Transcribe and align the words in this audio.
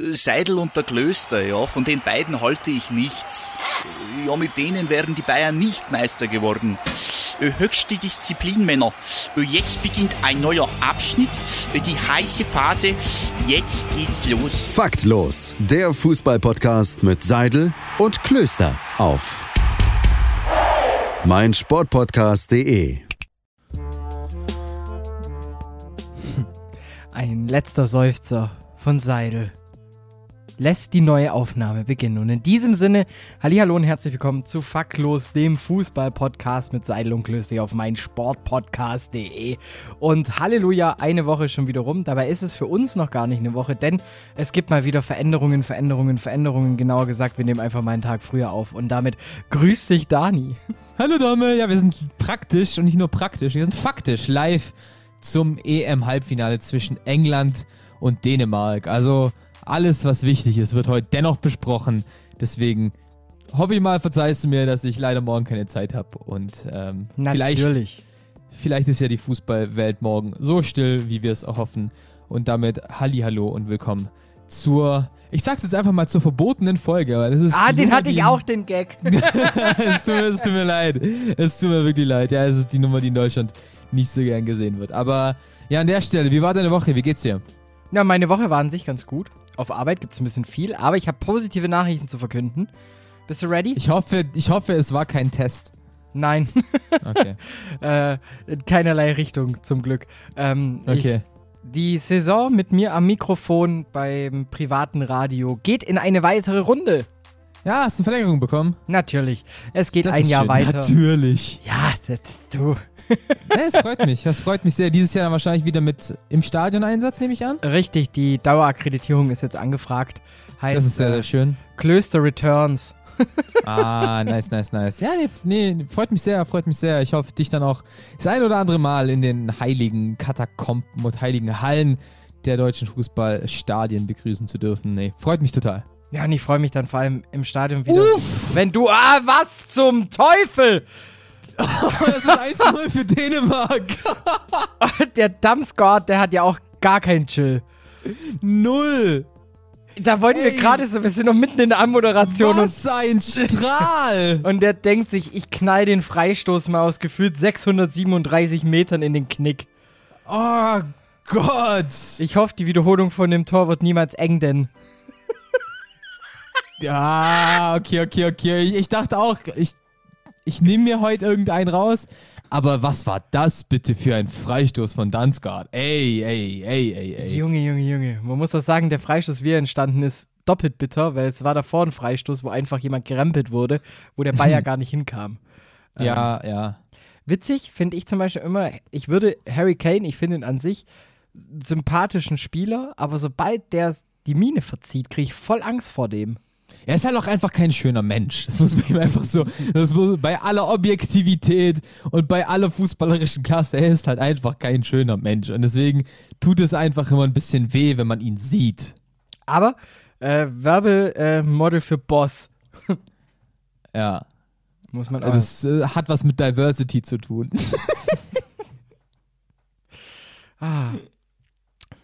Äh, 0.00 0.14
Seidel 0.14 0.58
und 0.58 0.76
der 0.76 0.82
Klöster, 0.82 1.44
ja, 1.44 1.66
von 1.66 1.84
den 1.84 2.00
beiden 2.00 2.40
halte 2.40 2.70
ich 2.70 2.90
nichts. 2.90 3.56
Äh, 4.24 4.28
ja, 4.28 4.36
mit 4.36 4.56
denen 4.56 4.88
wären 4.88 5.14
die 5.14 5.22
Bayern 5.22 5.58
nicht 5.58 5.90
Meister 5.90 6.26
geworden. 6.26 6.78
Äh, 7.40 7.52
höchste 7.58 7.96
Disziplin, 7.96 8.64
Männer. 8.64 8.92
Jetzt 9.36 9.82
beginnt 9.82 10.14
ein 10.22 10.40
neuer 10.40 10.68
Abschnitt, 10.80 11.30
die 11.74 11.98
heiße 11.98 12.44
Phase. 12.44 12.94
Jetzt 13.46 13.86
geht's 13.96 14.26
los. 14.28 14.66
Faktlos, 14.72 15.54
der 15.58 15.92
Fußballpodcast 15.92 17.02
mit 17.02 17.22
Seidel 17.22 17.72
und 17.98 18.22
Klöster 18.22 18.78
auf 18.98 19.46
meinsportpodcast.de. 21.24 22.98
Ein 27.12 27.48
letzter 27.48 27.86
Seufzer 27.86 28.56
von 28.78 28.98
Seidel 28.98 29.52
lässt 30.60 30.92
die 30.92 31.00
neue 31.00 31.32
Aufnahme 31.32 31.84
beginnen. 31.84 32.18
Und 32.18 32.28
in 32.28 32.42
diesem 32.42 32.74
Sinne, 32.74 33.06
Hallo 33.42 33.74
und 33.74 33.82
herzlich 33.82 34.12
willkommen 34.12 34.44
zu 34.44 34.60
Faktlos, 34.60 35.32
dem 35.32 35.56
Fußball-Podcast 35.56 36.74
mit 36.74 36.84
Seidel 36.84 37.14
und 37.14 37.22
Klöster 37.22 37.62
auf 37.62 37.72
meinsportpodcast.de. 37.72 39.56
Und 40.00 40.38
Halleluja, 40.38 40.96
eine 41.00 41.24
Woche 41.24 41.48
schon 41.48 41.66
wieder 41.66 41.80
rum. 41.80 42.04
Dabei 42.04 42.28
ist 42.28 42.42
es 42.42 42.52
für 42.52 42.66
uns 42.66 42.94
noch 42.94 43.10
gar 43.10 43.26
nicht 43.26 43.38
eine 43.38 43.54
Woche, 43.54 43.74
denn 43.74 44.02
es 44.36 44.52
gibt 44.52 44.68
mal 44.68 44.84
wieder 44.84 45.00
Veränderungen, 45.00 45.62
Veränderungen, 45.62 46.18
Veränderungen. 46.18 46.76
Genauer 46.76 47.06
gesagt, 47.06 47.38
wir 47.38 47.46
nehmen 47.46 47.60
einfach 47.60 47.80
mal 47.80 47.92
einen 47.92 48.02
Tag 48.02 48.22
früher 48.22 48.50
auf. 48.50 48.74
Und 48.74 48.88
damit 48.88 49.16
grüß 49.48 49.86
dich, 49.86 50.08
Dani. 50.08 50.56
Hallo 50.98 51.16
Dame, 51.16 51.56
ja, 51.56 51.70
wir 51.70 51.78
sind 51.78 51.96
praktisch 52.18 52.76
und 52.76 52.84
nicht 52.84 52.98
nur 52.98 53.08
praktisch, 53.08 53.54
wir 53.54 53.64
sind 53.64 53.74
faktisch 53.74 54.28
live 54.28 54.74
zum 55.22 55.56
EM-Halbfinale 55.64 56.58
zwischen 56.58 56.98
England 57.06 57.64
und 57.98 58.26
Dänemark. 58.26 58.88
Also 58.88 59.32
alles, 59.64 60.04
was 60.04 60.22
wichtig 60.22 60.58
ist, 60.58 60.74
wird 60.74 60.88
heute 60.88 61.08
dennoch 61.12 61.36
besprochen. 61.36 62.04
Deswegen 62.40 62.92
hoffe 63.56 63.74
ich 63.74 63.80
mal, 63.80 64.00
verzeihst 64.00 64.44
du 64.44 64.48
mir, 64.48 64.66
dass 64.66 64.84
ich 64.84 64.98
leider 64.98 65.20
morgen 65.20 65.44
keine 65.44 65.66
Zeit 65.66 65.94
habe. 65.94 66.18
Und 66.18 66.52
ähm, 66.72 67.08
vielleicht, 67.16 67.96
vielleicht 68.50 68.88
ist 68.88 69.00
ja 69.00 69.08
die 69.08 69.16
Fußballwelt 69.16 70.02
morgen 70.02 70.34
so 70.38 70.62
still, 70.62 71.08
wie 71.08 71.22
wir 71.22 71.32
es 71.32 71.42
erhoffen. 71.42 71.90
Und 72.28 72.48
damit 72.48 72.80
hallo 72.88 73.48
und 73.48 73.68
willkommen 73.68 74.08
zur, 74.46 75.08
ich 75.30 75.42
sag's 75.42 75.62
jetzt 75.62 75.74
einfach 75.74 75.92
mal 75.92 76.06
zur 76.06 76.20
verbotenen 76.20 76.76
Folge. 76.76 77.14
das 77.14 77.40
ist 77.40 77.54
ah, 77.54 77.72
den 77.72 77.90
hatte 77.90 78.10
ich 78.10 78.22
auch, 78.22 78.42
den 78.42 78.66
Gag. 78.66 78.96
es, 79.04 80.04
tut 80.04 80.14
mir, 80.14 80.26
es 80.26 80.40
tut 80.40 80.52
mir 80.52 80.64
leid. 80.64 81.00
Es 81.36 81.58
tut 81.58 81.70
mir 81.70 81.84
wirklich 81.84 82.06
leid. 82.06 82.30
Ja, 82.30 82.44
es 82.44 82.56
ist 82.56 82.72
die 82.72 82.78
Nummer, 82.78 83.00
die 83.00 83.08
in 83.08 83.14
Deutschland 83.14 83.52
nicht 83.92 84.10
so 84.10 84.22
gern 84.22 84.44
gesehen 84.44 84.78
wird. 84.78 84.92
Aber 84.92 85.36
ja, 85.68 85.80
an 85.80 85.86
der 85.86 86.00
Stelle, 86.00 86.30
wie 86.30 86.42
war 86.42 86.54
deine 86.54 86.70
Woche? 86.70 86.94
Wie 86.94 87.02
geht's 87.02 87.22
dir? 87.22 87.40
Ja, 87.92 88.04
meine 88.04 88.28
Woche 88.28 88.50
war 88.50 88.58
an 88.58 88.70
sich 88.70 88.84
ganz 88.84 89.06
gut. 89.06 89.30
Auf 89.60 89.70
Arbeit 89.70 90.00
gibt 90.00 90.14
es 90.14 90.20
ein 90.20 90.24
bisschen 90.24 90.46
viel, 90.46 90.74
aber 90.74 90.96
ich 90.96 91.06
habe 91.06 91.18
positive 91.20 91.68
Nachrichten 91.68 92.08
zu 92.08 92.16
verkünden. 92.16 92.66
Bist 93.28 93.42
du 93.42 93.46
ready? 93.46 93.74
Ich 93.76 93.90
hoffe, 93.90 94.24
ich 94.32 94.48
hoffe, 94.48 94.72
es 94.72 94.90
war 94.90 95.04
kein 95.04 95.30
Test. 95.30 95.72
Nein. 96.14 96.48
Okay. 97.04 97.36
äh, 97.82 98.16
in 98.46 98.64
keinerlei 98.64 99.12
Richtung, 99.12 99.62
zum 99.62 99.82
Glück. 99.82 100.06
Ähm, 100.34 100.80
okay. 100.86 101.16
Ich, 101.16 101.20
die 101.62 101.98
Saison 101.98 102.50
mit 102.56 102.72
mir 102.72 102.94
am 102.94 103.04
Mikrofon 103.06 103.84
beim 103.92 104.46
privaten 104.46 105.02
Radio 105.02 105.60
geht 105.62 105.82
in 105.82 105.98
eine 105.98 106.22
weitere 106.22 106.60
Runde. 106.60 107.04
Ja, 107.62 107.84
hast 107.84 107.98
du 107.98 108.02
eine 108.02 108.10
Verlängerung 108.12 108.40
bekommen? 108.40 108.76
Natürlich. 108.86 109.44
Es 109.74 109.92
geht 109.92 110.06
das 110.06 110.14
ein 110.14 110.26
Jahr 110.26 110.44
schön. 110.44 110.48
weiter. 110.48 110.72
Natürlich. 110.78 111.60
Ja, 111.66 111.92
das, 112.06 112.18
du. 112.50 112.76
ja, 113.56 113.62
es 113.66 113.76
freut 113.76 114.04
mich. 114.06 114.22
Das 114.22 114.40
freut 114.40 114.64
mich 114.64 114.74
sehr. 114.74 114.90
Dieses 114.90 115.14
Jahr 115.14 115.24
dann 115.24 115.32
wahrscheinlich 115.32 115.64
wieder 115.64 115.80
mit 115.80 116.14
im 116.28 116.42
Stadion-Einsatz, 116.42 117.20
nehme 117.20 117.32
ich 117.32 117.44
an. 117.44 117.58
Richtig, 117.58 118.10
die 118.10 118.38
Dauerakkreditierung 118.38 119.30
ist 119.30 119.42
jetzt 119.42 119.56
angefragt. 119.56 120.20
Heißt, 120.62 120.76
das 120.76 120.86
ist 120.86 120.96
sehr, 120.96 121.12
sehr 121.12 121.22
schön. 121.22 121.56
Klöster 121.76 122.22
Returns. 122.22 122.94
ah, 123.64 124.22
nice, 124.24 124.50
nice, 124.50 124.72
nice. 124.72 125.00
Ja, 125.00 125.10
nee, 125.44 125.74
nee, 125.74 125.86
freut 125.88 126.10
mich 126.10 126.22
sehr, 126.22 126.44
freut 126.46 126.66
mich 126.66 126.78
sehr. 126.78 127.02
Ich 127.02 127.12
hoffe, 127.12 127.32
dich 127.32 127.50
dann 127.50 127.62
auch 127.62 127.82
das 128.16 128.26
ein 128.26 128.42
oder 128.42 128.56
andere 128.56 128.78
Mal 128.78 129.10
in 129.10 129.20
den 129.20 129.60
heiligen 129.60 130.16
Katakomben 130.16 131.04
und 131.04 131.20
heiligen 131.20 131.60
Hallen 131.60 131.98
der 132.44 132.56
deutschen 132.56 132.88
Fußballstadien 132.88 134.06
begrüßen 134.06 134.48
zu 134.48 134.58
dürfen. 134.58 134.94
Nee, 134.94 135.12
freut 135.18 135.42
mich 135.42 135.52
total. 135.52 135.84
Ja, 136.12 136.24
und 136.24 136.32
ich 136.32 136.40
freue 136.40 136.58
mich 136.58 136.70
dann 136.70 136.86
vor 136.86 137.00
allem 137.00 137.22
im 137.30 137.44
Stadion 137.44 137.86
wieder. 137.86 138.02
Uff. 138.16 138.54
Wenn 138.54 138.72
du, 138.72 138.88
ah, 138.88 139.20
was 139.24 139.68
zum 139.68 140.10
Teufel? 140.10 140.84
Das 141.60 142.24
ist 142.24 142.62
1-0 142.62 142.90
für 142.90 143.04
Dänemark. 143.04 143.82
der 145.16 145.28
Damsgaard, 145.28 146.08
der 146.08 146.20
hat 146.20 146.32
ja 146.32 146.42
auch 146.42 146.58
gar 146.80 147.00
keinen 147.00 147.26
Chill. 147.26 147.62
Null. 148.40 149.26
Da 149.98 150.20
wollten 150.20 150.40
Ey, 150.40 150.52
wir 150.52 150.60
gerade 150.60 150.86
so, 150.86 151.02
wir 151.02 151.10
sind 151.10 151.26
noch 151.26 151.34
mitten 151.34 151.60
in 151.60 151.70
der 151.70 151.78
Anmoderation. 151.78 152.56
Was 152.56 152.84
und, 152.86 152.92
ein 152.92 153.20
Strahl! 153.20 154.40
und 154.44 154.60
der 154.60 154.72
denkt 154.72 155.10
sich, 155.10 155.34
ich 155.34 155.50
knall 155.50 155.84
den 155.84 156.00
Freistoß 156.02 156.68
mal 156.68 156.82
aus 156.82 157.00
gefühlt 157.00 157.36
637 157.36 158.64
Metern 158.64 159.02
in 159.02 159.12
den 159.12 159.28
Knick. 159.28 159.66
Oh 160.26 160.80
Gott! 161.28 161.86
Ich 162.18 162.36
hoffe, 162.36 162.54
die 162.56 162.66
Wiederholung 162.66 163.10
von 163.10 163.30
dem 163.30 163.44
Tor 163.44 163.68
wird 163.68 163.82
niemals 163.82 164.14
eng, 164.14 164.40
denn. 164.40 164.68
ja, 166.80 167.74
okay, 167.76 168.00
okay, 168.00 168.26
okay. 168.26 168.60
Ich, 168.60 168.74
ich 168.74 168.88
dachte 168.88 169.18
auch, 169.18 169.36
ich 169.56 169.74
ich 170.50 170.60
nehme 170.60 170.82
mir 170.82 171.00
heute 171.00 171.26
irgendeinen 171.26 171.68
raus. 171.68 172.06
Aber 172.50 172.82
was 172.82 173.06
war 173.06 173.22
das 173.30 173.62
bitte 173.62 173.94
für 173.94 174.16
ein 174.16 174.26
Freistoß 174.26 174.94
von 174.94 175.12
Dansgaard? 175.12 175.68
Ey, 175.70 176.24
ey, 176.24 176.64
ey, 176.66 176.92
ey, 176.92 177.14
ey. 177.14 177.36
Junge, 177.36 177.64
Junge, 177.64 177.88
Junge. 177.88 178.20
Man 178.24 178.36
muss 178.36 178.50
doch 178.50 178.60
sagen, 178.60 178.90
der 178.90 178.98
Freistoß, 178.98 179.44
wie 179.44 179.52
er 179.52 179.58
entstanden 179.58 180.02
ist, 180.02 180.28
doppelt 180.46 180.76
bitter, 180.76 181.14
weil 181.14 181.28
es 181.28 181.44
war 181.44 181.54
davor 181.54 181.86
ein 181.86 181.92
Freistoß, 181.92 182.42
wo 182.42 182.48
einfach 182.48 182.80
jemand 182.80 183.04
gerempelt 183.04 183.52
wurde, 183.52 183.80
wo 184.16 184.24
der 184.24 184.32
Bayer 184.32 184.60
gar 184.68 184.76
nicht 184.76 184.90
hinkam. 184.90 185.38
Ja, 186.00 186.40
ähm, 186.42 186.50
ja. 186.50 186.80
Witzig 187.24 187.70
finde 187.70 187.96
ich 187.96 188.06
zum 188.06 188.18
Beispiel 188.18 188.42
immer, 188.42 188.72
ich 188.90 189.08
würde 189.08 189.36
Harry 189.48 189.76
Kane, 189.76 190.08
ich 190.08 190.16
finde 190.16 190.38
ihn 190.38 190.44
an 190.44 190.58
sich 190.58 190.86
sympathischen 191.62 192.38
Spieler, 192.38 192.94
aber 192.96 193.18
sobald 193.18 193.72
der 193.72 193.94
die 194.26 194.34
Mine 194.34 194.62
verzieht, 194.62 195.10
kriege 195.10 195.26
ich 195.26 195.34
voll 195.34 195.62
Angst 195.62 195.92
vor 195.92 196.08
dem. 196.08 196.38
Er 196.86 196.94
ist 196.94 197.04
halt 197.04 197.16
auch 197.16 197.26
einfach 197.26 197.52
kein 197.52 197.72
schöner 197.72 198.02
Mensch. 198.02 198.46
Das 198.46 198.58
muss 198.58 198.74
man 198.74 198.84
ihm 198.88 198.98
einfach 198.98 199.24
so, 199.24 199.44
das 199.72 199.94
muss, 199.94 200.18
bei 200.20 200.40
aller 200.40 200.68
Objektivität 200.68 201.80
und 202.10 202.28
bei 202.28 202.46
aller 202.46 202.70
fußballerischen 202.70 203.42
Klasse, 203.42 203.78
er 203.78 203.88
ist 203.88 204.06
halt 204.06 204.18
einfach 204.18 204.58
kein 204.58 204.82
schöner 204.82 205.16
Mensch. 205.16 205.50
Und 205.50 205.62
deswegen 205.62 206.04
tut 206.40 206.60
es 206.60 206.74
einfach 206.74 207.10
immer 207.10 207.24
ein 207.24 207.32
bisschen 207.32 207.72
weh, 207.72 207.96
wenn 207.96 208.06
man 208.06 208.20
ihn 208.20 208.36
sieht. 208.36 208.94
Aber 209.46 209.76
äh, 210.20 210.46
Werbemodel 210.50 211.78
äh, 211.78 211.80
für 211.80 211.98
Boss. 211.98 212.50
ja. 213.94 214.24
Muss 214.92 215.10
man 215.10 215.22
auch. 215.22 215.32
Das 215.32 215.64
äh, 215.64 215.86
hat 215.86 216.08
was 216.08 216.24
mit 216.24 216.40
Diversity 216.40 217.02
zu 217.02 217.18
tun. 217.18 217.48
ah. 220.60 220.90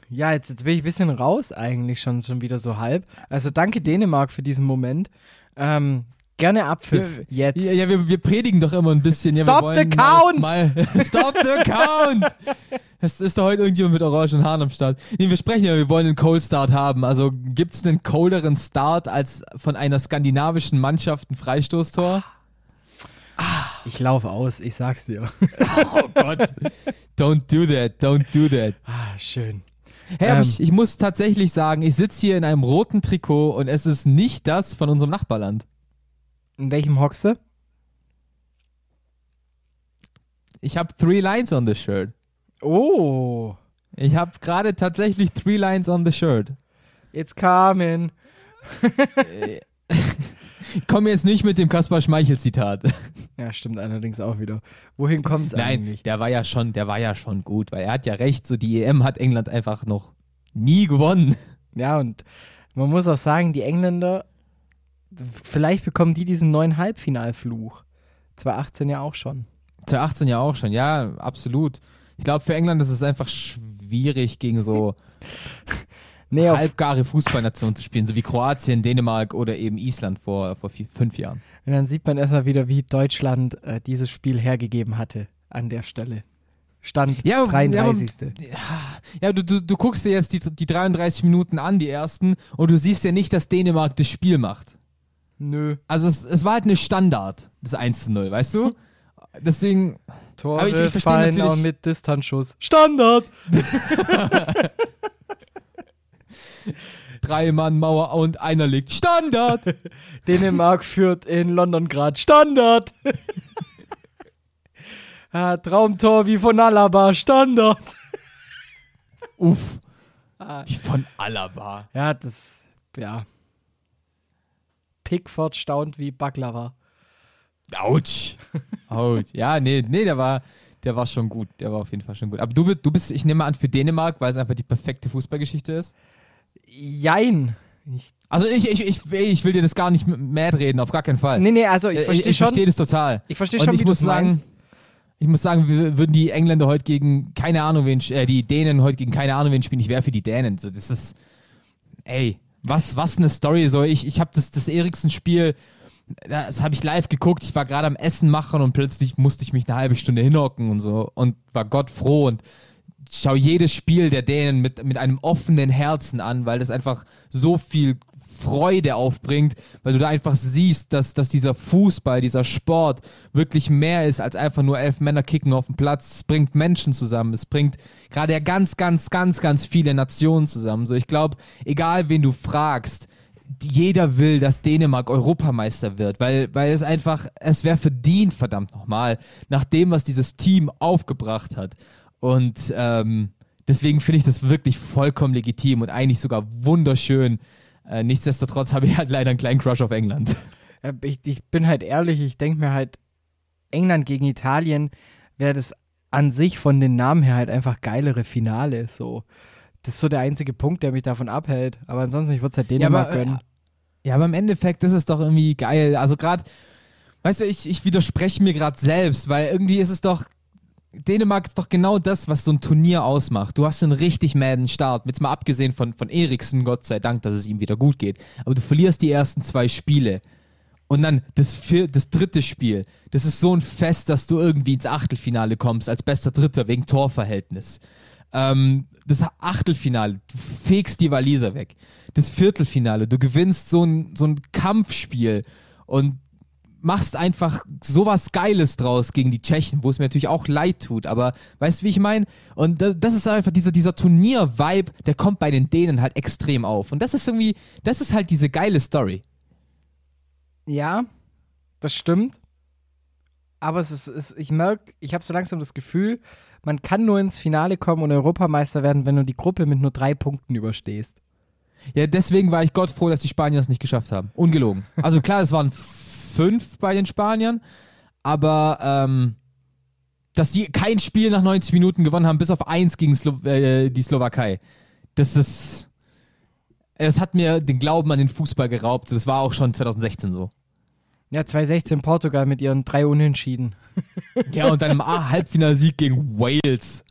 Ja, 0.09 0.33
jetzt, 0.33 0.51
jetzt 0.51 0.65
bin 0.65 0.75
ich 0.75 0.83
ein 0.83 0.85
bisschen 0.85 1.11
raus 1.11 1.53
eigentlich 1.53 2.01
schon, 2.01 2.23
schon 2.23 2.41
wieder 2.41 2.59
so 2.59 2.77
halb. 2.77 3.07
Also 3.29 3.51
danke 3.51 3.81
Dänemark 3.81 4.31
für 4.31 4.43
diesen 4.43 4.65
Moment. 4.65 5.11
Ähm, 5.57 6.05
gerne 6.37 6.65
Abpfiff 6.65 7.27
jetzt. 7.29 7.57
Ja, 7.57 7.73
ja 7.73 7.89
wir, 7.89 8.09
wir, 8.09 8.19
predigen 8.19 8.61
doch 8.61 8.73
immer 8.73 8.93
ein 8.93 9.03
bisschen. 9.03 9.35
Stop 9.37 9.65
ja, 9.65 9.75
the 9.75 9.89
count! 9.89 10.39
Mal, 10.39 10.73
mal 10.75 11.05
Stop 11.05 11.35
the 11.43 11.71
count! 11.71 12.25
Es 13.01 13.21
ist 13.21 13.37
da 13.37 13.43
heute 13.43 13.63
irgendjemand 13.63 13.95
mit 13.95 14.03
orangen 14.03 14.45
Haaren 14.45 14.63
am 14.63 14.71
Start. 14.71 14.99
Nee, 15.19 15.29
wir 15.29 15.37
sprechen 15.37 15.65
ja, 15.65 15.77
wir 15.77 15.89
wollen 15.89 16.07
einen 16.07 16.17
Cold 16.17 16.43
Start 16.43 16.73
haben. 16.73 17.05
Also 17.05 17.31
gibt 17.33 17.75
es 17.75 17.85
einen 17.85 18.03
colderen 18.03 18.57
Start 18.57 19.09
als 19.09 19.43
von 19.57 19.77
einer 19.77 19.99
skandinavischen 19.99 20.79
Mannschaft 20.79 21.31
ein 21.31 21.35
Freistoßtor? 21.35 22.25
Ich 23.85 23.99
laufe 23.99 24.31
aus, 24.31 24.61
ich 24.61 24.75
sag's 24.75 25.07
dir. 25.07 25.31
oh 25.95 26.09
Gott. 26.15 26.53
Don't 27.19 27.43
do 27.51 27.67
that, 27.67 28.03
don't 28.03 28.25
do 28.33 28.49
that. 28.49 28.75
Ah, 28.85 29.17
schön. 29.19 29.63
Hey, 30.19 30.37
ähm, 30.37 30.43
ich, 30.43 30.61
ich 30.61 30.73
muss 30.73 30.97
tatsächlich 30.97 31.53
sagen, 31.53 31.83
ich 31.83 31.95
sitze 31.95 32.21
hier 32.21 32.37
in 32.37 32.45
einem 32.45 32.63
roten 32.63 33.03
Trikot 33.03 33.51
und 33.51 33.69
es 33.69 33.87
ist 33.87 34.07
nicht 34.07 34.47
das 34.47 34.75
von 34.75 34.89
unserem 34.89 35.11
Nachbarland. 35.11 35.67
In 36.59 36.71
welchem 36.71 37.01
Hoxe? 37.01 37.39
Ich 40.61 40.77
habe 40.77 40.95
three 40.97 41.21
lines 41.21 41.53
on 41.53 41.67
the 41.67 41.75
shirt. 41.75 42.11
Oh. 42.63 43.55
Ich 43.97 44.17
habe 44.17 44.33
gerade 44.41 44.75
tatsächlich 44.75 45.33
three 45.33 45.57
lines 45.57 45.89
on 45.89 46.05
the 46.05 46.13
shirt. 46.13 46.53
It's 47.13 47.35
coming. 47.35 48.11
Ich 50.77 50.87
komme 50.87 51.11
jetzt 51.11 51.25
nicht 51.25 51.45
mit 51.45 51.59
dem 51.59 51.69
Kaspar 51.69 52.01
Schmeichel-Zitat. 52.01 52.85
Ja, 53.39 53.53
stimmt 53.53 53.79
allerdings 53.79 54.19
auch 54.21 54.39
wieder. 54.39 54.61
Wohin 54.97 55.23
kommt 55.23 55.49
es 55.49 55.55
eigentlich? 55.55 55.99
Nein, 55.99 56.05
der 56.05 56.21
war 56.21 56.29
ja 56.29 56.43
schon, 56.43 56.73
der 56.73 56.87
war 56.87 56.99
ja 56.99 57.15
schon 57.15 57.45
gut, 57.45 57.71
weil 57.73 57.83
er 57.83 57.93
hat 57.93 58.07
ja 58.07 58.15
recht, 58.15 58.47
so 58.47 58.57
die 58.57 58.83
EM 58.83 59.05
hat 59.05 59.19
England 59.19 59.49
einfach 59.49 59.85
noch 59.85 60.13
nie 60.55 60.87
gewonnen. 60.87 61.37
Ja, 61.75 61.99
und 61.99 62.25
man 62.75 62.89
muss 62.89 63.07
auch 63.09 63.17
sagen, 63.17 63.53
die 63.53 63.63
Engländer, 63.63 64.25
vielleicht 65.45 65.85
bekommen 65.85 66.15
die 66.15 66.25
diesen 66.25 66.51
neuen 66.51 66.77
Halbfinalfluch. 66.79 67.85
2018 68.37 68.89
ja 68.89 69.01
auch 69.01 69.15
schon. 69.15 69.47
2018 69.87 70.29
ja 70.29 70.39
auch 70.39 70.57
schon, 70.57 70.73
ja, 70.73 71.15
absolut. 71.17 71.81
Ich 72.17 72.25
glaube, 72.25 72.45
für 72.45 72.55
England 72.55 72.81
ist 72.81 72.91
es 72.91 73.03
einfach 73.03 73.29
schwierig 73.29 74.39
gegen 74.39 74.63
so 74.63 74.95
Nee, 76.29 76.49
halbgare 76.49 77.05
Fußballnation 77.05 77.75
zu 77.77 77.83
spielen, 77.83 78.05
so 78.07 78.15
wie 78.17 78.23
Kroatien, 78.23 78.83
Dänemark 78.83 79.33
oder 79.33 79.57
eben 79.57 79.79
Island 79.79 80.19
vor, 80.19 80.57
vor 80.57 80.71
vier, 80.71 80.87
fünf 80.93 81.19
Jahren. 81.19 81.41
und 81.67 81.73
dann 81.73 81.87
sieht 81.87 82.05
man 82.07 82.19
erstmal 82.19 82.45
wieder, 82.47 82.67
wie 82.69 82.83
Deutschland 82.83 83.63
äh, 83.63 83.81
dieses 83.81 84.11
Spiel 84.11 84.39
hergegeben 84.41 84.99
hatte 84.99 85.29
an 85.51 85.69
der 85.69 85.83
Stelle. 85.83 86.25
Stand 86.81 87.17
Ja, 87.25 87.43
aber- 87.43 87.53
33. 87.53 88.11
Ja, 89.21 89.33
du, 89.33 89.43
du, 89.45 89.61
du 89.63 89.77
guckst 89.77 90.05
dir 90.05 90.13
jetzt 90.13 90.33
die, 90.33 90.41
die 90.41 90.67
33 90.67 91.23
Minuten 91.25 91.59
an, 91.59 91.79
die 91.79 91.89
ersten, 91.89 92.35
und 92.57 92.71
du 92.71 92.77
siehst 92.77 93.05
ja 93.05 93.13
nicht, 93.13 93.33
dass 93.33 93.49
Dänemark 93.49 93.95
das 93.97 94.09
Spiel 94.09 94.39
macht. 94.39 94.77
Nö. 95.39 95.77
Also 95.89 96.07
es, 96.09 96.25
es 96.25 96.45
war 96.45 96.55
halt 96.55 96.65
eine 96.65 96.77
Standard, 96.77 97.51
das 97.63 97.75
1 97.75 98.05
zu 98.07 98.13
0, 98.13 98.31
weißt 98.31 98.55
du? 98.55 98.73
Deswegen, 99.41 99.97
Tore 100.37 100.61
Aber 100.61 100.69
ich- 100.69 100.75
ich 100.81 100.91
verstehe 100.91 101.13
fallen 101.13 101.41
auch 101.43 101.57
mit 101.57 101.85
Distanzschuss. 101.85 102.57
Standard! 102.59 103.25
drei 107.21 107.53
Mann 107.53 107.79
Mauer 107.79 108.13
und 108.15 108.41
einer 108.41 108.67
liegt. 108.67 108.93
Standard! 108.93 109.75
Dänemark 110.29 110.85
führt 110.85 111.27
in 111.27 111.51
London 111.51 111.89
gerade 111.89 112.19
Standard. 112.19 112.93
ah, 115.33 115.57
Traumtor 115.57 116.27
wie 116.27 116.39
von 116.39 116.59
Alaba, 116.59 117.15
Standard. 117.15 117.97
Uff. 119.37 119.79
Ah. 120.39 120.65
Wie 120.67 120.75
von 120.75 121.07
Alaba. 121.17 121.89
Ja, 121.95 122.15
das, 122.15 122.65
ja. 122.97 123.25
Pickford 125.05 125.57
staunt 125.57 125.99
wie 125.99 126.11
Baklava. 126.11 126.75
Autsch. 127.75 128.37
Autsch. 128.89 129.31
Ja, 129.33 129.61
nee, 129.61 129.85
nee, 129.87 130.05
der 130.05 130.19
war, 130.19 130.43
der 130.85 130.95
war 130.95 131.07
schon 131.07 131.29
gut. 131.29 131.49
Der 131.61 131.73
war 131.73 131.81
auf 131.81 131.91
jeden 131.91 132.03
Fall 132.03 132.15
schon 132.15 132.31
gut. 132.31 132.41
Aber 132.41 132.53
du, 132.53 132.75
du 132.75 132.91
bist, 132.91 133.11
ich 133.11 133.25
nehme 133.25 133.45
an, 133.45 133.55
für 133.55 133.69
Dänemark, 133.69 134.21
weil 134.21 134.31
es 134.31 134.37
einfach 134.37 134.55
die 134.55 134.63
perfekte 134.63 135.09
Fußballgeschichte 135.09 135.73
ist. 135.73 135.95
Jein. 136.67 137.57
Ich, 137.95 138.13
Also 138.29 138.47
ich, 138.47 138.69
ich, 138.69 138.85
ich, 138.85 139.13
ich 139.13 139.45
will 139.45 139.53
dir 139.53 139.63
das 139.63 139.75
gar 139.75 139.91
nicht 139.91 140.07
mad 140.07 140.57
reden, 140.59 140.81
auf 140.81 140.91
gar 140.91 141.03
keinen 141.03 141.19
Fall. 141.19 141.41
nee, 141.41 141.51
nee, 141.53 141.67
also 141.67 141.89
ich 141.89 142.01
Äh, 142.01 142.03
verstehe 142.05 142.31
ich 142.31 142.37
schon. 142.37 142.47
verstehe 142.49 142.67
das 142.67 142.77
total. 142.77 143.23
ich 143.29 143.37
verstehe 143.37 143.61
schon, 143.63 143.75
ich 143.75 143.81
wie 143.81 143.85
muss 143.85 144.01
sagen, 144.01 144.27
meinst. 144.29 144.43
ich 145.21 145.29
muss 145.29 145.43
sagen, 145.43 145.69
wir 145.69 145.97
würden 145.97 146.13
die 146.13 146.31
Engländer 146.31 146.67
heute 146.67 146.85
gegen 146.85 147.33
keine 147.35 147.63
Ahnung 147.63 147.87
wen, 147.87 148.01
äh, 148.11 148.27
die 148.27 148.43
Dänen 148.43 148.83
heute 148.83 148.97
gegen 148.97 149.13
keine 149.13 149.35
Ahnung 149.37 149.53
wen 149.53 149.63
spielen. 149.63 149.81
Ich 149.81 149.89
wäre 149.89 150.03
für 150.03 150.11
die 150.11 150.23
Dänen. 150.23 150.59
So, 150.59 150.69
das 150.71 150.91
ist, 150.91 151.17
ey, 152.05 152.39
was, 152.65 152.97
was 152.97 153.17
eine 153.19 153.29
Story. 153.29 153.69
So, 153.69 153.85
ich, 153.85 154.07
ich 154.07 154.19
habe 154.19 154.31
das, 154.35 154.51
das 154.51 154.67
Eriksen-Spiel, 154.67 155.55
das 156.29 156.63
habe 156.63 156.75
ich 156.75 156.83
live 156.83 157.09
geguckt. 157.09 157.45
Ich 157.45 157.55
war 157.55 157.65
gerade 157.65 157.87
am 157.87 157.95
Essen 157.97 158.29
machen 158.31 158.61
und 158.63 158.73
plötzlich 158.73 159.17
musste 159.17 159.45
ich 159.45 159.53
mich 159.53 159.69
eine 159.69 159.77
halbe 159.79 159.95
Stunde 159.95 160.23
hinhocken 160.23 160.71
und 160.71 160.81
so 160.81 161.11
und 161.15 161.37
war 161.53 161.65
Gott 161.65 161.91
froh 161.91 162.27
und 162.27 162.43
schau 163.11 163.35
jedes 163.35 163.73
Spiel 163.73 164.11
der 164.11 164.23
Dänen 164.23 164.61
mit, 164.61 164.85
mit 164.85 164.97
einem 164.97 165.19
offenen 165.23 165.71
Herzen 165.71 166.21
an, 166.21 166.47
weil 166.47 166.59
das 166.59 166.71
einfach 166.71 167.05
so 167.31 167.59
viel 167.59 167.99
Freude 168.37 168.97
aufbringt, 168.97 169.55
weil 169.83 169.95
du 169.95 169.99
da 169.99 170.09
einfach 170.09 170.37
siehst, 170.37 170.93
dass, 170.93 171.15
dass 171.15 171.29
dieser 171.29 171.55
Fußball, 171.55 172.21
dieser 172.21 172.45
Sport 172.45 173.01
wirklich 173.33 173.71
mehr 173.71 174.07
ist 174.07 174.21
als 174.21 174.37
einfach 174.37 174.63
nur 174.63 174.79
elf 174.79 175.01
Männer 175.01 175.23
kicken 175.23 175.53
auf 175.53 175.67
dem 175.67 175.77
Platz. 175.77 176.17
Es 176.17 176.25
bringt 176.25 176.55
Menschen 176.55 176.93
zusammen, 176.93 177.33
es 177.33 177.47
bringt 177.47 177.77
gerade 178.11 178.35
ja 178.35 178.39
ganz, 178.39 178.77
ganz, 178.77 179.11
ganz, 179.11 179.41
ganz 179.41 179.67
viele 179.67 179.95
Nationen 179.95 180.47
zusammen. 180.47 180.87
So, 180.87 180.95
ich 180.95 181.07
glaube, 181.07 181.37
egal 181.65 182.09
wen 182.09 182.23
du 182.23 182.33
fragst, 182.33 183.09
jeder 183.63 184.19
will, 184.19 184.41
dass 184.41 184.61
Dänemark 184.61 185.09
Europameister 185.09 185.99
wird, 185.99 186.19
weil, 186.19 186.53
weil 186.53 186.73
es 186.73 186.83
einfach, 186.83 187.27
es 187.37 187.65
wäre 187.65 187.77
verdient, 187.77 188.35
verdammt 188.35 188.75
nochmal, 188.75 189.19
nach 189.49 189.65
dem, 189.65 189.91
was 189.91 190.05
dieses 190.05 190.37
Team 190.37 190.71
aufgebracht 190.81 191.57
hat. 191.57 191.75
Und 192.21 192.73
ähm, 192.77 193.31
deswegen 193.69 194.01
finde 194.01 194.19
ich 194.19 194.25
das 194.25 194.49
wirklich 194.49 194.79
vollkommen 194.79 195.35
legitim 195.35 195.83
und 195.83 195.91
eigentlich 195.91 196.21
sogar 196.21 196.45
wunderschön. 196.51 197.39
Äh, 197.89 198.03
nichtsdestotrotz 198.03 198.73
habe 198.73 198.87
ich 198.87 198.97
halt 198.97 199.11
leider 199.11 199.31
einen 199.31 199.39
kleinen 199.39 199.61
Crush 199.61 199.81
auf 199.81 199.91
England. 199.91 200.37
Ja, 200.83 200.93
ich, 201.03 201.21
ich 201.25 201.45
bin 201.45 201.67
halt 201.67 201.83
ehrlich, 201.83 202.21
ich 202.21 202.39
denke 202.39 202.61
mir 202.61 202.73
halt, 202.73 202.99
England 203.71 204.07
gegen 204.07 204.27
Italien 204.27 204.91
wäre 205.37 205.53
das 205.53 205.75
an 206.11 206.31
sich 206.31 206.59
von 206.59 206.81
den 206.81 206.97
Namen 206.97 207.23
her 207.23 207.35
halt 207.35 207.51
einfach 207.51 207.81
geilere 207.81 208.25
Finale. 208.25 208.87
So. 208.89 209.25
Das 209.83 209.95
ist 209.95 210.01
so 210.01 210.09
der 210.09 210.21
einzige 210.21 210.53
Punkt, 210.53 210.83
der 210.83 210.93
mich 210.93 211.03
davon 211.03 211.29
abhält. 211.29 211.79
Aber 211.87 212.01
ansonsten, 212.03 212.33
ich 212.35 212.43
würde 212.43 212.53
es 212.53 212.57
halt 212.59 212.71
Dänemark 212.71 213.09
aber, 213.09 213.15
äh, 213.15 213.25
gönnen. 213.25 213.39
Ja, 214.05 214.15
aber 214.15 214.25
im 214.25 214.35
Endeffekt 214.35 214.85
ist 214.85 214.93
es 214.93 215.05
doch 215.05 215.21
irgendwie 215.21 215.55
geil. 215.57 215.97
Also 215.97 216.17
gerade, 216.17 216.45
weißt 217.23 217.41
du, 217.41 217.45
ich, 217.45 217.69
ich 217.69 217.85
widerspreche 217.85 218.43
mir 218.43 218.55
gerade 218.55 218.79
selbst, 218.79 219.29
weil 219.29 219.49
irgendwie 219.49 219.79
ist 219.79 219.91
es 219.91 220.01
doch, 220.01 220.25
Dänemark 221.01 221.47
ist 221.47 221.59
doch 221.59 221.69
genau 221.69 221.99
das, 221.99 222.29
was 222.29 222.45
so 222.45 222.53
ein 222.53 222.61
Turnier 222.61 223.05
ausmacht. 223.05 223.59
Du 223.59 223.67
hast 223.67 223.83
einen 223.83 223.93
richtig 223.93 224.35
madden 224.35 224.69
Start, 224.69 225.07
jetzt 225.07 225.21
mal 225.21 225.31
abgesehen 225.31 225.73
von, 225.73 225.93
von 225.93 226.09
Eriksen, 226.09 226.65
Gott 226.65 226.85
sei 226.85 226.99
Dank, 226.99 227.23
dass 227.23 227.35
es 227.35 227.47
ihm 227.47 227.61
wieder 227.61 227.77
gut 227.77 227.99
geht. 227.99 228.19
Aber 228.45 228.55
du 228.55 228.63
verlierst 228.63 229.03
die 229.03 229.11
ersten 229.11 229.43
zwei 229.43 229.69
Spiele. 229.69 230.21
Und 230.89 231.03
dann 231.03 231.23
das, 231.35 231.55
vier, 231.55 231.89
das 231.89 232.11
dritte 232.11 232.43
Spiel, 232.43 232.85
das 233.11 233.25
ist 233.25 233.41
so 233.41 233.55
ein 233.55 233.61
Fest, 233.61 234.09
dass 234.09 234.27
du 234.27 234.39
irgendwie 234.39 234.75
ins 234.75 234.87
Achtelfinale 234.87 235.57
kommst, 235.57 235.89
als 235.89 236.03
bester 236.03 236.31
Dritter 236.31 236.69
wegen 236.69 236.87
Torverhältnis. 236.87 237.81
Ähm, 238.33 238.87
das 239.07 239.25
Achtelfinale, 239.39 240.21
du 240.31 240.39
fegst 240.39 241.01
die 241.01 241.11
Waliser 241.11 241.55
weg. 241.55 241.77
Das 242.15 242.31
Viertelfinale, 242.31 243.09
du 243.09 243.19
gewinnst 243.19 243.69
so 243.69 243.85
ein, 243.85 244.15
so 244.17 244.27
ein 244.27 244.37
Kampfspiel 244.53 245.43
und 245.87 246.19
machst 246.87 247.17
einfach 247.17 247.65
sowas 247.83 248.31
Geiles 248.31 248.77
draus 248.77 249.13
gegen 249.13 249.33
die 249.33 249.43
Tschechen, 249.43 249.83
wo 249.83 249.91
es 249.91 249.99
mir 249.99 250.05
natürlich 250.05 250.29
auch 250.29 250.47
leid 250.47 250.81
tut, 250.85 251.05
aber 251.05 251.33
weißt 251.59 251.83
du, 251.83 251.85
wie 251.85 251.91
ich 251.91 251.99
meine? 251.99 252.27
Und 252.55 252.81
das, 252.81 252.95
das 252.99 253.13
ist 253.13 253.27
einfach 253.27 253.51
dieser, 253.51 253.73
dieser 253.73 253.97
Turnier-Vibe, 253.97 254.93
der 255.05 255.15
kommt 255.15 255.41
bei 255.41 255.51
den 255.51 255.69
Dänen 255.69 256.01
halt 256.01 256.17
extrem 256.17 256.65
auf. 256.65 256.93
Und 256.93 257.03
das 257.03 257.13
ist 257.13 257.27
irgendwie, 257.27 257.57
das 257.83 258.01
ist 258.01 258.15
halt 258.15 258.31
diese 258.31 258.49
geile 258.49 258.79
Story. 258.79 259.23
Ja, 260.67 261.05
das 261.81 261.93
stimmt. 261.93 262.37
Aber 263.59 263.81
es 263.81 263.91
ist, 263.91 264.07
es, 264.07 264.37
ich 264.37 264.53
merke, 264.53 264.95
ich 265.01 265.13
habe 265.13 265.25
so 265.25 265.35
langsam 265.35 265.59
das 265.59 265.75
Gefühl, 265.75 266.21
man 266.65 266.83
kann 266.83 267.05
nur 267.05 267.19
ins 267.19 267.37
Finale 267.37 267.77
kommen 267.77 268.05
und 268.05 268.13
Europameister 268.13 268.85
werden, 268.85 269.07
wenn 269.07 269.17
du 269.17 269.25
die 269.25 269.37
Gruppe 269.37 269.67
mit 269.67 269.81
nur 269.81 269.91
drei 269.91 270.15
Punkten 270.15 270.55
überstehst. 270.55 271.21
Ja, 271.95 272.07
deswegen 272.07 272.53
war 272.53 272.63
ich 272.63 272.73
Gott 272.73 272.91
froh, 272.91 273.09
dass 273.09 273.21
die 273.21 273.29
Spanier 273.29 273.59
es 273.59 273.69
nicht 273.69 273.81
geschafft 273.81 274.13
haben. 274.13 274.31
Ungelogen. 274.35 274.87
Also 275.03 275.21
klar, 275.21 275.41
es 275.41 275.51
waren 275.51 275.73
fünf 276.37 276.79
bei 276.79 276.95
den 276.95 277.07
Spaniern, 277.07 277.61
aber 278.23 278.79
ähm, 278.81 279.35
dass 280.35 280.53
sie 280.53 280.67
kein 280.67 280.99
Spiel 280.99 281.31
nach 281.31 281.43
90 281.43 281.73
Minuten 281.73 282.05
gewonnen 282.05 282.27
haben, 282.27 282.39
bis 282.39 282.51
auf 282.51 282.69
eins 282.69 282.97
gegen 282.97 283.17
Slo 283.17 283.39
äh, 283.45 283.91
die 283.91 284.03
Slowakei. 284.03 284.61
Das 285.15 285.35
ist. 285.37 285.89
Es 286.99 287.21
hat 287.21 287.35
mir 287.35 287.61
den 287.61 287.79
Glauben 287.79 288.11
an 288.13 288.19
den 288.19 288.29
Fußball 288.29 288.69
geraubt. 288.71 289.11
Das 289.13 289.27
war 289.27 289.41
auch 289.41 289.53
schon 289.53 289.75
2016 289.75 290.33
so. 290.33 290.49
Ja, 291.31 291.45
2016 291.45 292.01
Portugal 292.01 292.47
mit 292.47 292.63
ihren 292.63 292.85
drei 292.85 293.07
Unentschieden. 293.07 293.75
Ja, 294.53 294.67
und 294.71 294.83
dann 294.83 294.91
im 294.91 295.01
A- 295.01 295.31
Halbfinalsieg 295.31 295.97
gegen 295.97 296.39
Wales. 296.39 297.03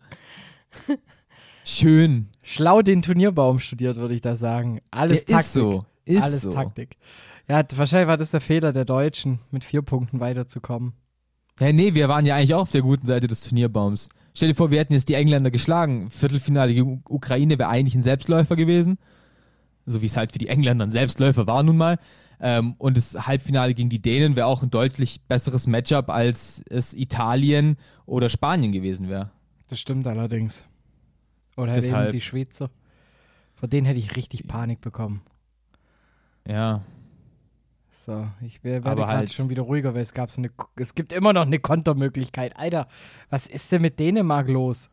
Schön. 1.64 2.28
Schlau 2.44 2.82
den 2.84 3.02
Turnierbaum 3.02 3.60
studiert, 3.60 3.98
würde 3.98 4.14
ich 4.14 4.22
da 4.22 4.36
sagen. 4.36 4.82
Alles 4.92 5.26
Ja, 5.28 5.38
Taktik. 5.38 5.40
ist 5.48 5.54
so. 5.54 5.86
Ist 6.06 6.22
Alles 6.22 6.42
so. 6.42 6.52
Taktik. 6.54 6.98
Ja, 7.48 7.64
wahrscheinlich 7.76 8.08
war 8.08 8.18
das 8.18 8.32
der 8.32 8.42
Fehler 8.42 8.74
der 8.74 8.86
Deutschen, 8.86 9.40
mit 9.52 9.64
vier 9.64 9.82
Punkten 9.82 10.20
weiterzukommen. 10.20 10.94
Ja, 11.60 11.72
nee, 11.72 11.94
wir 11.94 12.10
waren 12.10 12.26
ja 12.26 12.36
eigentlich 12.36 12.54
auch 12.54 12.62
auf 12.62 12.72
der 12.72 12.82
guten 12.82 13.06
Seite 13.06 13.28
des 13.28 13.42
Turnierbaums. 13.42 14.10
Stell 14.34 14.50
dir 14.50 14.56
vor, 14.56 14.72
wir 14.72 14.80
hätten 14.80 14.94
jetzt 14.94 15.08
die 15.08 15.14
Engländer 15.14 15.52
geschlagen. 15.52 16.10
Viertelfinale 16.10 16.74
gegen 16.74 17.04
Ukraine 17.08 17.58
wäre 17.58 17.70
eigentlich 17.70 17.96
ein 17.96 18.02
Selbstläufer 18.02 18.56
gewesen. 18.56 18.98
So 19.86 20.02
wie 20.02 20.08
es 20.08 20.18
halt 20.18 20.34
für 20.34 20.40
die 20.40 20.50
Engländer 20.50 20.86
ein 20.86 20.92
Selbstläufer 20.92 21.48
war 21.48 21.64
nun 21.64 21.78
mal. 21.78 22.00
Ähm, 22.42 22.76
und 22.78 22.98
das 22.98 23.28
Halbfinale 23.28 23.74
gegen 23.74 23.90
die 23.90 24.02
Dänen 24.02 24.36
wäre 24.36 24.48
auch 24.48 24.62
ein 24.62 24.70
deutlich 24.70 25.22
besseres 25.22 25.68
Matchup, 25.68 26.10
als 26.10 26.62
es 26.70 26.94
Italien 26.94 27.78
oder 28.06 28.28
Spanien 28.28 28.74
gewesen 28.74 29.08
wäre. 29.08 29.32
Das 29.70 29.80
stimmt 29.80 30.06
allerdings. 30.08 30.66
Oder 31.56 31.68
halt 31.68 31.78
Deshalb- 31.78 32.08
eben 32.08 32.12
die 32.12 32.22
Schweizer. 32.22 32.70
Vor 33.54 33.70
denen 33.70 33.86
hätte 33.86 34.00
ich 34.00 34.18
richtig 34.18 34.48
Panik 34.48 34.82
bekommen. 34.82 35.22
Ja. 36.46 36.84
So, 38.06 38.28
ich 38.42 38.64
wär- 38.64 38.84
werde 38.84 38.98
gerade 39.02 39.08
halt- 39.08 39.34
schon 39.34 39.50
wieder 39.50 39.64
ruhiger, 39.64 39.96
weil 39.96 40.04
es 40.04 40.14
gab 40.14 40.30
so 40.30 40.40
eine, 40.40 40.52
es 40.76 40.94
gibt 40.94 41.12
immer 41.12 41.34
noch 41.34 41.42
eine 41.42 41.58
Kontermöglichkeit. 41.58 42.56
Alter, 42.56 42.88
was 43.32 43.48
ist 43.48 43.72
denn 43.72 43.82
mit 43.82 44.00
Dänemark 44.00 44.48
los? 44.48 44.92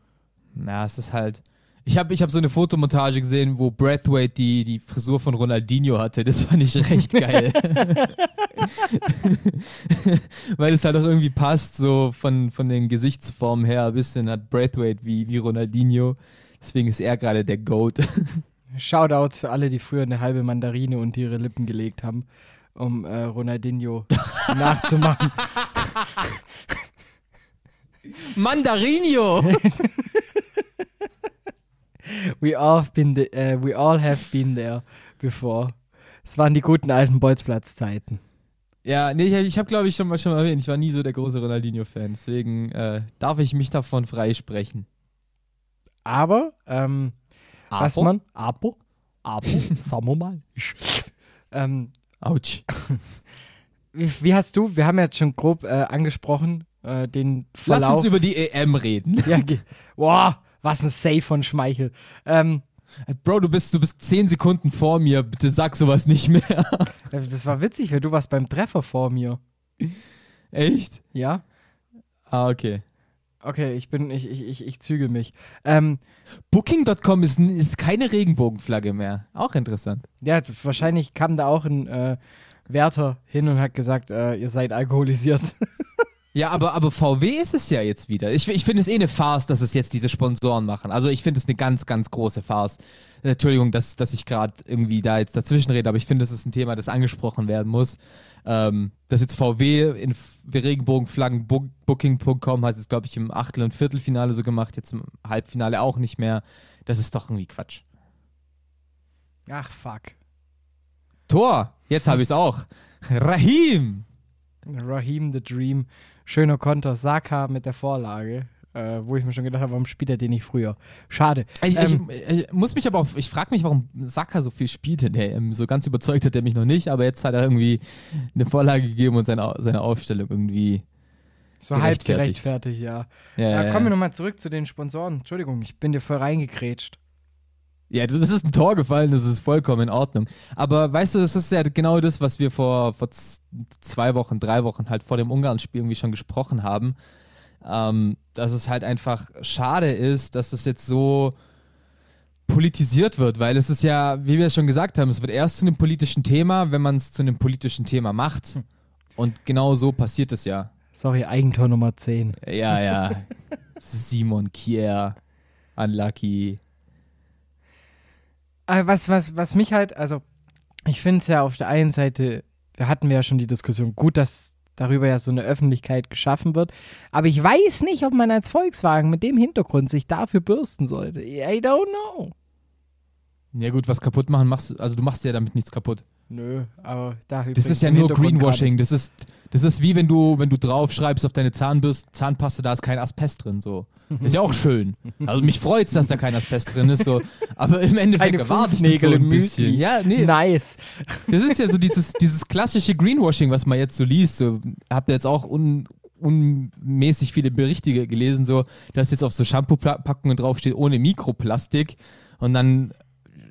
Na, 0.54 0.86
es 0.86 0.96
ist 0.96 1.12
halt. 1.12 1.42
Ich 1.84 1.98
habe 1.98 2.14
ich 2.14 2.22
hab 2.22 2.30
so 2.30 2.38
eine 2.38 2.48
Fotomontage 2.48 3.20
gesehen, 3.20 3.58
wo 3.58 3.70
Brathwaite 3.70 4.32
die, 4.34 4.64
die 4.64 4.78
Frisur 4.78 5.20
von 5.20 5.34
Ronaldinho 5.34 5.98
hatte. 5.98 6.24
Das 6.24 6.42
fand 6.44 6.62
ich 6.62 6.74
recht 6.90 7.12
geil. 7.20 7.52
Weil 10.56 10.72
es 10.74 10.84
halt 10.84 10.96
auch 10.96 11.02
irgendwie 11.02 11.30
passt, 11.30 11.76
so 11.76 12.12
von, 12.12 12.50
von 12.50 12.68
den 12.68 12.88
Gesichtsformen 12.88 13.64
her. 13.64 13.86
Ein 13.86 13.94
bisschen 13.94 14.30
hat 14.30 14.48
Brathwaite 14.48 15.00
wie, 15.04 15.28
wie 15.28 15.38
Ronaldinho. 15.38 16.16
Deswegen 16.60 16.88
ist 16.88 17.00
er 17.00 17.16
gerade 17.16 17.44
der 17.44 17.58
Goat. 17.58 17.98
Shoutouts 18.78 19.40
für 19.40 19.50
alle, 19.50 19.68
die 19.68 19.80
früher 19.80 20.02
eine 20.02 20.20
halbe 20.20 20.42
Mandarine 20.42 20.98
unter 20.98 21.20
ihre 21.20 21.36
Lippen 21.36 21.66
gelegt 21.66 22.02
haben, 22.04 22.24
um 22.74 23.04
äh, 23.04 23.24
Ronaldinho 23.24 24.06
nachzumachen. 24.48 25.30
Mandarinho! 28.36 29.42
we 32.40 32.56
all 32.56 32.78
have 32.80 32.92
been, 32.92 33.14
the, 33.14 33.30
uh, 33.32 33.56
we 33.58 33.74
all 33.74 33.98
have 33.98 34.30
been 34.30 34.54
there 34.54 34.82
before. 35.18 35.68
Es 36.24 36.38
waren 36.38 36.54
die 36.54 36.60
guten 36.60 36.90
alten 36.90 37.20
Bolzplatz-Zeiten. 37.20 38.20
Ja, 38.84 39.14
nee, 39.14 39.24
ich, 39.24 39.32
ich 39.34 39.58
habe, 39.58 39.68
glaube 39.68 39.88
ich, 39.88 39.96
schon 39.96 40.08
mal, 40.08 40.18
schon 40.18 40.32
mal 40.32 40.38
erwähnt, 40.38 40.60
ich 40.60 40.68
war 40.68 40.76
nie 40.76 40.90
so 40.90 41.02
der 41.02 41.12
große 41.12 41.40
Ronaldinho-Fan. 41.40 42.12
Deswegen 42.14 42.72
äh, 42.72 43.02
darf 43.18 43.38
ich 43.38 43.54
mich 43.54 43.70
davon 43.70 44.06
freisprechen. 44.06 44.86
Aber, 46.04 46.52
ähm, 46.66 47.12
was 47.70 47.96
Aber? 47.96 48.04
man, 48.04 48.20
aber, 48.34 48.74
aber, 49.22 49.46
sagen 49.82 50.06
wir 50.06 50.16
mal, 50.16 50.42
ähm, 51.52 51.92
Autsch. 52.22 52.64
wie, 53.92 54.10
wie 54.20 54.34
hast 54.34 54.56
du, 54.56 54.74
wir 54.76 54.86
haben 54.86 54.98
jetzt 54.98 55.18
schon 55.18 55.36
grob 55.36 55.64
äh, 55.64 55.68
angesprochen, 55.68 56.64
äh, 56.82 57.08
den 57.08 57.46
Lass 57.66 57.80
Verlauf. 57.80 57.96
uns 57.98 58.06
über 58.06 58.20
die 58.20 58.36
EM 58.36 58.74
reden. 58.74 59.22
ja, 59.26 59.40
boah, 59.96 60.42
was 60.62 60.82
ein 60.82 60.90
Save 60.90 61.22
von 61.22 61.42
Schmeichel. 61.42 61.92
Ähm, 62.24 62.62
Bro, 63.24 63.40
du 63.40 63.48
bist, 63.48 63.72
du 63.72 63.80
bist 63.80 64.02
zehn 64.02 64.28
Sekunden 64.28 64.70
vor 64.70 64.98
mir. 64.98 65.22
Bitte 65.22 65.50
sag 65.50 65.76
sowas 65.76 66.06
nicht 66.06 66.28
mehr. 66.28 66.42
äh, 67.10 67.20
das 67.20 67.46
war 67.46 67.60
witzig, 67.60 67.92
weil 67.92 68.00
du 68.00 68.12
warst 68.12 68.30
beim 68.30 68.48
Treffer 68.48 68.82
vor 68.82 69.10
mir. 69.10 69.38
Echt? 70.50 71.02
Ja? 71.12 71.42
Ah, 72.24 72.48
okay. 72.48 72.82
Okay, 73.42 73.74
ich 73.74 73.88
bin, 73.88 74.10
ich, 74.10 74.30
ich, 74.30 74.42
ich, 74.42 74.66
ich 74.66 74.80
zügel 74.80 75.08
mich. 75.08 75.32
Ähm, 75.64 75.98
Booking.com 76.50 77.22
ist, 77.24 77.40
ist 77.40 77.76
keine 77.76 78.12
Regenbogenflagge 78.12 78.92
mehr. 78.92 79.26
Auch 79.34 79.54
interessant. 79.54 80.06
ja, 80.20 80.40
wahrscheinlich 80.62 81.12
kam 81.12 81.36
da 81.36 81.46
auch 81.46 81.64
ein 81.64 81.88
äh, 81.88 82.16
Wärter 82.68 83.18
hin 83.24 83.48
und 83.48 83.58
hat 83.58 83.74
gesagt, 83.74 84.10
äh, 84.10 84.36
ihr 84.36 84.48
seid 84.48 84.72
alkoholisiert. 84.72 85.42
Ja, 86.34 86.48
aber, 86.50 86.72
aber 86.72 86.90
VW 86.90 87.28
ist 87.28 87.52
es 87.52 87.68
ja 87.68 87.82
jetzt 87.82 88.08
wieder. 88.08 88.32
Ich, 88.32 88.48
ich 88.48 88.64
finde 88.64 88.80
es 88.80 88.88
eh 88.88 88.94
eine 88.94 89.08
Farce, 89.08 89.46
dass 89.46 89.60
es 89.60 89.74
jetzt 89.74 89.92
diese 89.92 90.08
Sponsoren 90.08 90.64
machen. 90.64 90.90
Also 90.90 91.10
ich 91.10 91.22
finde 91.22 91.36
es 91.36 91.46
eine 91.46 91.56
ganz, 91.56 91.84
ganz 91.84 92.10
große 92.10 92.40
Farce. 92.40 92.78
Äh, 93.22 93.32
Entschuldigung, 93.32 93.70
dass, 93.70 93.96
dass 93.96 94.14
ich 94.14 94.24
gerade 94.24 94.54
irgendwie 94.66 95.02
da 95.02 95.18
jetzt 95.18 95.36
dazwischen 95.36 95.72
rede, 95.72 95.90
aber 95.90 95.98
ich 95.98 96.06
finde, 96.06 96.22
das 96.22 96.30
ist 96.30 96.46
ein 96.46 96.52
Thema, 96.52 96.74
das 96.74 96.88
angesprochen 96.88 97.48
werden 97.48 97.68
muss. 97.68 97.98
Ähm, 98.44 98.92
dass 99.08 99.20
jetzt 99.20 99.36
VW 99.36 99.90
in 100.02 100.10
F- 100.10 100.38
Regenbogenflaggen 100.52 101.46
Book- 101.46 101.70
Booking.com 101.86 102.64
hat 102.64 102.76
es, 102.76 102.88
glaube 102.88 103.06
ich, 103.06 103.16
im 103.16 103.30
Achtel- 103.30 103.62
und 103.62 103.72
Viertelfinale 103.74 104.32
so 104.32 104.42
gemacht, 104.42 104.76
jetzt 104.76 104.92
im 104.92 105.04
Halbfinale 105.26 105.80
auch 105.80 105.96
nicht 105.96 106.18
mehr. 106.18 106.42
Das 106.84 106.98
ist 106.98 107.14
doch 107.14 107.26
irgendwie 107.30 107.46
Quatsch. 107.46 107.82
Ach, 109.48 109.70
fuck. 109.70 110.02
Tor, 111.28 111.72
jetzt 111.88 112.08
habe 112.08 112.22
ich 112.22 112.26
es 112.28 112.32
auch. 112.32 112.64
Rahim! 113.10 114.04
Raheem 114.66 115.32
the 115.32 115.42
Dream. 115.42 115.86
Schöner 116.24 116.58
Konter. 116.58 116.94
Saka 116.94 117.48
mit 117.48 117.66
der 117.66 117.72
Vorlage. 117.72 118.46
Äh, 118.74 119.00
wo 119.04 119.16
ich 119.16 119.24
mir 119.24 119.32
schon 119.32 119.44
gedacht 119.44 119.60
habe, 119.60 119.72
warum 119.72 119.84
spielt 119.84 120.08
er 120.08 120.16
den 120.16 120.30
nicht 120.30 120.44
früher? 120.44 120.76
Schade. 121.10 121.44
Ich, 121.62 121.76
Ähm, 121.76 122.08
ich, 122.10 122.38
ich 122.38 122.52
muss 122.52 122.74
mich 122.74 122.86
aber 122.86 123.00
auf, 123.00 123.18
ich 123.18 123.28
frage 123.28 123.48
mich, 123.50 123.64
warum 123.64 123.90
Saka 123.94 124.40
so 124.40 124.50
viel 124.50 124.66
spielt 124.66 125.02
in 125.02 125.12
der 125.12 125.34
EM. 125.34 125.52
So 125.52 125.66
ganz 125.66 125.86
überzeugt 125.86 126.24
hat 126.24 126.34
er 126.34 126.40
mich 126.42 126.54
noch 126.54 126.64
nicht, 126.64 126.88
aber 126.88 127.04
jetzt 127.04 127.22
hat 127.24 127.34
er 127.34 127.42
irgendwie 127.42 127.80
eine 128.34 128.46
Vorlage 128.46 128.88
gegeben 128.88 129.16
und 129.16 129.24
seine, 129.24 129.54
seine 129.58 129.82
Aufstellung 129.82 130.28
irgendwie. 130.30 130.84
so 131.60 131.80
halb 131.82 132.02
gerechtfertigt. 132.02 132.80
ja. 132.80 133.06
Ja, 133.36 133.50
Ja, 133.50 133.64
ja, 133.64 133.72
kommen 133.72 133.86
wir 133.86 133.90
nochmal 133.90 134.12
zurück 134.14 134.40
zu 134.40 134.48
den 134.48 134.64
Sponsoren. 134.64 135.18
Entschuldigung, 135.18 135.60
ich 135.60 135.76
bin 135.78 135.92
dir 135.92 136.00
voll 136.00 136.16
reingekrätscht. 136.16 136.98
ja, 137.90 138.06
das 138.06 138.30
ist 138.30 138.46
ein 138.46 138.52
Tor 138.52 138.74
gefallen, 138.74 139.10
das 139.10 139.24
ist 139.26 139.40
vollkommen 139.40 139.82
in 139.82 139.90
Ordnung. 139.90 140.26
Aber 140.56 140.90
weißt 140.90 141.14
du, 141.14 141.18
das 141.18 141.36
ist 141.36 141.52
ja 141.52 141.62
genau 141.62 142.00
das, 142.00 142.22
was 142.22 142.38
wir 142.38 142.50
vor, 142.50 142.94
vor 142.94 143.10
zwei 143.82 144.14
Wochen, 144.14 144.40
drei 144.40 144.64
Wochen 144.64 144.88
halt 144.88 145.02
vor 145.02 145.18
dem 145.18 145.30
Ungarn-Spiel 145.30 145.82
irgendwie 145.82 145.94
schon 145.96 146.10
gesprochen 146.10 146.62
haben. 146.62 146.94
Ähm, 147.66 148.16
dass 148.34 148.52
es 148.52 148.68
halt 148.68 148.84
einfach 148.84 149.30
schade 149.42 149.92
ist, 149.92 150.34
dass 150.34 150.52
es 150.52 150.64
jetzt 150.64 150.86
so 150.86 151.32
politisiert 152.46 153.18
wird, 153.18 153.38
weil 153.38 153.56
es 153.56 153.70
ist 153.70 153.82
ja, 153.82 154.18
wie 154.26 154.38
wir 154.38 154.50
schon 154.50 154.66
gesagt 154.66 154.98
haben, 154.98 155.08
es 155.08 155.20
wird 155.20 155.30
erst 155.30 155.58
zu 155.58 155.66
einem 155.66 155.76
politischen 155.76 156.22
Thema, 156.22 156.70
wenn 156.70 156.82
man 156.82 156.96
es 156.96 157.12
zu 157.12 157.22
einem 157.22 157.36
politischen 157.36 157.84
Thema 157.84 158.12
macht. 158.12 158.58
Und 159.16 159.44
genau 159.44 159.74
so 159.74 159.92
passiert 159.92 160.32
es 160.32 160.44
ja. 160.44 160.70
Sorry, 160.92 161.24
Eigentor 161.24 161.68
Nummer 161.68 161.96
10. 161.96 162.34
Ja, 162.46 162.80
ja. 162.80 163.22
Simon 163.78 164.52
Kier, 164.52 165.14
unlucky. 165.76 166.60
Was, 168.66 169.08
was, 169.08 169.36
was 169.36 169.54
mich 169.54 169.72
halt, 169.72 169.96
also 169.96 170.22
ich 170.86 171.00
finde 171.00 171.18
es 171.18 171.26
ja 171.26 171.42
auf 171.42 171.56
der 171.56 171.68
einen 171.68 171.92
Seite, 171.92 172.44
wir 172.76 172.88
hatten 172.88 173.10
ja 173.10 173.22
schon 173.22 173.38
die 173.38 173.46
Diskussion, 173.46 173.94
gut, 173.94 174.16
dass 174.16 174.51
darüber 174.76 175.06
ja 175.06 175.18
so 175.18 175.30
eine 175.30 175.42
Öffentlichkeit 175.42 176.10
geschaffen 176.10 176.54
wird, 176.54 176.72
aber 177.10 177.26
ich 177.26 177.42
weiß 177.42 177.82
nicht, 177.82 178.04
ob 178.04 178.12
man 178.12 178.30
als 178.30 178.50
Volkswagen 178.50 179.10
mit 179.10 179.22
dem 179.22 179.36
Hintergrund 179.36 179.90
sich 179.90 180.06
dafür 180.06 180.40
bürsten 180.40 180.86
sollte. 180.86 181.22
I 181.22 181.60
don't 181.60 181.88
know. 181.88 182.32
Ja 183.54 183.70
gut, 183.70 183.86
was 183.88 184.00
kaputt 184.00 184.30
machen 184.30 184.48
machst 184.48 184.70
du, 184.70 184.76
also 184.76 184.94
du 184.94 185.02
machst 185.02 185.24
ja 185.24 185.32
damit 185.32 185.54
nichts 185.54 185.70
kaputt. 185.70 186.04
Nö, 186.28 186.62
aber 186.82 187.16
da 187.28 187.44
Das 187.44 187.66
ist 187.66 187.82
ja 187.82 187.90
nur 187.90 188.08
Greenwashing. 188.08 188.78
Das 188.78 188.90
ist, 188.90 189.12
das 189.50 189.62
ist 189.64 189.82
wie 189.82 189.94
wenn 189.94 190.08
du, 190.08 190.38
wenn 190.38 190.48
du 190.48 190.56
draufschreibst 190.58 191.26
auf 191.26 191.34
deine 191.34 191.52
Zahnbürste, 191.52 192.10
Zahnpaste, 192.12 192.62
da 192.62 192.72
ist 192.72 192.80
kein 192.80 192.98
Asbest 192.98 193.44
drin. 193.44 193.60
So. 193.60 193.86
Ist 194.22 194.34
ja 194.34 194.42
auch 194.42 194.52
schön. 194.52 194.94
Also 195.24 195.42
mich 195.42 195.58
freut's, 195.58 195.92
dass 195.92 196.06
da 196.06 196.18
kein 196.18 196.34
Asbest 196.34 196.74
drin 196.74 196.90
ist. 196.90 197.04
So. 197.04 197.22
Aber 197.56 197.80
im 197.80 197.96
Endeffekt 197.98 198.34
ich 198.34 198.46
das 198.46 198.70
Fußnägel 198.72 199.10
so 199.10 199.16
ein 199.16 199.28
bisschen. 199.30 199.74
Ja, 199.74 200.02
nee. 200.04 200.24
Nice. 200.26 200.76
Das 201.28 201.42
ist 201.42 201.58
ja 201.58 201.66
so 201.66 201.78
dieses, 201.78 202.12
dieses 202.20 202.46
klassische 202.46 202.94
Greenwashing, 202.94 203.50
was 203.50 203.64
man 203.64 203.78
jetzt 203.78 203.96
so 203.96 204.04
liest. 204.04 204.36
So, 204.36 204.60
habt 204.90 205.08
ihr 205.08 205.14
jetzt 205.14 205.26
auch 205.26 205.44
un, 205.48 205.86
unmäßig 206.20 207.32
viele 207.32 207.50
Berichte 207.50 207.92
ge- 207.92 208.06
gelesen, 208.06 208.44
so, 208.44 208.64
dass 208.92 209.10
jetzt 209.10 209.22
auf 209.24 209.32
so 209.32 209.44
Shampoo-Packungen 209.44 210.36
draufsteht, 210.36 210.74
ohne 210.74 210.98
Mikroplastik. 210.98 211.96
Und 212.38 212.54
dann 212.54 212.92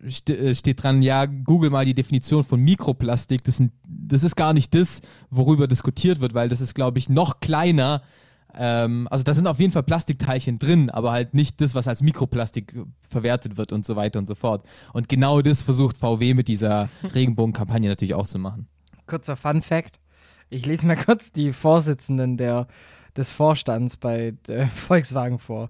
steht 0.07 0.83
dran, 0.83 1.01
ja, 1.01 1.25
google 1.25 1.69
mal 1.69 1.85
die 1.85 1.93
Definition 1.93 2.43
von 2.43 2.59
Mikroplastik. 2.59 3.43
Das, 3.43 3.57
sind, 3.57 3.71
das 3.87 4.23
ist 4.23 4.35
gar 4.35 4.53
nicht 4.53 4.73
das, 4.73 5.01
worüber 5.29 5.67
diskutiert 5.67 6.19
wird, 6.21 6.33
weil 6.33 6.49
das 6.49 6.61
ist, 6.61 6.73
glaube 6.73 6.99
ich, 6.99 7.09
noch 7.09 7.39
kleiner. 7.39 8.01
Ähm, 8.53 9.07
also 9.09 9.23
da 9.23 9.33
sind 9.33 9.47
auf 9.47 9.59
jeden 9.59 9.71
Fall 9.71 9.83
Plastikteilchen 9.83 10.59
drin, 10.59 10.89
aber 10.89 11.11
halt 11.11 11.33
nicht 11.33 11.61
das, 11.61 11.75
was 11.75 11.87
als 11.87 12.01
Mikroplastik 12.01 12.75
äh, 12.75 12.83
verwertet 13.07 13.57
wird 13.57 13.71
und 13.71 13.85
so 13.85 13.95
weiter 13.95 14.19
und 14.19 14.27
so 14.27 14.35
fort. 14.35 14.65
Und 14.93 15.07
genau 15.07 15.41
das 15.41 15.63
versucht 15.63 15.97
VW 15.97 16.33
mit 16.33 16.47
dieser 16.47 16.89
Regenbogenkampagne 17.15 17.87
natürlich 17.87 18.13
auch 18.13 18.27
zu 18.27 18.39
machen. 18.39 18.67
Kurzer 19.07 19.35
Fun 19.35 19.61
Fact. 19.61 19.99
Ich 20.49 20.65
lese 20.65 20.85
mal 20.85 20.97
kurz 21.05 21.31
die 21.31 21.53
Vorsitzenden 21.53 22.37
der, 22.37 22.67
des 23.15 23.31
Vorstands 23.31 23.97
bei 23.97 24.33
äh, 24.47 24.65
Volkswagen 24.75 25.39
vor. 25.39 25.69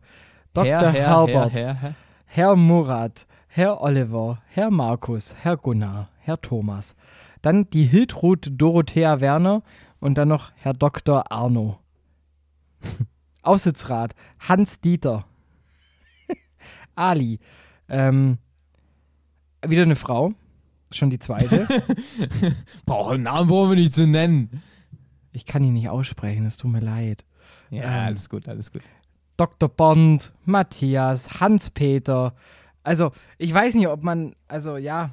Dr. 0.53 0.91
Herbert, 0.91 1.53
Herr, 1.53 1.73
Herr. 1.75 1.95
Herr 2.25 2.55
Murat, 2.55 3.25
Herr 3.53 3.81
Oliver, 3.81 4.41
Herr 4.47 4.71
Markus, 4.71 5.35
Herr 5.41 5.57
Gunnar, 5.57 6.07
Herr 6.19 6.39
Thomas. 6.39 6.95
Dann 7.41 7.69
die 7.71 7.83
Hildrud 7.83 8.49
Dorothea 8.53 9.19
Werner 9.19 9.61
und 9.99 10.17
dann 10.17 10.29
noch 10.29 10.53
Herr 10.55 10.73
Dr. 10.73 11.29
Arno. 11.33 11.77
Aufsichtsrat 13.41 14.15
Hans 14.39 14.79
Dieter. 14.79 15.25
Ali. 16.95 17.39
Ähm, 17.89 18.37
wieder 19.67 19.81
eine 19.81 19.97
Frau. 19.97 20.31
Schon 20.93 21.09
die 21.09 21.19
zweite. 21.19 21.67
Einen 22.87 23.23
Namen 23.23 23.49
brauchen 23.49 23.71
wir 23.71 23.75
nicht 23.75 23.91
zu 23.93 24.07
nennen. 24.07 24.63
Ich 25.33 25.45
kann 25.45 25.61
ihn 25.63 25.73
nicht 25.73 25.89
aussprechen, 25.89 26.45
es 26.45 26.55
tut 26.55 26.71
mir 26.71 26.79
leid. 26.79 27.25
Ja, 27.69 27.83
Ähm. 27.83 28.07
alles 28.07 28.29
gut, 28.29 28.47
alles 28.47 28.71
gut. 28.71 28.81
Dr. 29.35 29.67
Bond, 29.67 30.31
Matthias, 30.45 31.41
Hans-Peter. 31.41 32.33
Also, 32.83 33.11
ich 33.37 33.53
weiß 33.53 33.75
nicht, 33.75 33.87
ob 33.87 34.03
man, 34.03 34.35
also 34.47 34.77
ja, 34.77 35.11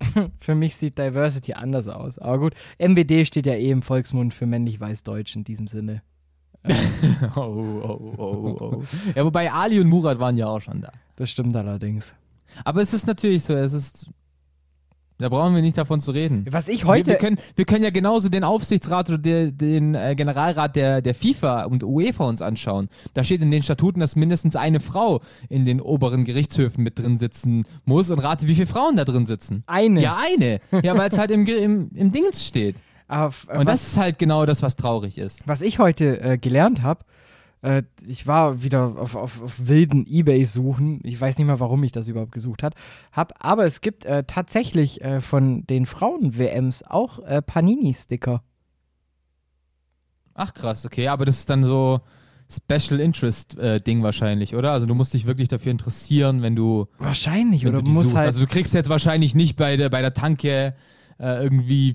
für 0.38 0.54
mich 0.54 0.76
sieht 0.76 0.98
Diversity 0.98 1.54
anders 1.54 1.88
aus. 1.88 2.18
Aber 2.18 2.38
gut, 2.38 2.54
MWD 2.78 3.26
steht 3.26 3.46
ja 3.46 3.54
eh 3.54 3.70
im 3.70 3.82
Volksmund 3.82 4.34
für 4.34 4.46
männlich-weiß-deutsch 4.46 5.36
in 5.36 5.44
diesem 5.44 5.66
Sinne. 5.66 6.02
Oh, 7.34 7.40
oh, 7.40 8.14
oh, 8.18 8.56
oh. 8.60 8.84
Ja, 9.14 9.24
wobei 9.24 9.50
Ali 9.50 9.80
und 9.80 9.88
Murat 9.88 10.18
waren 10.18 10.36
ja 10.36 10.46
auch 10.46 10.60
schon 10.60 10.80
da. 10.80 10.92
Das 11.16 11.30
stimmt 11.30 11.56
allerdings. 11.56 12.14
Aber 12.64 12.80
es 12.80 12.92
ist 12.94 13.06
natürlich 13.06 13.42
so, 13.42 13.54
es 13.54 13.72
ist. 13.72 14.06
Da 15.22 15.28
brauchen 15.30 15.54
wir 15.54 15.62
nicht 15.62 15.78
davon 15.78 16.00
zu 16.00 16.10
reden. 16.10 16.44
Was 16.50 16.68
ich 16.68 16.82
wir, 16.82 16.88
heute. 16.88 17.06
wir, 17.12 17.16
können, 17.16 17.38
wir 17.56 17.64
können 17.64 17.84
ja 17.84 17.90
genauso 17.90 18.28
den 18.28 18.44
Aufsichtsrat 18.44 19.08
oder 19.08 19.18
der, 19.18 19.50
den 19.52 19.94
äh, 19.94 20.14
Generalrat 20.14 20.76
der, 20.76 21.00
der 21.00 21.14
FIFA 21.14 21.64
und 21.64 21.84
UEFA 21.84 22.24
uns 22.24 22.42
anschauen. 22.42 22.88
Da 23.14 23.24
steht 23.24 23.40
in 23.42 23.50
den 23.50 23.62
Statuten, 23.62 24.00
dass 24.00 24.16
mindestens 24.16 24.56
eine 24.56 24.80
Frau 24.80 25.20
in 25.48 25.64
den 25.64 25.80
oberen 25.80 26.24
Gerichtshöfen 26.24 26.84
mit 26.84 26.98
drin 26.98 27.16
sitzen 27.16 27.64
muss. 27.84 28.10
Und 28.10 28.18
rate, 28.18 28.46
wie 28.48 28.54
viele 28.54 28.66
Frauen 28.66 28.96
da 28.96 29.04
drin 29.04 29.24
sitzen. 29.24 29.62
eine. 29.66 30.00
Ja, 30.02 30.18
eine. 30.34 30.60
Ja, 30.82 30.96
weil 30.98 31.08
es 31.08 31.18
halt 31.18 31.30
im, 31.30 31.46
im, 31.46 31.90
im 31.94 32.12
Dings 32.12 32.46
steht. 32.46 32.76
Aber, 33.08 33.28
f- 33.28 33.46
Und 33.50 33.66
was, 33.66 33.80
das 33.80 33.86
ist 33.88 33.96
halt 33.98 34.18
genau 34.18 34.46
das, 34.46 34.62
was 34.62 34.76
traurig 34.76 35.18
ist. 35.18 35.42
was 35.46 35.62
ich 35.62 35.78
heute 35.78 36.20
äh, 36.20 36.38
gelernt 36.38 36.82
habe, 36.82 37.04
äh, 37.62 37.82
ich 38.06 38.26
war 38.26 38.62
wieder 38.62 38.98
auf, 38.98 39.14
auf, 39.16 39.40
auf 39.40 39.66
wilden 39.66 40.06
Ebay-Suchen. 40.06 41.00
Ich 41.04 41.20
weiß 41.20 41.38
nicht 41.38 41.46
mal, 41.46 41.60
warum 41.60 41.82
ich 41.84 41.92
das 41.92 42.08
überhaupt 42.08 42.32
gesucht 42.32 42.62
hat, 42.62 42.74
hab. 43.12 43.32
Aber 43.38 43.64
es 43.64 43.80
gibt 43.80 44.04
äh, 44.04 44.24
tatsächlich 44.24 45.00
äh, 45.02 45.20
von 45.20 45.66
den 45.66 45.86
Frauen-WMs 45.86 46.82
auch 46.82 47.20
äh, 47.20 47.40
Panini-Sticker. 47.40 48.42
Ach 50.34 50.52
krass, 50.54 50.84
okay, 50.84 51.08
aber 51.08 51.24
das 51.24 51.38
ist 51.38 51.50
dann 51.50 51.64
so 51.64 52.00
Special 52.50 53.00
Interest 53.00 53.58
äh, 53.58 53.80
Ding 53.80 54.02
wahrscheinlich, 54.02 54.54
oder? 54.54 54.72
Also 54.72 54.86
du 54.86 54.94
musst 54.94 55.14
dich 55.14 55.26
wirklich 55.26 55.48
dafür 55.48 55.72
interessieren, 55.72 56.42
wenn 56.42 56.56
du, 56.56 56.86
Wahrscheinlich, 56.98 57.64
wenn 57.64 57.70
oder 57.70 57.78
du 57.78 57.84
die 57.84 57.92
muss 57.92 58.04
suchst. 58.04 58.16
halt. 58.16 58.26
Also 58.26 58.40
du 58.40 58.46
kriegst 58.46 58.74
jetzt 58.74 58.88
wahrscheinlich 58.88 59.34
nicht 59.34 59.56
bei 59.56 59.76
der, 59.76 59.88
bei 59.88 60.00
der 60.02 60.12
Tanke 60.12 60.74
äh, 61.18 61.42
irgendwie 61.42 61.94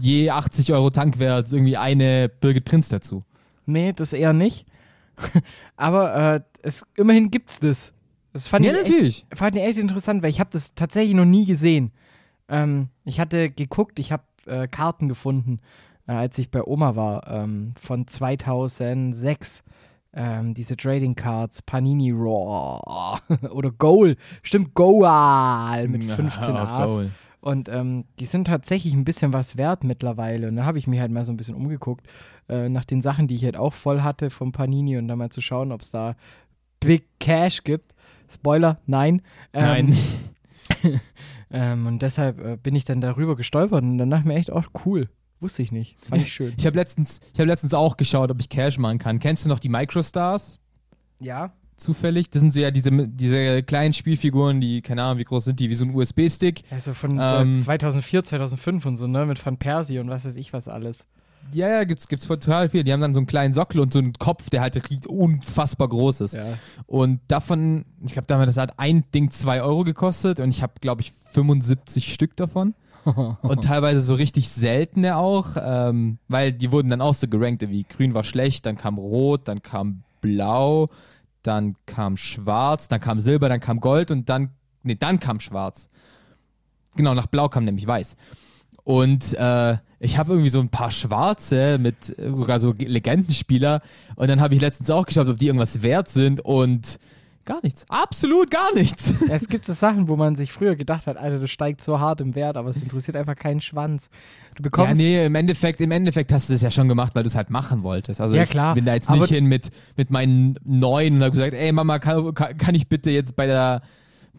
je 0.00 0.30
80 0.30 0.72
Euro 0.72 0.90
Tankwert 0.90 1.52
irgendwie 1.52 1.76
eine 1.76 2.28
Birgit 2.28 2.64
Prinz 2.64 2.88
dazu. 2.88 3.20
nee, 3.66 3.92
das 3.92 4.12
eher 4.12 4.32
nicht. 4.32 4.66
Aber 5.76 6.34
äh, 6.36 6.40
es, 6.62 6.84
immerhin 6.96 7.30
gibt's 7.30 7.60
das. 7.60 7.92
Das 8.32 8.48
fand 8.48 8.64
Ja, 8.64 8.72
ich 8.72 8.78
echt, 8.80 8.88
natürlich. 8.90 9.26
fand 9.34 9.56
ich 9.56 9.62
echt 9.62 9.78
interessant, 9.78 10.22
weil 10.22 10.30
ich 10.30 10.40
habe 10.40 10.50
das 10.52 10.74
tatsächlich 10.74 11.14
noch 11.14 11.24
nie 11.24 11.46
gesehen. 11.46 11.92
Ähm, 12.48 12.88
ich 13.04 13.18
hatte 13.18 13.50
geguckt, 13.50 13.98
ich 13.98 14.12
habe 14.12 14.24
äh, 14.46 14.68
Karten 14.68 15.08
gefunden, 15.08 15.60
äh, 16.06 16.12
als 16.12 16.38
ich 16.38 16.50
bei 16.50 16.62
Oma 16.62 16.96
war, 16.96 17.26
ähm, 17.28 17.72
von 17.80 18.06
2006. 18.06 19.64
Ähm, 20.18 20.54
diese 20.54 20.78
Trading 20.78 21.14
Cards, 21.14 21.60
Panini 21.60 22.10
Raw 22.10 23.18
oder 23.50 23.70
Goal, 23.70 24.16
stimmt, 24.42 24.72
Goal 24.72 25.88
mit 25.88 26.04
15 26.04 26.54
Ja, 26.54 26.64
A's. 26.64 26.94
Goal. 26.94 27.10
Und 27.46 27.68
ähm, 27.68 28.06
die 28.18 28.24
sind 28.24 28.48
tatsächlich 28.48 28.92
ein 28.92 29.04
bisschen 29.04 29.32
was 29.32 29.56
wert 29.56 29.84
mittlerweile. 29.84 30.48
Und 30.48 30.56
da 30.56 30.64
habe 30.64 30.78
ich 30.78 30.88
mich 30.88 30.98
halt 30.98 31.12
mal 31.12 31.24
so 31.24 31.32
ein 31.32 31.36
bisschen 31.36 31.54
umgeguckt 31.54 32.04
äh, 32.48 32.68
nach 32.68 32.84
den 32.84 33.02
Sachen, 33.02 33.28
die 33.28 33.36
ich 33.36 33.44
halt 33.44 33.56
auch 33.56 33.72
voll 33.72 34.02
hatte 34.02 34.30
vom 34.30 34.50
Panini 34.50 34.98
und 34.98 35.06
da 35.06 35.14
mal 35.14 35.30
zu 35.30 35.40
schauen, 35.40 35.70
ob 35.70 35.82
es 35.82 35.92
da 35.92 36.16
Big 36.80 37.04
Cash 37.20 37.62
gibt. 37.62 37.94
Spoiler, 38.28 38.80
nein. 38.86 39.22
Ähm, 39.52 39.94
Nein. 40.82 41.00
ähm, 41.52 41.86
und 41.86 42.02
deshalb 42.02 42.44
äh, 42.44 42.56
bin 42.56 42.74
ich 42.74 42.84
dann 42.84 43.00
darüber 43.00 43.36
gestolpert 43.36 43.84
und 43.84 43.96
dann 43.98 44.10
dachte 44.10 44.22
ich 44.22 44.26
mir 44.26 44.34
echt, 44.34 44.50
oh 44.50 44.64
cool. 44.84 45.08
Wusste 45.38 45.62
ich 45.62 45.70
nicht. 45.70 45.96
Fand 46.02 46.22
ich 46.22 46.32
schön. 46.32 46.52
Ich 46.56 46.66
habe 46.66 46.76
letztens, 46.76 47.20
ich 47.32 47.38
hab 47.38 47.46
letztens 47.46 47.74
auch 47.74 47.96
geschaut, 47.96 48.32
ob 48.32 48.40
ich 48.40 48.48
Cash 48.48 48.76
machen 48.78 48.98
kann. 48.98 49.20
Kennst 49.20 49.44
du 49.44 49.48
noch 49.48 49.60
die 49.60 49.68
Microstars? 49.68 50.60
Ja. 51.20 51.52
Zufällig? 51.76 52.30
Das 52.30 52.40
sind 52.40 52.52
so 52.52 52.60
ja 52.60 52.70
diese, 52.70 52.90
diese 52.90 53.62
kleinen 53.62 53.92
Spielfiguren, 53.92 54.60
die, 54.60 54.80
keine 54.80 55.02
Ahnung, 55.02 55.18
wie 55.18 55.24
groß 55.24 55.44
sind 55.44 55.60
die, 55.60 55.68
wie 55.68 55.74
so 55.74 55.84
ein 55.84 55.94
USB-Stick. 55.94 56.62
Also 56.70 56.94
von 56.94 57.18
Ähm, 57.20 57.56
äh, 57.56 57.58
2004, 57.58 58.24
2005 58.24 58.86
und 58.86 58.96
so, 58.96 59.06
ne? 59.06 59.26
Mit 59.26 59.44
Van 59.44 59.58
Persie 59.58 59.98
und 59.98 60.08
was 60.08 60.24
weiß 60.24 60.36
ich 60.36 60.52
was 60.52 60.68
alles. 60.68 61.06
Ja, 61.52 61.68
ja, 61.68 61.84
gibt's, 61.84 62.08
gibt's 62.08 62.26
total 62.26 62.68
viel. 62.68 62.82
Die 62.82 62.92
haben 62.92 63.00
dann 63.00 63.14
so 63.14 63.20
einen 63.20 63.26
kleinen 63.26 63.52
Sockel 63.52 63.80
und 63.80 63.92
so 63.92 63.98
einen 63.98 64.14
Kopf, 64.14 64.50
der 64.50 64.62
halt 64.62 65.06
unfassbar 65.06 65.88
groß 65.88 66.22
ist. 66.22 66.34
Ja. 66.34 66.44
Und 66.86 67.20
davon, 67.28 67.84
ich 68.04 68.12
glaube, 68.12 68.26
damals 68.26 68.54
das 68.54 68.62
hat 68.62 68.78
ein 68.78 69.04
Ding 69.14 69.30
2 69.30 69.62
Euro 69.62 69.84
gekostet 69.84 70.40
und 70.40 70.48
ich 70.48 70.62
habe, 70.62 70.74
glaube 70.80 71.02
ich, 71.02 71.12
75 71.12 72.12
Stück 72.12 72.36
davon. 72.36 72.74
und 73.42 73.62
teilweise 73.62 74.00
so 74.00 74.14
richtig 74.14 74.48
seltene 74.48 75.16
auch, 75.16 75.50
ähm, 75.60 76.18
weil 76.26 76.52
die 76.52 76.72
wurden 76.72 76.90
dann 76.90 77.00
auch 77.00 77.14
so 77.14 77.28
gerankt, 77.28 77.62
wie 77.68 77.84
grün 77.84 78.14
war 78.14 78.24
schlecht, 78.24 78.66
dann 78.66 78.74
kam 78.74 78.98
rot, 78.98 79.42
dann 79.46 79.62
kam 79.62 80.02
blau, 80.20 80.86
dann 81.46 81.76
kam 81.86 82.16
schwarz, 82.16 82.88
dann 82.88 83.00
kam 83.00 83.20
silber, 83.20 83.48
dann 83.48 83.60
kam 83.60 83.80
gold 83.80 84.10
und 84.10 84.28
dann, 84.28 84.50
nee, 84.82 84.94
dann 84.94 85.20
kam 85.20 85.40
schwarz. 85.40 85.88
Genau, 86.96 87.14
nach 87.14 87.26
blau 87.26 87.48
kam 87.48 87.64
nämlich 87.64 87.86
weiß. 87.86 88.16
Und 88.84 89.34
äh, 89.34 89.76
ich 89.98 90.18
habe 90.18 90.32
irgendwie 90.32 90.48
so 90.50 90.60
ein 90.60 90.68
paar 90.68 90.90
Schwarze 90.90 91.78
mit 91.78 92.14
sogar 92.32 92.60
so 92.60 92.72
Legendenspieler. 92.72 93.82
Und 94.14 94.28
dann 94.28 94.40
habe 94.40 94.54
ich 94.54 94.60
letztens 94.60 94.90
auch 94.90 95.06
geschaut, 95.06 95.28
ob 95.28 95.38
die 95.38 95.46
irgendwas 95.46 95.82
wert 95.82 96.08
sind. 96.08 96.40
Und 96.40 96.98
gar 97.46 97.60
nichts. 97.62 97.86
Absolut 97.88 98.50
gar 98.50 98.74
nichts. 98.74 99.14
Es 99.30 99.48
gibt 99.48 99.64
so 99.66 99.72
Sachen, 99.72 100.08
wo 100.08 100.16
man 100.16 100.36
sich 100.36 100.52
früher 100.52 100.76
gedacht 100.76 101.06
hat, 101.06 101.16
Alter, 101.16 101.38
das 101.38 101.50
steigt 101.50 101.82
so 101.82 101.98
hart 102.00 102.20
im 102.20 102.34
Wert, 102.34 102.56
aber 102.56 102.68
es 102.70 102.82
interessiert 102.82 103.16
einfach 103.16 103.36
keinen 103.36 103.60
Schwanz. 103.60 104.08
Du 104.54 104.62
Ja, 104.62 104.62
bekommst. 104.64 104.96
nee, 105.00 105.24
im 105.26 105.34
Endeffekt, 105.34 105.80
im 105.80 105.90
Endeffekt 105.90 106.32
hast 106.32 106.48
du 106.48 106.52
das 106.54 106.62
ja 106.62 106.70
schon 106.70 106.88
gemacht, 106.88 107.14
weil 107.14 107.22
du 107.22 107.28
es 107.28 107.34
halt 107.36 107.50
machen 107.50 107.82
wolltest. 107.82 108.20
Also 108.20 108.34
Ja, 108.34 108.42
ich 108.42 108.50
klar. 108.50 108.74
bin 108.74 108.84
da 108.84 108.94
jetzt 108.94 109.08
Aber- 109.08 109.20
nicht 109.20 109.30
hin 109.30 109.46
mit, 109.46 109.70
mit 109.96 110.10
meinen 110.10 110.54
neuen 110.64 111.14
und 111.16 111.20
habe 111.22 111.32
gesagt, 111.32 111.54
ey 111.54 111.72
Mama, 111.72 111.98
kann, 111.98 112.34
kann 112.34 112.74
ich 112.74 112.88
bitte 112.88 113.10
jetzt 113.10 113.36
bei 113.36 113.46
der 113.46 113.82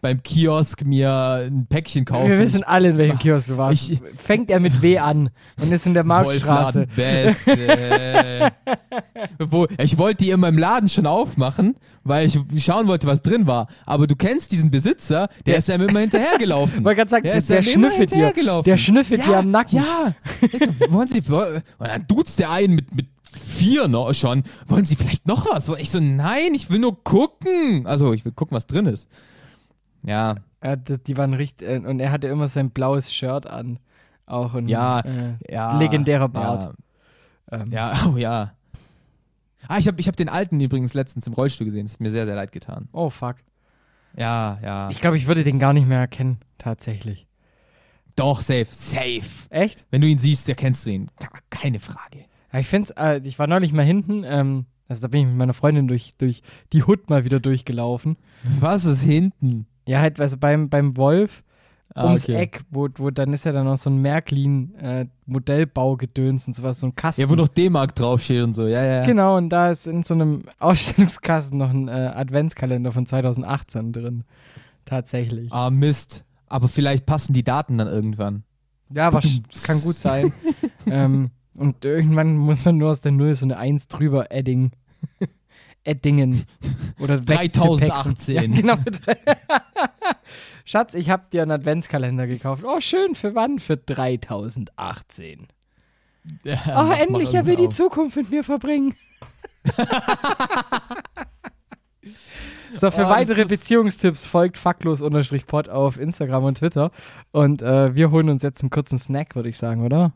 beim 0.00 0.22
Kiosk 0.22 0.84
mir 0.84 1.42
ein 1.46 1.66
Päckchen 1.68 2.04
kaufen? 2.04 2.30
Wir 2.30 2.38
wissen 2.38 2.62
alle, 2.64 2.90
in 2.90 2.98
welchem 2.98 3.18
Kiosk 3.18 3.48
du 3.48 3.56
warst. 3.56 3.90
Ich- 3.90 4.00
Fängt 4.16 4.50
er 4.50 4.60
mit 4.60 4.80
W 4.82 4.98
an 4.98 5.30
und 5.60 5.72
ist 5.72 5.86
in 5.86 5.94
der 5.94 6.04
Marktstraße. 6.04 6.86
Beste. 6.94 8.52
Wo, 9.38 9.66
ich 9.78 9.98
wollte 9.98 10.24
die 10.24 10.30
in 10.30 10.40
meinem 10.40 10.58
Laden 10.58 10.88
schon 10.88 11.06
aufmachen, 11.06 11.76
weil 12.04 12.26
ich 12.26 12.38
schauen 12.64 12.86
wollte, 12.86 13.06
was 13.06 13.22
drin 13.22 13.46
war. 13.46 13.68
Aber 13.86 14.06
du 14.06 14.16
kennst 14.16 14.52
diesen 14.52 14.70
Besitzer, 14.70 15.28
der 15.46 15.52
Der- 15.52 15.56
ist 15.58 15.68
ja 15.68 15.74
immer 15.76 16.00
hinterhergelaufen. 16.00 16.78
Ich 16.78 16.84
wollte 16.84 16.96
gerade 16.98 17.10
sagen, 17.10 17.22
Der 17.24 17.32
der, 17.32 17.38
ist 17.38 17.50
der 17.50 17.62
schnüffelt 17.62 18.10
dir. 18.10 18.14
hinterhergelaufen. 18.16 18.70
Der 18.70 18.76
schnüffelt 18.78 19.20
ja, 19.20 19.26
dir 19.26 19.36
am 19.38 19.50
Nacken. 19.50 19.78
Ja. 19.78 20.14
So, 20.58 20.92
wollen 20.92 21.08
Sie, 21.08 21.20
und 21.30 21.62
dann 21.88 22.04
duzt 22.08 22.38
der 22.38 22.50
einen 22.50 22.74
mit, 22.74 22.94
mit 22.94 23.06
vier 23.30 23.88
noch 23.88 24.12
schon. 24.14 24.42
Wollen 24.66 24.84
Sie 24.84 24.96
vielleicht 24.96 25.26
noch 25.26 25.46
was? 25.52 25.68
Ich 25.78 25.90
so, 25.90 26.00
nein, 26.00 26.54
ich 26.54 26.70
will 26.70 26.78
nur 26.78 27.02
gucken. 27.04 27.86
Also, 27.86 28.12
ich 28.12 28.24
will 28.24 28.32
gucken, 28.32 28.54
was 28.56 28.66
drin 28.66 28.86
ist. 28.86 29.08
Ja, 30.08 30.36
Äh, 30.60 30.76
die, 30.76 30.98
die 31.02 31.16
waren 31.16 31.34
richtig. 31.34 31.68
Äh, 31.68 31.78
und 31.78 32.00
er 32.00 32.10
hatte 32.10 32.26
immer 32.28 32.48
sein 32.48 32.70
blaues 32.70 33.12
Shirt 33.12 33.46
an. 33.46 33.78
Auch 34.26 34.54
ein 34.54 34.68
Ja, 34.68 35.00
äh, 35.00 35.34
ja. 35.48 35.78
legendärer 35.78 36.28
Bart. 36.28 36.64
Ja, 37.50 37.58
Ähm, 37.60 37.64
ja 37.70 37.94
oh 38.12 38.16
ja. 38.16 38.52
Ah, 39.68 39.78
ich 39.78 39.86
habe 39.86 40.00
ich 40.00 40.08
hab 40.08 40.16
den 40.16 40.28
alten 40.28 40.60
übrigens 40.60 40.94
letztens 40.94 41.26
im 41.26 41.32
Rollstuhl 41.34 41.64
gesehen. 41.66 41.84
Das 41.84 41.92
ist 41.92 42.00
mir 42.00 42.10
sehr, 42.10 42.26
sehr 42.26 42.36
leid 42.36 42.52
getan. 42.52 42.88
Oh, 42.92 43.10
fuck. 43.10 43.36
Ja, 44.16 44.58
ja. 44.62 44.90
Ich 44.90 45.00
glaube, 45.00 45.16
ich 45.16 45.26
würde 45.26 45.44
den 45.44 45.58
gar 45.58 45.72
nicht 45.72 45.86
mehr 45.86 45.98
erkennen, 46.00 46.38
tatsächlich. 46.58 47.26
Doch, 48.16 48.40
safe. 48.40 48.66
Safe. 48.70 49.20
Echt? 49.50 49.84
Wenn 49.90 50.00
du 50.00 50.06
ihn 50.08 50.18
siehst, 50.18 50.48
erkennst 50.48 50.86
du 50.86 50.90
ihn. 50.90 51.08
Ke- 51.20 51.28
Keine 51.50 51.78
Frage. 51.78 52.24
Ja, 52.52 52.58
ich 52.58 52.66
finde 52.66 52.94
äh, 52.96 53.18
ich 53.22 53.38
war 53.38 53.46
neulich 53.46 53.72
mal 53.72 53.84
hinten, 53.84 54.24
ähm, 54.24 54.66
also 54.88 55.02
da 55.02 55.08
bin 55.08 55.20
ich 55.20 55.26
mit 55.26 55.36
meiner 55.36 55.54
Freundin 55.54 55.86
durch, 55.86 56.14
durch 56.18 56.42
die 56.72 56.82
Hood 56.82 57.10
mal 57.10 57.24
wieder 57.24 57.38
durchgelaufen. 57.40 58.16
Was 58.58 58.86
ist 58.86 59.02
hinten? 59.02 59.66
Ja, 59.88 60.00
halt, 60.00 60.20
also 60.20 60.36
beim, 60.36 60.68
beim 60.68 60.96
Wolf 60.96 61.42
Ah, 61.94 62.04
ums 62.04 62.24
okay. 62.24 62.34
Eck, 62.34 62.60
wo, 62.70 62.88
wo 62.98 63.10
dann 63.10 63.32
ist 63.32 63.44
ja 63.44 63.52
dann 63.52 63.64
noch 63.64 63.78
so 63.78 63.90
ein 63.90 64.00
Märklin-Modellbaugedöns 64.02 66.46
und 66.46 66.52
sowas, 66.52 66.80
so 66.80 66.86
ein 66.86 66.94
Kasten. 66.94 67.22
Ja, 67.22 67.30
wo 67.30 67.34
noch 67.34 67.48
D-Mark 67.48 67.94
draufsteht 67.94 68.42
und 68.42 68.52
so. 68.52 68.66
Ja, 68.66 68.84
ja. 68.84 69.04
Genau, 69.04 69.34
und 69.36 69.48
da 69.48 69.70
ist 69.70 69.88
in 69.88 70.02
so 70.02 70.12
einem 70.14 70.42
Ausstellungskasten 70.58 71.58
noch 71.58 71.70
ein 71.70 71.88
äh, 71.88 72.12
Adventskalender 72.14 72.92
von 72.92 73.06
2018 73.06 73.92
drin. 73.92 74.24
Tatsächlich. 74.84 75.50
Ah, 75.52 75.70
Mist. 75.70 76.24
Aber 76.46 76.68
vielleicht 76.68 77.06
passen 77.06 77.32
die 77.32 77.42
Daten 77.42 77.78
dann 77.78 77.88
irgendwann. 77.88 78.44
Ja, 78.94 79.08
aber 79.08 79.20
kann 79.64 79.80
gut 79.80 79.96
sein. 79.96 80.32
ähm, 80.86 81.30
und 81.54 81.84
irgendwann 81.84 82.36
muss 82.36 82.64
man 82.64 82.78
nur 82.78 82.90
aus 82.90 83.00
der 83.00 83.10
Null 83.12 83.34
so 83.34 83.46
eine 83.46 83.56
1 83.56 83.88
drüber 83.88 84.26
adding. 84.30 84.70
Addingen. 85.86 86.44
Oder 86.98 87.20
wegtipexen. 87.28 87.88
3018. 87.88 88.34
Ja, 88.34 88.42
genau. 88.42 88.74
Schatz, 90.64 90.94
ich 90.94 91.08
habe 91.10 91.24
dir 91.32 91.42
einen 91.42 91.52
Adventskalender 91.52 92.26
gekauft. 92.26 92.62
Oh, 92.64 92.80
schön. 92.80 93.14
Für 93.14 93.34
wann? 93.34 93.58
Für 93.58 93.76
3018. 93.76 95.48
Ja, 96.44 96.58
Oh, 96.76 96.92
endlich, 96.92 97.32
er 97.34 97.46
will 97.46 97.56
die. 97.56 97.68
Zukunft 97.70 98.16
mit 98.16 98.30
mir 98.30 98.44
verbringen. 98.44 98.94
so, 102.74 102.90
für 102.90 103.06
Oh, 103.06 103.08
weitere 103.08 103.44
Beziehungstipps 103.44 104.26
folgt 104.26 104.58
faktlos-pod 104.58 105.68
auf 105.68 105.98
Instagram 105.98 106.44
und 106.44 106.58
Twitter. 106.58 106.90
Und 107.32 107.62
äh, 107.62 107.94
wir 107.94 108.10
holen 108.10 108.28
uns 108.28 108.42
jetzt 108.42 108.62
einen 108.62 108.70
kurzen 108.70 108.98
Snack, 108.98 109.34
würde 109.36 109.48
ich 109.48 109.56
sagen, 109.58 109.84
oder? 109.84 110.12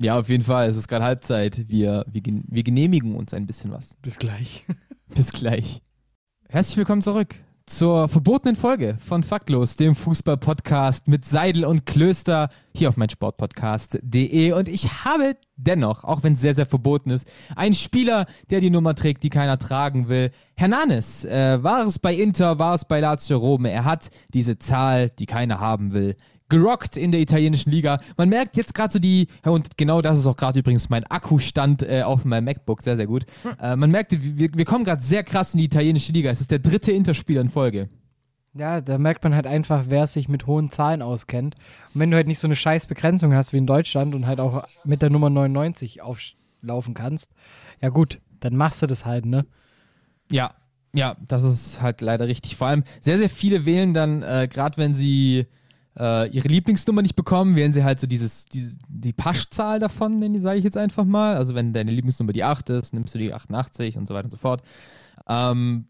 Ja, 0.00 0.16
auf 0.16 0.28
jeden 0.28 0.44
Fall. 0.44 0.68
Es 0.68 0.76
ist 0.76 0.86
gerade 0.86 1.04
Halbzeit. 1.04 1.68
Wir, 1.68 2.04
wir, 2.08 2.22
wir 2.24 2.62
genehmigen 2.62 3.16
uns 3.16 3.34
ein 3.34 3.46
bisschen 3.46 3.72
was. 3.72 3.96
Bis 4.00 4.16
gleich. 4.16 4.64
Bis 5.14 5.32
gleich. 5.32 5.82
Herzlich 6.48 6.76
willkommen 6.76 7.02
zurück 7.02 7.34
zur 7.66 8.08
verbotenen 8.08 8.54
Folge 8.54 8.96
von 9.04 9.24
Faktlos, 9.24 9.74
dem 9.74 9.96
Fußball-Podcast 9.96 11.08
mit 11.08 11.24
Seidel 11.24 11.64
und 11.64 11.84
Klöster 11.84 12.48
hier 12.74 12.88
auf 12.88 12.96
meinsportpodcast.de. 12.96 14.52
Und 14.52 14.68
ich 14.68 15.04
habe 15.04 15.36
dennoch, 15.56 16.04
auch 16.04 16.22
wenn 16.22 16.34
es 16.34 16.40
sehr, 16.40 16.54
sehr 16.54 16.66
verboten 16.66 17.10
ist, 17.10 17.26
einen 17.56 17.74
Spieler, 17.74 18.26
der 18.50 18.60
die 18.60 18.70
Nummer 18.70 18.94
trägt, 18.94 19.24
die 19.24 19.30
keiner 19.30 19.58
tragen 19.58 20.08
will. 20.08 20.30
Hernanes, 20.54 21.24
äh, 21.24 21.62
war 21.62 21.84
es 21.84 21.98
bei 21.98 22.14
Inter, 22.14 22.60
war 22.60 22.74
es 22.74 22.84
bei 22.84 23.00
Lazio 23.00 23.36
Rom. 23.36 23.64
Er 23.64 23.84
hat 23.84 24.10
diese 24.32 24.60
Zahl, 24.60 25.10
die 25.10 25.26
keiner 25.26 25.58
haben 25.58 25.92
will, 25.92 26.14
gerockt 26.48 26.96
in 26.96 27.12
der 27.12 27.20
italienischen 27.20 27.70
Liga. 27.70 28.00
Man 28.16 28.28
merkt 28.28 28.56
jetzt 28.56 28.74
gerade 28.74 28.92
so 28.92 28.98
die, 28.98 29.28
und 29.44 29.76
genau 29.76 30.00
das 30.00 30.18
ist 30.18 30.26
auch 30.26 30.36
gerade 30.36 30.58
übrigens 30.58 30.88
mein 30.88 31.04
Akkustand 31.04 31.82
äh, 31.82 32.02
auf 32.02 32.24
meinem 32.24 32.44
MacBook, 32.44 32.82
sehr, 32.82 32.96
sehr 32.96 33.06
gut. 33.06 33.26
Äh, 33.60 33.76
man 33.76 33.90
merkt, 33.90 34.12
wir, 34.12 34.50
wir 34.52 34.64
kommen 34.64 34.84
gerade 34.84 35.02
sehr 35.02 35.24
krass 35.24 35.54
in 35.54 35.58
die 35.58 35.64
italienische 35.64 36.12
Liga. 36.12 36.30
Es 36.30 36.40
ist 36.40 36.50
der 36.50 36.58
dritte 36.58 36.92
Interspieler 36.92 37.40
in 37.40 37.48
Folge. 37.48 37.88
Ja, 38.54 38.80
da 38.80 38.98
merkt 38.98 39.24
man 39.24 39.34
halt 39.34 39.46
einfach, 39.46 39.84
wer 39.88 40.06
sich 40.06 40.28
mit 40.28 40.46
hohen 40.46 40.70
Zahlen 40.70 41.02
auskennt. 41.02 41.54
Und 41.94 42.00
wenn 42.00 42.10
du 42.10 42.16
halt 42.16 42.26
nicht 42.26 42.38
so 42.38 42.48
eine 42.48 42.56
scheiß 42.56 42.86
Begrenzung 42.86 43.34
hast 43.34 43.52
wie 43.52 43.58
in 43.58 43.66
Deutschland 43.66 44.14
und 44.14 44.26
halt 44.26 44.40
auch 44.40 44.64
mit 44.84 45.02
der 45.02 45.10
Nummer 45.10 45.30
99 45.30 46.02
auflaufen 46.02 46.94
kannst, 46.94 47.32
ja 47.80 47.88
gut, 47.88 48.20
dann 48.40 48.56
machst 48.56 48.82
du 48.82 48.86
das 48.86 49.04
halt, 49.04 49.26
ne? 49.26 49.46
Ja, 50.30 50.54
ja, 50.94 51.16
das 51.26 51.42
ist 51.42 51.82
halt 51.82 52.00
leider 52.00 52.26
richtig. 52.26 52.56
Vor 52.56 52.66
allem 52.66 52.84
sehr, 53.00 53.18
sehr 53.18 53.30
viele 53.30 53.66
wählen 53.66 53.94
dann, 53.94 54.22
äh, 54.22 54.48
gerade 54.50 54.76
wenn 54.78 54.94
sie 54.94 55.46
äh, 55.98 56.28
ihre 56.28 56.48
Lieblingsnummer 56.48 57.02
nicht 57.02 57.16
bekommen, 57.16 57.56
wählen 57.56 57.72
sie 57.72 57.84
halt 57.84 57.98
so 57.98 58.06
dieses, 58.06 58.46
dieses 58.46 58.78
die 58.88 59.12
Paschzahl 59.12 59.80
davon, 59.80 60.40
sage 60.40 60.58
ich 60.58 60.64
jetzt 60.64 60.76
einfach 60.76 61.04
mal. 61.04 61.36
Also 61.36 61.54
wenn 61.54 61.72
deine 61.72 61.90
Lieblingsnummer 61.90 62.32
die 62.32 62.44
8 62.44 62.70
ist, 62.70 62.94
nimmst 62.94 63.14
du 63.14 63.18
die 63.18 63.34
88 63.34 63.96
und 63.96 64.06
so 64.06 64.14
weiter 64.14 64.24
und 64.24 64.30
so 64.30 64.36
fort. 64.36 64.62
Ähm, 65.28 65.86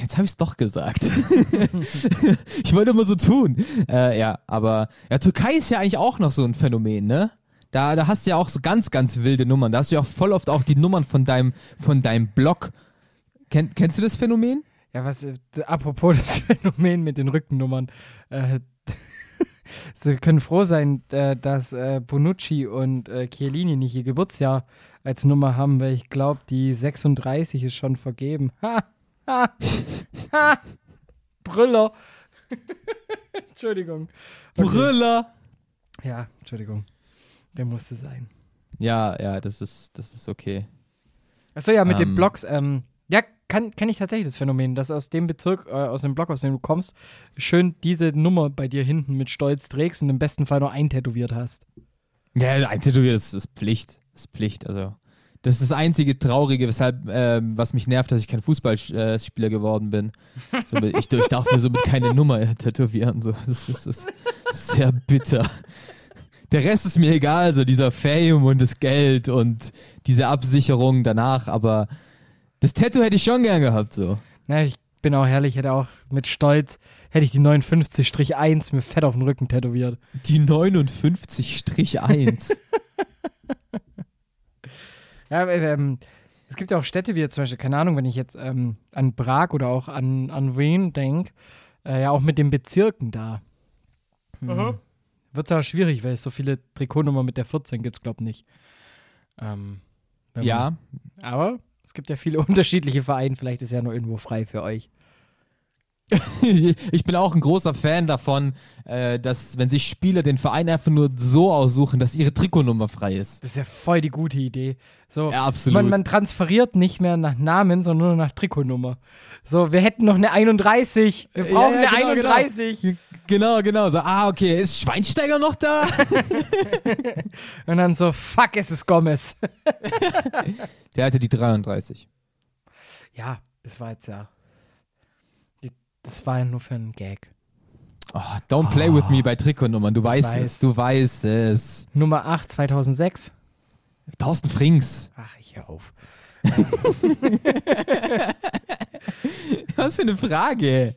jetzt 0.00 0.16
habe 0.16 0.24
ich 0.24 0.32
es 0.32 0.36
doch 0.36 0.56
gesagt. 0.56 1.04
ich 2.64 2.74
wollte 2.74 2.90
immer 2.90 3.04
so 3.04 3.14
tun. 3.14 3.64
Äh, 3.88 4.18
ja, 4.18 4.40
aber 4.46 4.88
ja, 5.10 5.18
Türkei 5.18 5.52
ist 5.54 5.70
ja 5.70 5.78
eigentlich 5.78 5.98
auch 5.98 6.18
noch 6.18 6.32
so 6.32 6.44
ein 6.44 6.54
Phänomen, 6.54 7.06
ne? 7.06 7.30
Da, 7.70 7.96
da 7.96 8.06
hast 8.06 8.26
du 8.26 8.30
ja 8.30 8.36
auch 8.36 8.50
so 8.50 8.60
ganz, 8.60 8.90
ganz 8.90 9.18
wilde 9.18 9.46
Nummern. 9.46 9.72
Da 9.72 9.78
hast 9.78 9.90
du 9.90 9.94
ja 9.94 10.02
auch 10.02 10.06
voll 10.06 10.32
oft 10.32 10.50
auch 10.50 10.62
die 10.62 10.76
Nummern 10.76 11.04
von 11.04 11.24
deinem, 11.24 11.54
von 11.80 12.02
deinem 12.02 12.28
Blog. 12.28 12.70
Ken, 13.48 13.70
kennst 13.74 13.96
du 13.96 14.02
das 14.02 14.16
Phänomen? 14.16 14.62
Ja, 14.92 15.06
was, 15.06 15.24
äh, 15.24 15.34
apropos 15.66 16.16
das 16.18 16.38
Phänomen 16.40 17.02
mit 17.02 17.16
den 17.16 17.28
Rückennummern. 17.28 17.90
Äh, 18.28 18.60
Sie 19.94 20.16
können 20.16 20.40
froh 20.40 20.64
sein, 20.64 21.02
äh, 21.10 21.36
dass 21.36 21.72
äh, 21.72 22.00
Bonucci 22.04 22.66
und 22.66 23.08
äh, 23.08 23.28
Chiellini 23.28 23.76
nicht 23.76 23.94
ihr 23.94 24.02
Geburtsjahr 24.02 24.66
als 25.04 25.24
Nummer 25.24 25.56
haben, 25.56 25.80
weil 25.80 25.92
ich 25.94 26.08
glaube, 26.10 26.40
die 26.48 26.74
36 26.74 27.64
ist 27.64 27.74
schon 27.74 27.96
vergeben. 27.96 28.52
Ha, 28.62 28.84
ha, 29.26 29.52
ha. 30.32 30.58
Brüller. 31.44 31.92
Entschuldigung. 33.48 34.08
Okay. 34.56 34.68
Brüller. 34.68 35.32
Ja, 36.02 36.26
Entschuldigung. 36.40 36.84
Der 37.52 37.64
musste 37.64 37.94
sein. 37.94 38.28
Ja, 38.78 39.20
ja, 39.20 39.40
das 39.40 39.60
ist, 39.60 39.96
das 39.98 40.12
ist 40.14 40.28
okay. 40.28 40.66
Achso, 41.54 41.72
ja, 41.72 41.84
mit 41.84 42.00
Ähm. 42.00 42.06
den 42.06 42.14
Blogs. 42.14 42.44
Ähm, 42.44 42.82
kann, 43.52 43.70
kenne 43.72 43.90
ich 43.90 43.98
tatsächlich 43.98 44.26
das 44.26 44.38
Phänomen, 44.38 44.74
dass 44.74 44.90
aus 44.90 45.10
dem 45.10 45.26
Bezirk, 45.26 45.66
äh, 45.66 45.72
aus 45.72 46.00
dem 46.00 46.14
Block, 46.14 46.30
aus 46.30 46.40
dem 46.40 46.52
du 46.52 46.58
kommst, 46.58 46.94
schön 47.36 47.74
diese 47.84 48.08
Nummer 48.08 48.48
bei 48.48 48.66
dir 48.66 48.82
hinten 48.82 49.14
mit 49.14 49.28
Stolz 49.28 49.68
trägst 49.68 50.02
und 50.02 50.08
im 50.08 50.18
besten 50.18 50.46
Fall 50.46 50.60
nur 50.60 50.70
eintätowiert 50.70 51.34
hast. 51.34 51.66
Ja, 52.34 52.52
ein 52.66 52.80
Tätowier 52.80 53.12
ist, 53.12 53.34
ist 53.34 53.50
Pflicht. 53.54 54.00
Ist 54.14 54.30
Pflicht. 54.32 54.66
Also, 54.66 54.94
das 55.42 55.56
ist 55.56 55.70
das 55.70 55.72
einzige 55.72 56.18
Traurige, 56.18 56.66
weshalb, 56.66 57.06
ähm, 57.10 57.58
was 57.58 57.74
mich 57.74 57.86
nervt, 57.86 58.10
dass 58.10 58.20
ich 58.20 58.28
kein 58.28 58.40
Fußballspieler 58.40 59.50
geworden 59.50 59.90
bin. 59.90 60.12
So, 60.66 60.78
ich, 60.78 61.12
ich 61.12 61.28
darf 61.28 61.44
mir 61.52 61.60
somit 61.60 61.82
keine 61.82 62.14
Nummer 62.14 62.56
tätowieren. 62.56 63.20
So. 63.20 63.32
Das, 63.46 63.68
ist, 63.68 63.86
das 63.86 64.06
ist 64.50 64.68
sehr 64.68 64.92
bitter. 64.92 65.44
Der 66.52 66.64
Rest 66.64 66.86
ist 66.86 66.98
mir 66.98 67.12
egal, 67.12 67.52
so 67.52 67.66
dieser 67.66 67.90
Fame 67.90 68.44
und 68.44 68.62
das 68.62 68.80
Geld 68.80 69.28
und 69.28 69.72
diese 70.06 70.28
Absicherung 70.28 71.04
danach, 71.04 71.48
aber 71.48 71.86
das 72.62 72.72
Tattoo 72.72 73.02
hätte 73.02 73.16
ich 73.16 73.22
schon 73.24 73.42
gern 73.42 73.60
gehabt, 73.60 73.92
so. 73.92 74.18
Ja, 74.48 74.62
ich 74.62 74.76
bin 75.02 75.14
auch 75.14 75.26
herrlich, 75.26 75.56
hätte 75.56 75.72
auch 75.72 75.88
mit 76.10 76.26
Stolz, 76.26 76.78
hätte 77.10 77.24
ich 77.24 77.30
die 77.32 77.40
59-1 77.40 78.74
mir 78.74 78.82
fett 78.82 79.04
auf 79.04 79.14
den 79.14 79.22
Rücken 79.22 79.48
tätowiert. 79.48 79.98
Die 80.24 80.40
59-1. 80.40 82.56
Ja, 85.30 85.44
äh, 85.44 85.72
ähm, 85.72 85.98
es 86.48 86.56
gibt 86.56 86.70
ja 86.70 86.78
auch 86.78 86.84
Städte 86.84 87.14
wie 87.14 87.20
jetzt 87.20 87.34
zum 87.36 87.42
Beispiel, 87.42 87.56
keine 87.56 87.78
Ahnung, 87.78 87.96
wenn 87.96 88.04
ich 88.04 88.16
jetzt 88.16 88.36
ähm, 88.38 88.76
an 88.92 89.14
Prag 89.14 89.52
oder 89.54 89.68
auch 89.68 89.88
an, 89.88 90.30
an 90.30 90.58
Wien 90.58 90.92
denke, 90.92 91.32
äh, 91.86 92.02
ja 92.02 92.10
auch 92.10 92.20
mit 92.20 92.36
den 92.36 92.50
Bezirken 92.50 93.10
da. 93.10 93.40
Hm. 94.40 94.78
Wird 95.32 95.46
es 95.46 95.52
aber 95.52 95.62
schwierig, 95.62 96.04
weil 96.04 96.12
es 96.12 96.22
so 96.22 96.28
viele 96.30 96.58
Trikotnummern 96.74 97.24
mit 97.24 97.38
der 97.38 97.46
14 97.46 97.82
gibt 97.82 97.96
es, 97.96 98.02
glaube 98.02 98.18
ich, 98.20 98.24
nicht. 98.24 98.46
Ähm, 99.40 99.80
wenn 100.34 100.42
man- 100.42 100.46
ja, 100.46 100.76
Aber 101.22 101.58
es 101.84 101.94
gibt 101.94 102.10
ja 102.10 102.16
viele 102.16 102.38
unterschiedliche 102.46 103.02
Vereine, 103.02 103.36
vielleicht 103.36 103.62
ist 103.62 103.72
ja 103.72 103.82
nur 103.82 103.94
irgendwo 103.94 104.16
frei 104.16 104.46
für 104.46 104.62
euch. 104.62 104.90
ich 106.92 107.04
bin 107.04 107.16
auch 107.16 107.34
ein 107.34 107.40
großer 107.40 107.74
Fan 107.74 108.06
davon, 108.06 108.54
äh, 108.84 109.18
dass, 109.18 109.58
wenn 109.58 109.68
sich 109.70 109.86
Spieler 109.86 110.22
den 110.22 110.38
Verein 110.38 110.68
einfach 110.68 110.90
nur 110.90 111.10
so 111.16 111.52
aussuchen, 111.52 112.00
dass 112.00 112.14
ihre 112.14 112.34
Trikotnummer 112.34 112.88
frei 112.88 113.14
ist. 113.14 113.42
Das 113.42 113.50
ist 113.52 113.56
ja 113.56 113.64
voll 113.64 114.00
die 114.00 114.10
gute 114.10 114.38
Idee. 114.38 114.76
So, 115.08 115.30
Ja, 115.30 115.44
absolut. 115.46 115.74
man, 115.74 115.88
man 115.88 116.04
transferiert 116.04 116.76
nicht 116.76 117.00
mehr 117.00 117.16
nach 117.16 117.36
Namen, 117.36 117.82
sondern 117.82 118.08
nur 118.08 118.16
nach 118.16 118.32
Trikotnummer. 118.32 118.98
So, 119.44 119.72
wir 119.72 119.80
hätten 119.80 120.04
noch 120.04 120.14
eine 120.14 120.30
31. 120.32 121.28
Wir 121.34 121.46
Ja, 121.46 121.52
brauchen 121.52 121.82
ja, 121.82 121.90
eine 121.90 122.14
genau, 122.16 122.32
31. 122.32 122.96
Genau, 123.26 123.62
genau. 123.62 123.88
So, 123.88 123.98
ah, 123.98 124.28
okay. 124.28 124.60
Ist 124.60 124.80
Schweinsteiger 124.80 125.38
noch 125.38 125.54
da? 125.54 125.86
Und 127.66 127.76
dann 127.76 127.94
so, 127.94 128.12
fuck, 128.12 128.56
es 128.56 128.70
ist 128.70 128.86
Gomez. 128.86 129.36
Der 130.96 131.06
hatte 131.06 131.18
die 131.18 131.28
33. 131.28 132.08
ja, 133.14 133.38
das 133.62 133.80
war 133.80 133.90
jetzt 133.90 134.06
ja. 134.08 134.28
Das 136.02 136.26
war 136.26 136.38
ja 136.38 136.44
nur 136.44 136.60
für 136.60 136.74
einen 136.74 136.92
Gag. 136.92 137.30
Oh, 138.14 138.20
don't 138.50 138.68
play 138.70 138.92
with 138.92 139.08
me 139.08 139.22
bei 139.22 139.36
Trikotnummern. 139.36 139.94
Du 139.94 140.04
weißt 140.04 140.36
weiß. 140.36 140.42
es. 140.42 140.58
Du 140.58 140.76
weißt 140.76 141.24
es. 141.24 141.86
Nummer 141.94 142.26
8, 142.26 142.50
2006. 142.50 143.32
Thorsten 144.18 144.50
Frings. 144.50 145.10
Ach, 145.16 145.34
ich 145.38 145.56
hör 145.56 145.70
auf. 145.70 145.94
Was 149.76 149.96
für 149.96 150.02
eine 150.02 150.16
Frage. 150.16 150.94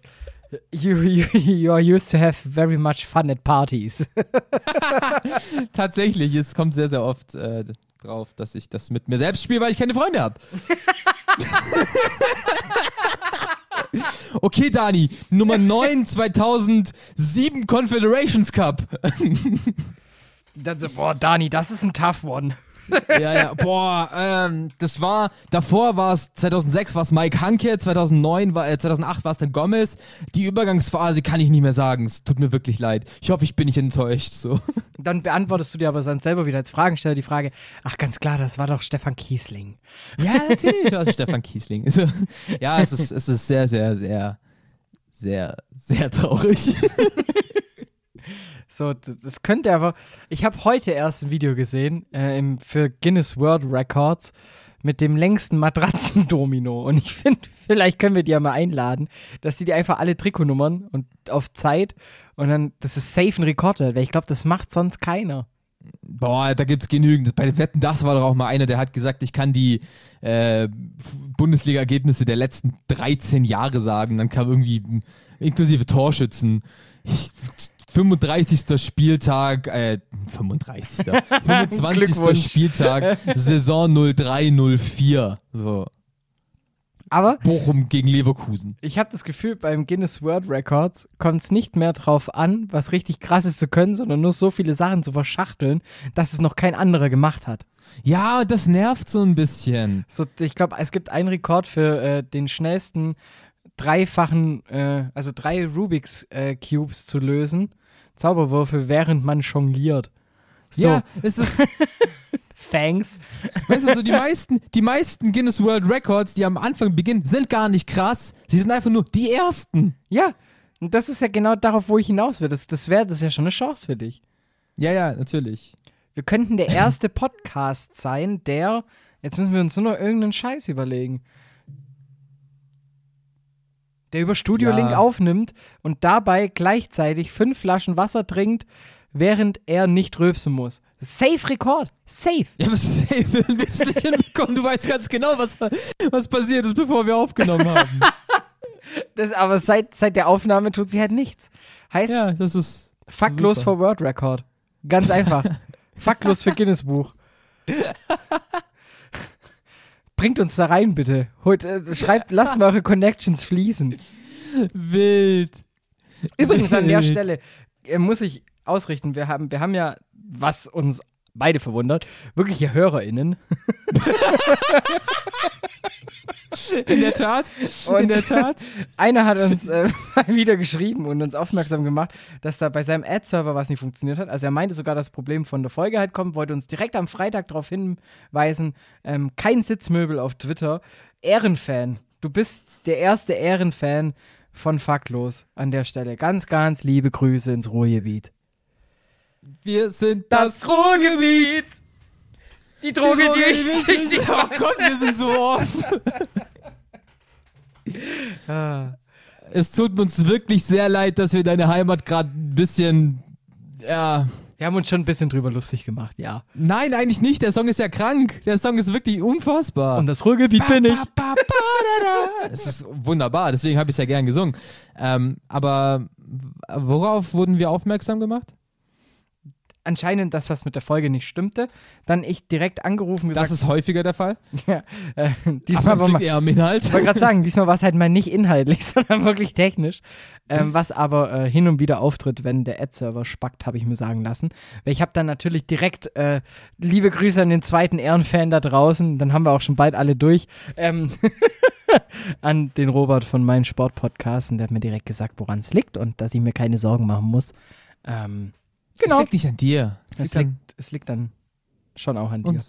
You, 0.73 1.01
you, 1.01 1.25
you 1.37 1.71
are 1.71 1.81
used 1.81 2.11
to 2.11 2.17
have 2.17 2.35
very 2.49 2.77
much 2.77 3.05
fun 3.05 3.29
at 3.29 3.43
parties. 3.43 4.09
Tatsächlich, 5.73 6.35
es 6.35 6.55
kommt 6.55 6.73
sehr, 6.73 6.89
sehr 6.89 7.03
oft 7.03 7.35
äh, 7.35 7.63
drauf, 8.01 8.33
dass 8.33 8.55
ich 8.55 8.69
das 8.69 8.89
mit 8.89 9.07
mir 9.07 9.17
selbst 9.17 9.43
spiele, 9.43 9.61
weil 9.61 9.71
ich 9.71 9.77
keine 9.77 9.93
Freunde 9.93 10.21
habe. 10.21 10.39
okay, 14.41 14.69
Dani, 14.69 15.10
Nummer 15.29 15.58
9 15.58 16.05
2007 16.05 17.67
Confederations 17.67 18.51
Cup. 18.51 18.84
boah, 20.89 21.13
Dani, 21.13 21.49
das 21.49 21.71
ist 21.71 21.84
ein 21.84 21.93
tough 21.93 22.23
one. 22.23 22.55
Ja, 23.10 23.34
ja, 23.34 23.54
boah, 23.54 24.10
ähm, 24.13 24.69
das 24.78 25.02
war, 25.02 25.32
davor 25.50 25.98
war 25.98 26.13
es, 26.13 26.34
2006 26.36 26.95
war 26.95 27.02
es 27.02 27.12
Mike 27.12 27.41
Hanke, 27.41 27.78
2009 27.78 28.56
war, 28.56 28.69
äh, 28.69 28.78
2008 28.78 29.24
war 29.26 29.32
es 29.32 29.38
dann 29.38 29.52
Gomez. 29.52 29.98
Die 30.34 30.45
Übergangsphase 30.45 31.21
kann 31.21 31.39
ich 31.39 31.50
nicht 31.50 31.62
mehr 31.62 31.74
sagen, 31.74 32.06
es 32.06 32.24
tut 32.24 32.39
mir 32.39 32.52
wirklich 32.52 32.80
leid. 32.80 33.06
Ich 33.21 33.32
hoffe, 33.32 33.43
ich 33.43 33.56
bin 33.56 33.65
nicht 33.65 33.78
enttäuscht, 33.78 34.34
so. 34.34 34.60
Dann 34.98 35.24
beantwortest 35.24 35.74
du 35.74 35.78
dir 35.78 35.89
aber 35.89 36.02
dann 36.02 36.19
selber 36.19 36.45
wieder 36.45 36.58
als 36.58 36.71
Fragensteller 36.71 37.15
die 37.15 37.21
Frage, 37.21 37.52
ach 37.84 37.98
ganz 37.98 38.19
klar, 38.19 38.38
das 38.38 38.58
war 38.58 38.67
doch 38.67 38.82
Stefan 38.82 39.15
Kiesling. 39.15 39.78
Ja, 40.17 40.34
natürlich 40.50 40.91
war 40.91 41.02
es 41.02 41.13
Stefan 41.13 41.41
Kiesling. 41.41 41.86
Also, 41.86 42.08
ja, 42.60 42.80
es 42.80 42.91
ist, 42.91 43.12
es 43.12 43.28
ist 43.28 43.48
sehr, 43.48 43.67
sehr, 43.67 43.95
sehr, 43.95 44.39
sehr, 45.12 45.58
sehr 45.78 46.10
traurig. 46.10 46.76
So, 48.67 48.93
das, 48.93 49.41
könnte 49.41 49.73
aber. 49.73 49.93
Ich 50.29 50.43
habe 50.43 50.63
heute 50.63 50.91
erst 50.91 51.23
ein 51.23 51.31
Video 51.31 51.55
gesehen 51.55 52.05
äh, 52.13 52.38
im, 52.38 52.57
für 52.57 52.89
Guinness 52.89 53.38
World 53.38 53.63
Records 53.69 54.33
mit 54.83 55.01
dem 55.01 55.15
längsten 55.17 55.57
Matratzendomino. 55.57 56.88
Und 56.88 56.97
ich 56.97 57.13
finde, 57.15 57.41
vielleicht 57.65 57.99
können 57.99 58.15
wir 58.15 58.23
die 58.23 58.31
ja 58.31 58.39
mal 58.39 58.51
einladen, 58.51 59.09
dass 59.41 59.57
die 59.57 59.65
die 59.65 59.73
einfach 59.73 59.99
alle 59.99 60.17
Trikotnummern 60.17 60.88
und 60.91 61.05
auf 61.29 61.51
Zeit 61.53 61.95
und 62.35 62.49
dann, 62.49 62.73
das 62.79 62.97
ist 62.97 63.13
safe 63.13 63.41
ein 63.41 63.43
Rekord, 63.43 63.79
weil 63.79 63.97
ich 63.97 64.11
glaube, 64.11 64.27
das 64.27 64.45
macht 64.45 64.71
sonst 64.71 64.99
keiner. 64.99 65.47
Boah, 66.01 66.53
da 66.55 66.63
gibt's 66.63 66.88
genügend. 66.88 67.35
Bei 67.35 67.45
den 67.45 67.57
Wetten, 67.57 67.79
das 67.79 68.03
war 68.03 68.15
doch 68.15 68.23
auch 68.23 68.33
mal 68.33 68.47
einer, 68.47 68.65
der 68.65 68.77
hat 68.77 68.93
gesagt, 68.93 69.23
ich 69.23 69.33
kann 69.33 69.53
die 69.53 69.81
äh, 70.21 70.67
Bundesliga-Ergebnisse 71.38 72.25
der 72.25 72.35
letzten 72.35 72.73
13 72.88 73.43
Jahre 73.43 73.79
sagen. 73.79 74.17
Dann 74.17 74.29
kam 74.29 74.49
irgendwie 74.49 74.81
inklusive 75.39 75.85
Torschützen. 75.85 76.63
Ich, 77.03 77.29
35. 77.95 78.77
Spieltag, 78.77 79.67
äh, 79.67 79.99
35. 80.27 81.05
25. 81.05 81.79
Glückwunsch. 81.93 82.49
Spieltag, 82.49 83.17
Saison 83.36 83.93
0304. 84.13 85.39
So, 85.53 85.86
Aber 87.10 87.38
Bochum 87.41 87.88
gegen 87.88 88.10
Leverkusen. 88.10 88.75
ich 88.81 88.99
habe 88.99 89.10
das 89.10 89.23
Gefühl, 89.23 89.55
beim 89.55 89.88
Guinness 89.88 90.21
World 90.21 90.49
Records 90.49 91.08
kommt 91.19 91.41
es 91.41 91.51
nicht 91.51 91.77
mehr 91.77 91.93
drauf 91.93 92.36
an, 92.36 92.67
was 92.69 92.91
richtig 92.91 93.21
krasses 93.21 93.55
zu 93.55 93.69
können, 93.69 93.95
sondern 93.95 94.19
nur 94.19 94.34
so 94.34 94.51
viele 94.51 94.73
Sachen 94.73 95.01
zu 95.01 95.13
verschachteln, 95.13 95.81
dass 96.13 96.34
es 96.34 96.41
noch 96.41 96.58
kein 96.58 96.75
anderer 96.75 97.10
gemacht 97.10 97.47
hat. 97.47 97.65
Ja, 98.03 98.43
das 98.43 98.67
nervt 98.67 99.08
so 99.08 99.21
ein 99.21 99.36
bisschen. 99.36 100.03
So, 100.10 100.25
ich 100.39 100.55
glaube, 100.55 100.75
es 100.79 100.91
gibt 100.91 101.10
einen 101.12 101.29
Rekord 101.29 101.65
für 101.65 102.01
äh, 102.01 102.23
den 102.23 102.49
schnellsten 102.49 103.15
dreifachen, 103.77 104.65
äh, 104.65 105.05
also 105.13 105.31
drei 105.34 105.65
Rubik's 105.65 106.23
äh, 106.29 106.58
Cubes 106.58 107.05
zu 107.05 107.19
lösen. 107.19 107.69
Zauberwürfel, 108.15 108.88
während 108.88 109.23
man 109.23 109.41
jongliert. 109.41 110.10
So, 110.71 110.88
Ja, 110.88 111.04
es 111.21 111.38
ist, 111.38 111.63
thanks. 112.71 113.17
weißt 113.67 113.88
du, 113.88 113.93
so 113.95 114.01
die 114.01 114.12
meisten, 114.12 114.62
die 114.73 114.82
meisten 114.82 115.32
Guinness 115.32 115.62
World 115.62 115.89
Records, 115.89 116.34
die 116.34 116.45
am 116.45 116.58
Anfang 116.58 116.95
beginnen, 116.95 117.25
sind 117.25 117.49
gar 117.49 117.69
nicht 117.69 117.88
krass. 117.88 118.34
Sie 118.47 118.60
sind 118.60 118.71
einfach 118.71 118.89
nur 118.89 119.04
die 119.04 119.32
ersten. 119.32 119.95
Ja, 120.10 120.34
und 120.82 120.93
das 120.93 121.10
ist 121.10 121.21
ja 121.21 121.28
genau 121.28 121.56
darauf, 121.56 121.89
wo 121.89 121.97
ich 121.97 122.08
hinaus 122.08 122.41
will. 122.41 122.49
Das, 122.49 122.67
das 122.67 122.89
wäre 122.89 123.06
das 123.06 123.17
ist 123.17 123.23
ja 123.23 123.30
schon 123.30 123.43
eine 123.43 123.49
Chance 123.51 123.86
für 123.86 123.95
dich. 123.95 124.21
Ja, 124.78 124.91
ja, 124.91 125.13
natürlich. 125.13 125.73
Wir 126.13 126.23
könnten 126.23 126.58
der 126.58 126.69
erste 126.69 127.10
Podcast 127.10 127.95
sein, 127.95 128.41
der, 128.45 128.84
jetzt 129.21 129.38
müssen 129.38 129.54
wir 129.54 129.62
uns 129.62 129.75
nur 129.78 129.91
noch 129.93 129.99
irgendeinen 129.99 130.34
Scheiß 130.34 130.67
überlegen, 130.67 131.21
der 134.15 134.21
über 134.23 134.34
Studio 134.34 134.71
Link 134.71 134.91
Ja. 134.91 134.97
aufnimmt 134.97 135.54
und 135.84 136.04
dabei 136.06 136.47
gleichzeitig 136.47 137.32
fünf 137.34 137.60
Flaschen 137.60 137.97
Wasser 137.97 138.25
trinkt, 138.25 138.65
während 139.12 139.60
er 139.65 139.88
nicht 139.88 140.17
rülpsen 140.19 140.54
muss. 140.54 140.82
Safe 141.01 141.49
Rekord. 141.49 141.91
Safe. 142.06 142.45
Ja, 142.58 142.67
aber 142.67 142.78
safe 142.78 143.34
werden 143.34 143.58
wir 143.60 143.67
es 143.67 143.80
nicht 143.86 143.99
hinbekommen. 144.01 144.56
Du 144.56 144.63
weißt 144.63 144.88
ganz 144.88 145.10
genau, 145.10 145.34
was, 145.38 145.58
was 146.12 146.28
passiert 146.30 146.65
ist, 146.65 146.75
bevor 146.75 147.06
wir 147.06 147.15
aufgenommen 147.17 147.67
haben. 147.69 147.99
Das, 149.15 149.34
aber 149.34 149.58
seit, 149.58 149.93
seit 149.93 150.15
der 150.15 150.28
Aufnahme 150.28 150.71
tut 150.71 150.89
sie 150.89 151.01
halt 151.01 151.12
nichts. 151.12 151.49
Heißt, 151.91 152.13
Ja, 152.13 152.32
das 152.32 152.56
ist. 152.56 152.93
faktlos 153.10 153.62
for 153.62 153.78
World 153.80 154.01
Record. 154.01 154.45
Ganz 154.88 155.10
einfach. 155.10 155.43
faktlos 155.97 156.43
für 156.43 156.51
Guinness 156.51 156.84
Buch. 156.84 157.13
Bringt 160.15 160.39
uns 160.39 160.56
da 160.56 160.65
rein, 160.65 160.95
bitte. 160.95 161.28
Holt, 161.43 161.63
äh, 161.63 161.93
schreibt, 161.93 162.32
lasst 162.32 162.58
mal 162.58 162.65
eure 162.65 162.82
Connections 162.82 163.43
fließen. 163.43 163.97
Wild. 164.73 165.51
Übrigens 166.38 166.73
an 166.73 166.88
der 166.88 166.99
Wild. 167.01 167.12
Stelle 167.12 167.39
äh, 167.84 167.97
muss 167.97 168.21
ich 168.21 168.43
ausrichten, 168.63 169.15
wir 169.15 169.28
haben, 169.28 169.51
wir 169.51 169.60
haben 169.60 169.73
ja, 169.73 169.97
was 170.13 170.67
uns 170.67 171.01
beide 171.36 171.60
verwundert, 171.60 172.08
wirkliche 172.36 172.74
HörerInnen. 172.74 173.36
In 176.86 177.02
der 177.02 177.13
Tat. 177.13 177.52
Und 177.86 178.02
in 178.02 178.08
der 178.08 178.24
Tat. 178.24 178.58
Einer 178.98 179.26
hat 179.26 179.38
uns 179.38 179.67
äh, 179.67 179.89
wieder 180.28 180.58
geschrieben 180.58 181.06
und 181.06 181.21
uns 181.21 181.36
aufmerksam 181.36 181.84
gemacht, 181.84 182.13
dass 182.41 182.58
da 182.58 182.69
bei 182.69 182.84
seinem 182.84 183.04
Ad-Server 183.04 183.56
was 183.56 183.69
nicht 183.69 183.80
funktioniert 183.80 184.19
hat. 184.19 184.30
Also 184.30 184.48
er 184.48 184.52
meinte 184.52 184.76
sogar, 184.76 184.95
das 184.95 185.10
Problem 185.10 185.45
von 185.45 185.63
der 185.63 185.69
Folge 185.69 186.00
halt 186.00 186.13
kommt, 186.13 186.36
wollte 186.36 186.54
uns 186.54 186.67
direkt 186.67 186.95
am 186.95 187.08
Freitag 187.08 187.48
darauf 187.48 187.69
hinweisen, 187.69 188.74
ähm, 189.04 189.32
kein 189.36 189.62
Sitzmöbel 189.62 190.19
auf 190.19 190.36
Twitter. 190.36 190.82
Ehrenfan. 191.21 192.00
Du 192.21 192.30
bist 192.30 192.63
der 192.86 192.98
erste 192.98 193.34
Ehrenfan 193.34 194.13
von 194.52 194.80
Faktlos 194.80 195.48
an 195.56 195.71
der 195.71 195.84
Stelle. 195.84 196.15
Ganz, 196.15 196.48
ganz 196.48 196.84
liebe 196.84 197.12
Grüße 197.12 197.52
ins 197.52 197.69
Ruhrgebiet. 197.69 198.32
Wir 199.63 199.89
sind 199.89 200.25
Das 200.29 200.67
Ruhrgebiet! 200.67 201.65
Die 202.84 202.93
Droge, 202.93 203.17
die 203.17 203.39
wir 203.39 203.47
ich 203.49 203.84
sind, 203.84 204.10
süchtig 204.10 204.29
Oh. 204.29 204.47
Gott, 204.58 204.77
wir 204.77 204.95
sind 204.95 205.15
so 205.15 205.27
offen. 205.27 205.84
Ah. 208.47 208.93
Es 209.51 209.71
tut 209.71 209.99
uns 209.99 210.25
wirklich 210.25 210.63
sehr 210.63 210.89
leid, 210.89 211.17
dass 211.19 211.34
wir 211.34 211.43
deine 211.43 211.67
Heimat 211.67 212.05
gerade 212.05 212.29
ein 212.29 212.55
bisschen. 212.55 213.19
Ja. 213.79 214.27
Wir 214.58 214.67
haben 214.67 214.75
uns 214.75 214.88
schon 214.88 215.01
ein 215.01 215.05
bisschen 215.05 215.29
drüber 215.29 215.51
lustig 215.51 215.84
gemacht, 215.84 216.15
ja. 216.17 216.43
Nein, 216.53 216.93
eigentlich 216.93 217.21
nicht. 217.21 217.41
Der 217.41 217.51
Song 217.51 217.67
ist 217.67 217.77
ja 217.79 217.89
krank. 217.89 218.41
Der 218.45 218.58
Song 218.58 218.77
ist 218.77 218.93
wirklich 218.93 219.21
unfassbar. 219.21 219.97
Und 219.97 220.08
das 220.08 220.25
Ruhrgebiet 220.25 220.65
bin 220.67 220.86
ich. 220.86 220.97
Es 222.51 222.65
ist 222.65 222.86
wunderbar, 222.89 223.51
deswegen 223.51 223.77
habe 223.77 223.89
ich 223.89 223.95
es 223.95 223.97
ja 223.97 224.05
gern 224.05 224.25
gesungen. 224.25 224.55
Ähm, 224.97 225.38
aber 225.47 226.08
worauf 226.73 227.34
wurden 227.34 227.60
wir 227.60 227.69
aufmerksam 227.69 228.19
gemacht? 228.19 228.55
Anscheinend 229.86 230.34
das, 230.34 230.50
was 230.50 230.65
mit 230.65 230.76
der 230.76 230.82
Folge 230.82 231.10
nicht 231.10 231.28
stimmte. 231.28 231.67
Dann 232.06 232.24
ich 232.24 232.48
direkt 232.48 232.86
angerufen 232.86 233.28
und 233.28 233.36
Das 233.36 233.50
gesagt, 233.50 233.63
ist 233.63 233.67
häufiger 233.67 234.04
der 234.04 234.13
Fall. 234.13 234.38
ja, 234.67 234.84
äh, 235.15 235.30
diesmal 235.67 235.93
Aber 235.93 236.02
war 236.02 236.10
mal, 236.10 236.21
eher 236.21 236.36
am 236.36 236.48
Inhalt. 236.48 236.84
ich 236.84 236.93
wollte 236.93 237.06
gerade 237.06 237.19
sagen, 237.19 237.43
diesmal 237.43 237.67
war 237.67 237.74
es 237.76 237.84
halt 237.84 237.95
mal 237.95 238.10
nicht 238.10 238.32
inhaltlich, 238.32 238.86
sondern 238.86 239.26
wirklich 239.26 239.54
technisch. 239.54 240.02
Ähm, 240.48 240.74
was 240.74 240.91
aber 240.91 241.45
äh, 241.45 241.50
hin 241.50 241.67
und 241.67 241.80
wieder 241.80 242.00
auftritt, 242.00 242.43
wenn 242.43 242.63
der 242.63 242.80
Ad-Server 242.80 243.26
spackt, 243.26 243.65
habe 243.65 243.78
ich 243.78 243.86
mir 243.86 243.95
sagen 243.95 244.24
lassen. 244.24 244.50
Weil 244.84 244.93
ich 244.93 245.02
habe 245.02 245.12
dann 245.13 245.26
natürlich 245.26 245.65
direkt 245.65 246.15
äh, 246.15 246.41
liebe 246.78 247.10
Grüße 247.10 247.41
an 247.41 247.50
den 247.50 247.63
zweiten 247.63 247.98
Ehrenfan 247.98 248.52
da 248.52 248.60
draußen. 248.60 249.17
Dann 249.17 249.34
haben 249.34 249.43
wir 249.43 249.52
auch 249.52 249.62
schon 249.62 249.76
bald 249.76 249.95
alle 249.95 250.15
durch. 250.15 250.48
Ähm, 250.78 251.12
an 252.41 252.71
den 252.78 252.89
Robert 252.89 253.24
von 253.24 253.43
meinen 253.43 253.65
Sportpodcasts. 253.65 254.52
Und 254.52 254.60
der 254.60 254.65
hat 254.65 254.71
mir 254.71 254.80
direkt 254.80 255.06
gesagt, 255.06 255.36
woran 255.38 255.60
es 255.60 255.74
liegt 255.74 255.98
und 255.98 256.21
dass 256.21 256.34
ich 256.34 256.41
mir 256.41 256.54
keine 256.54 256.78
Sorgen 256.78 257.06
machen 257.06 257.26
muss. 257.26 257.54
Ähm, 258.06 258.54
genau. 258.99 259.15
Es 259.17 259.21
liegt 259.21 259.34
nicht 259.34 259.47
an 259.47 259.58
dir. 259.58 259.97
Es 260.17 260.34
liegt, 260.34 260.36
an, 260.36 260.60
es 260.77 260.91
liegt 260.91 261.10
dann 261.10 261.31
schon 261.95 262.17
auch 262.17 262.31
an 262.31 262.43
dir. 262.43 262.62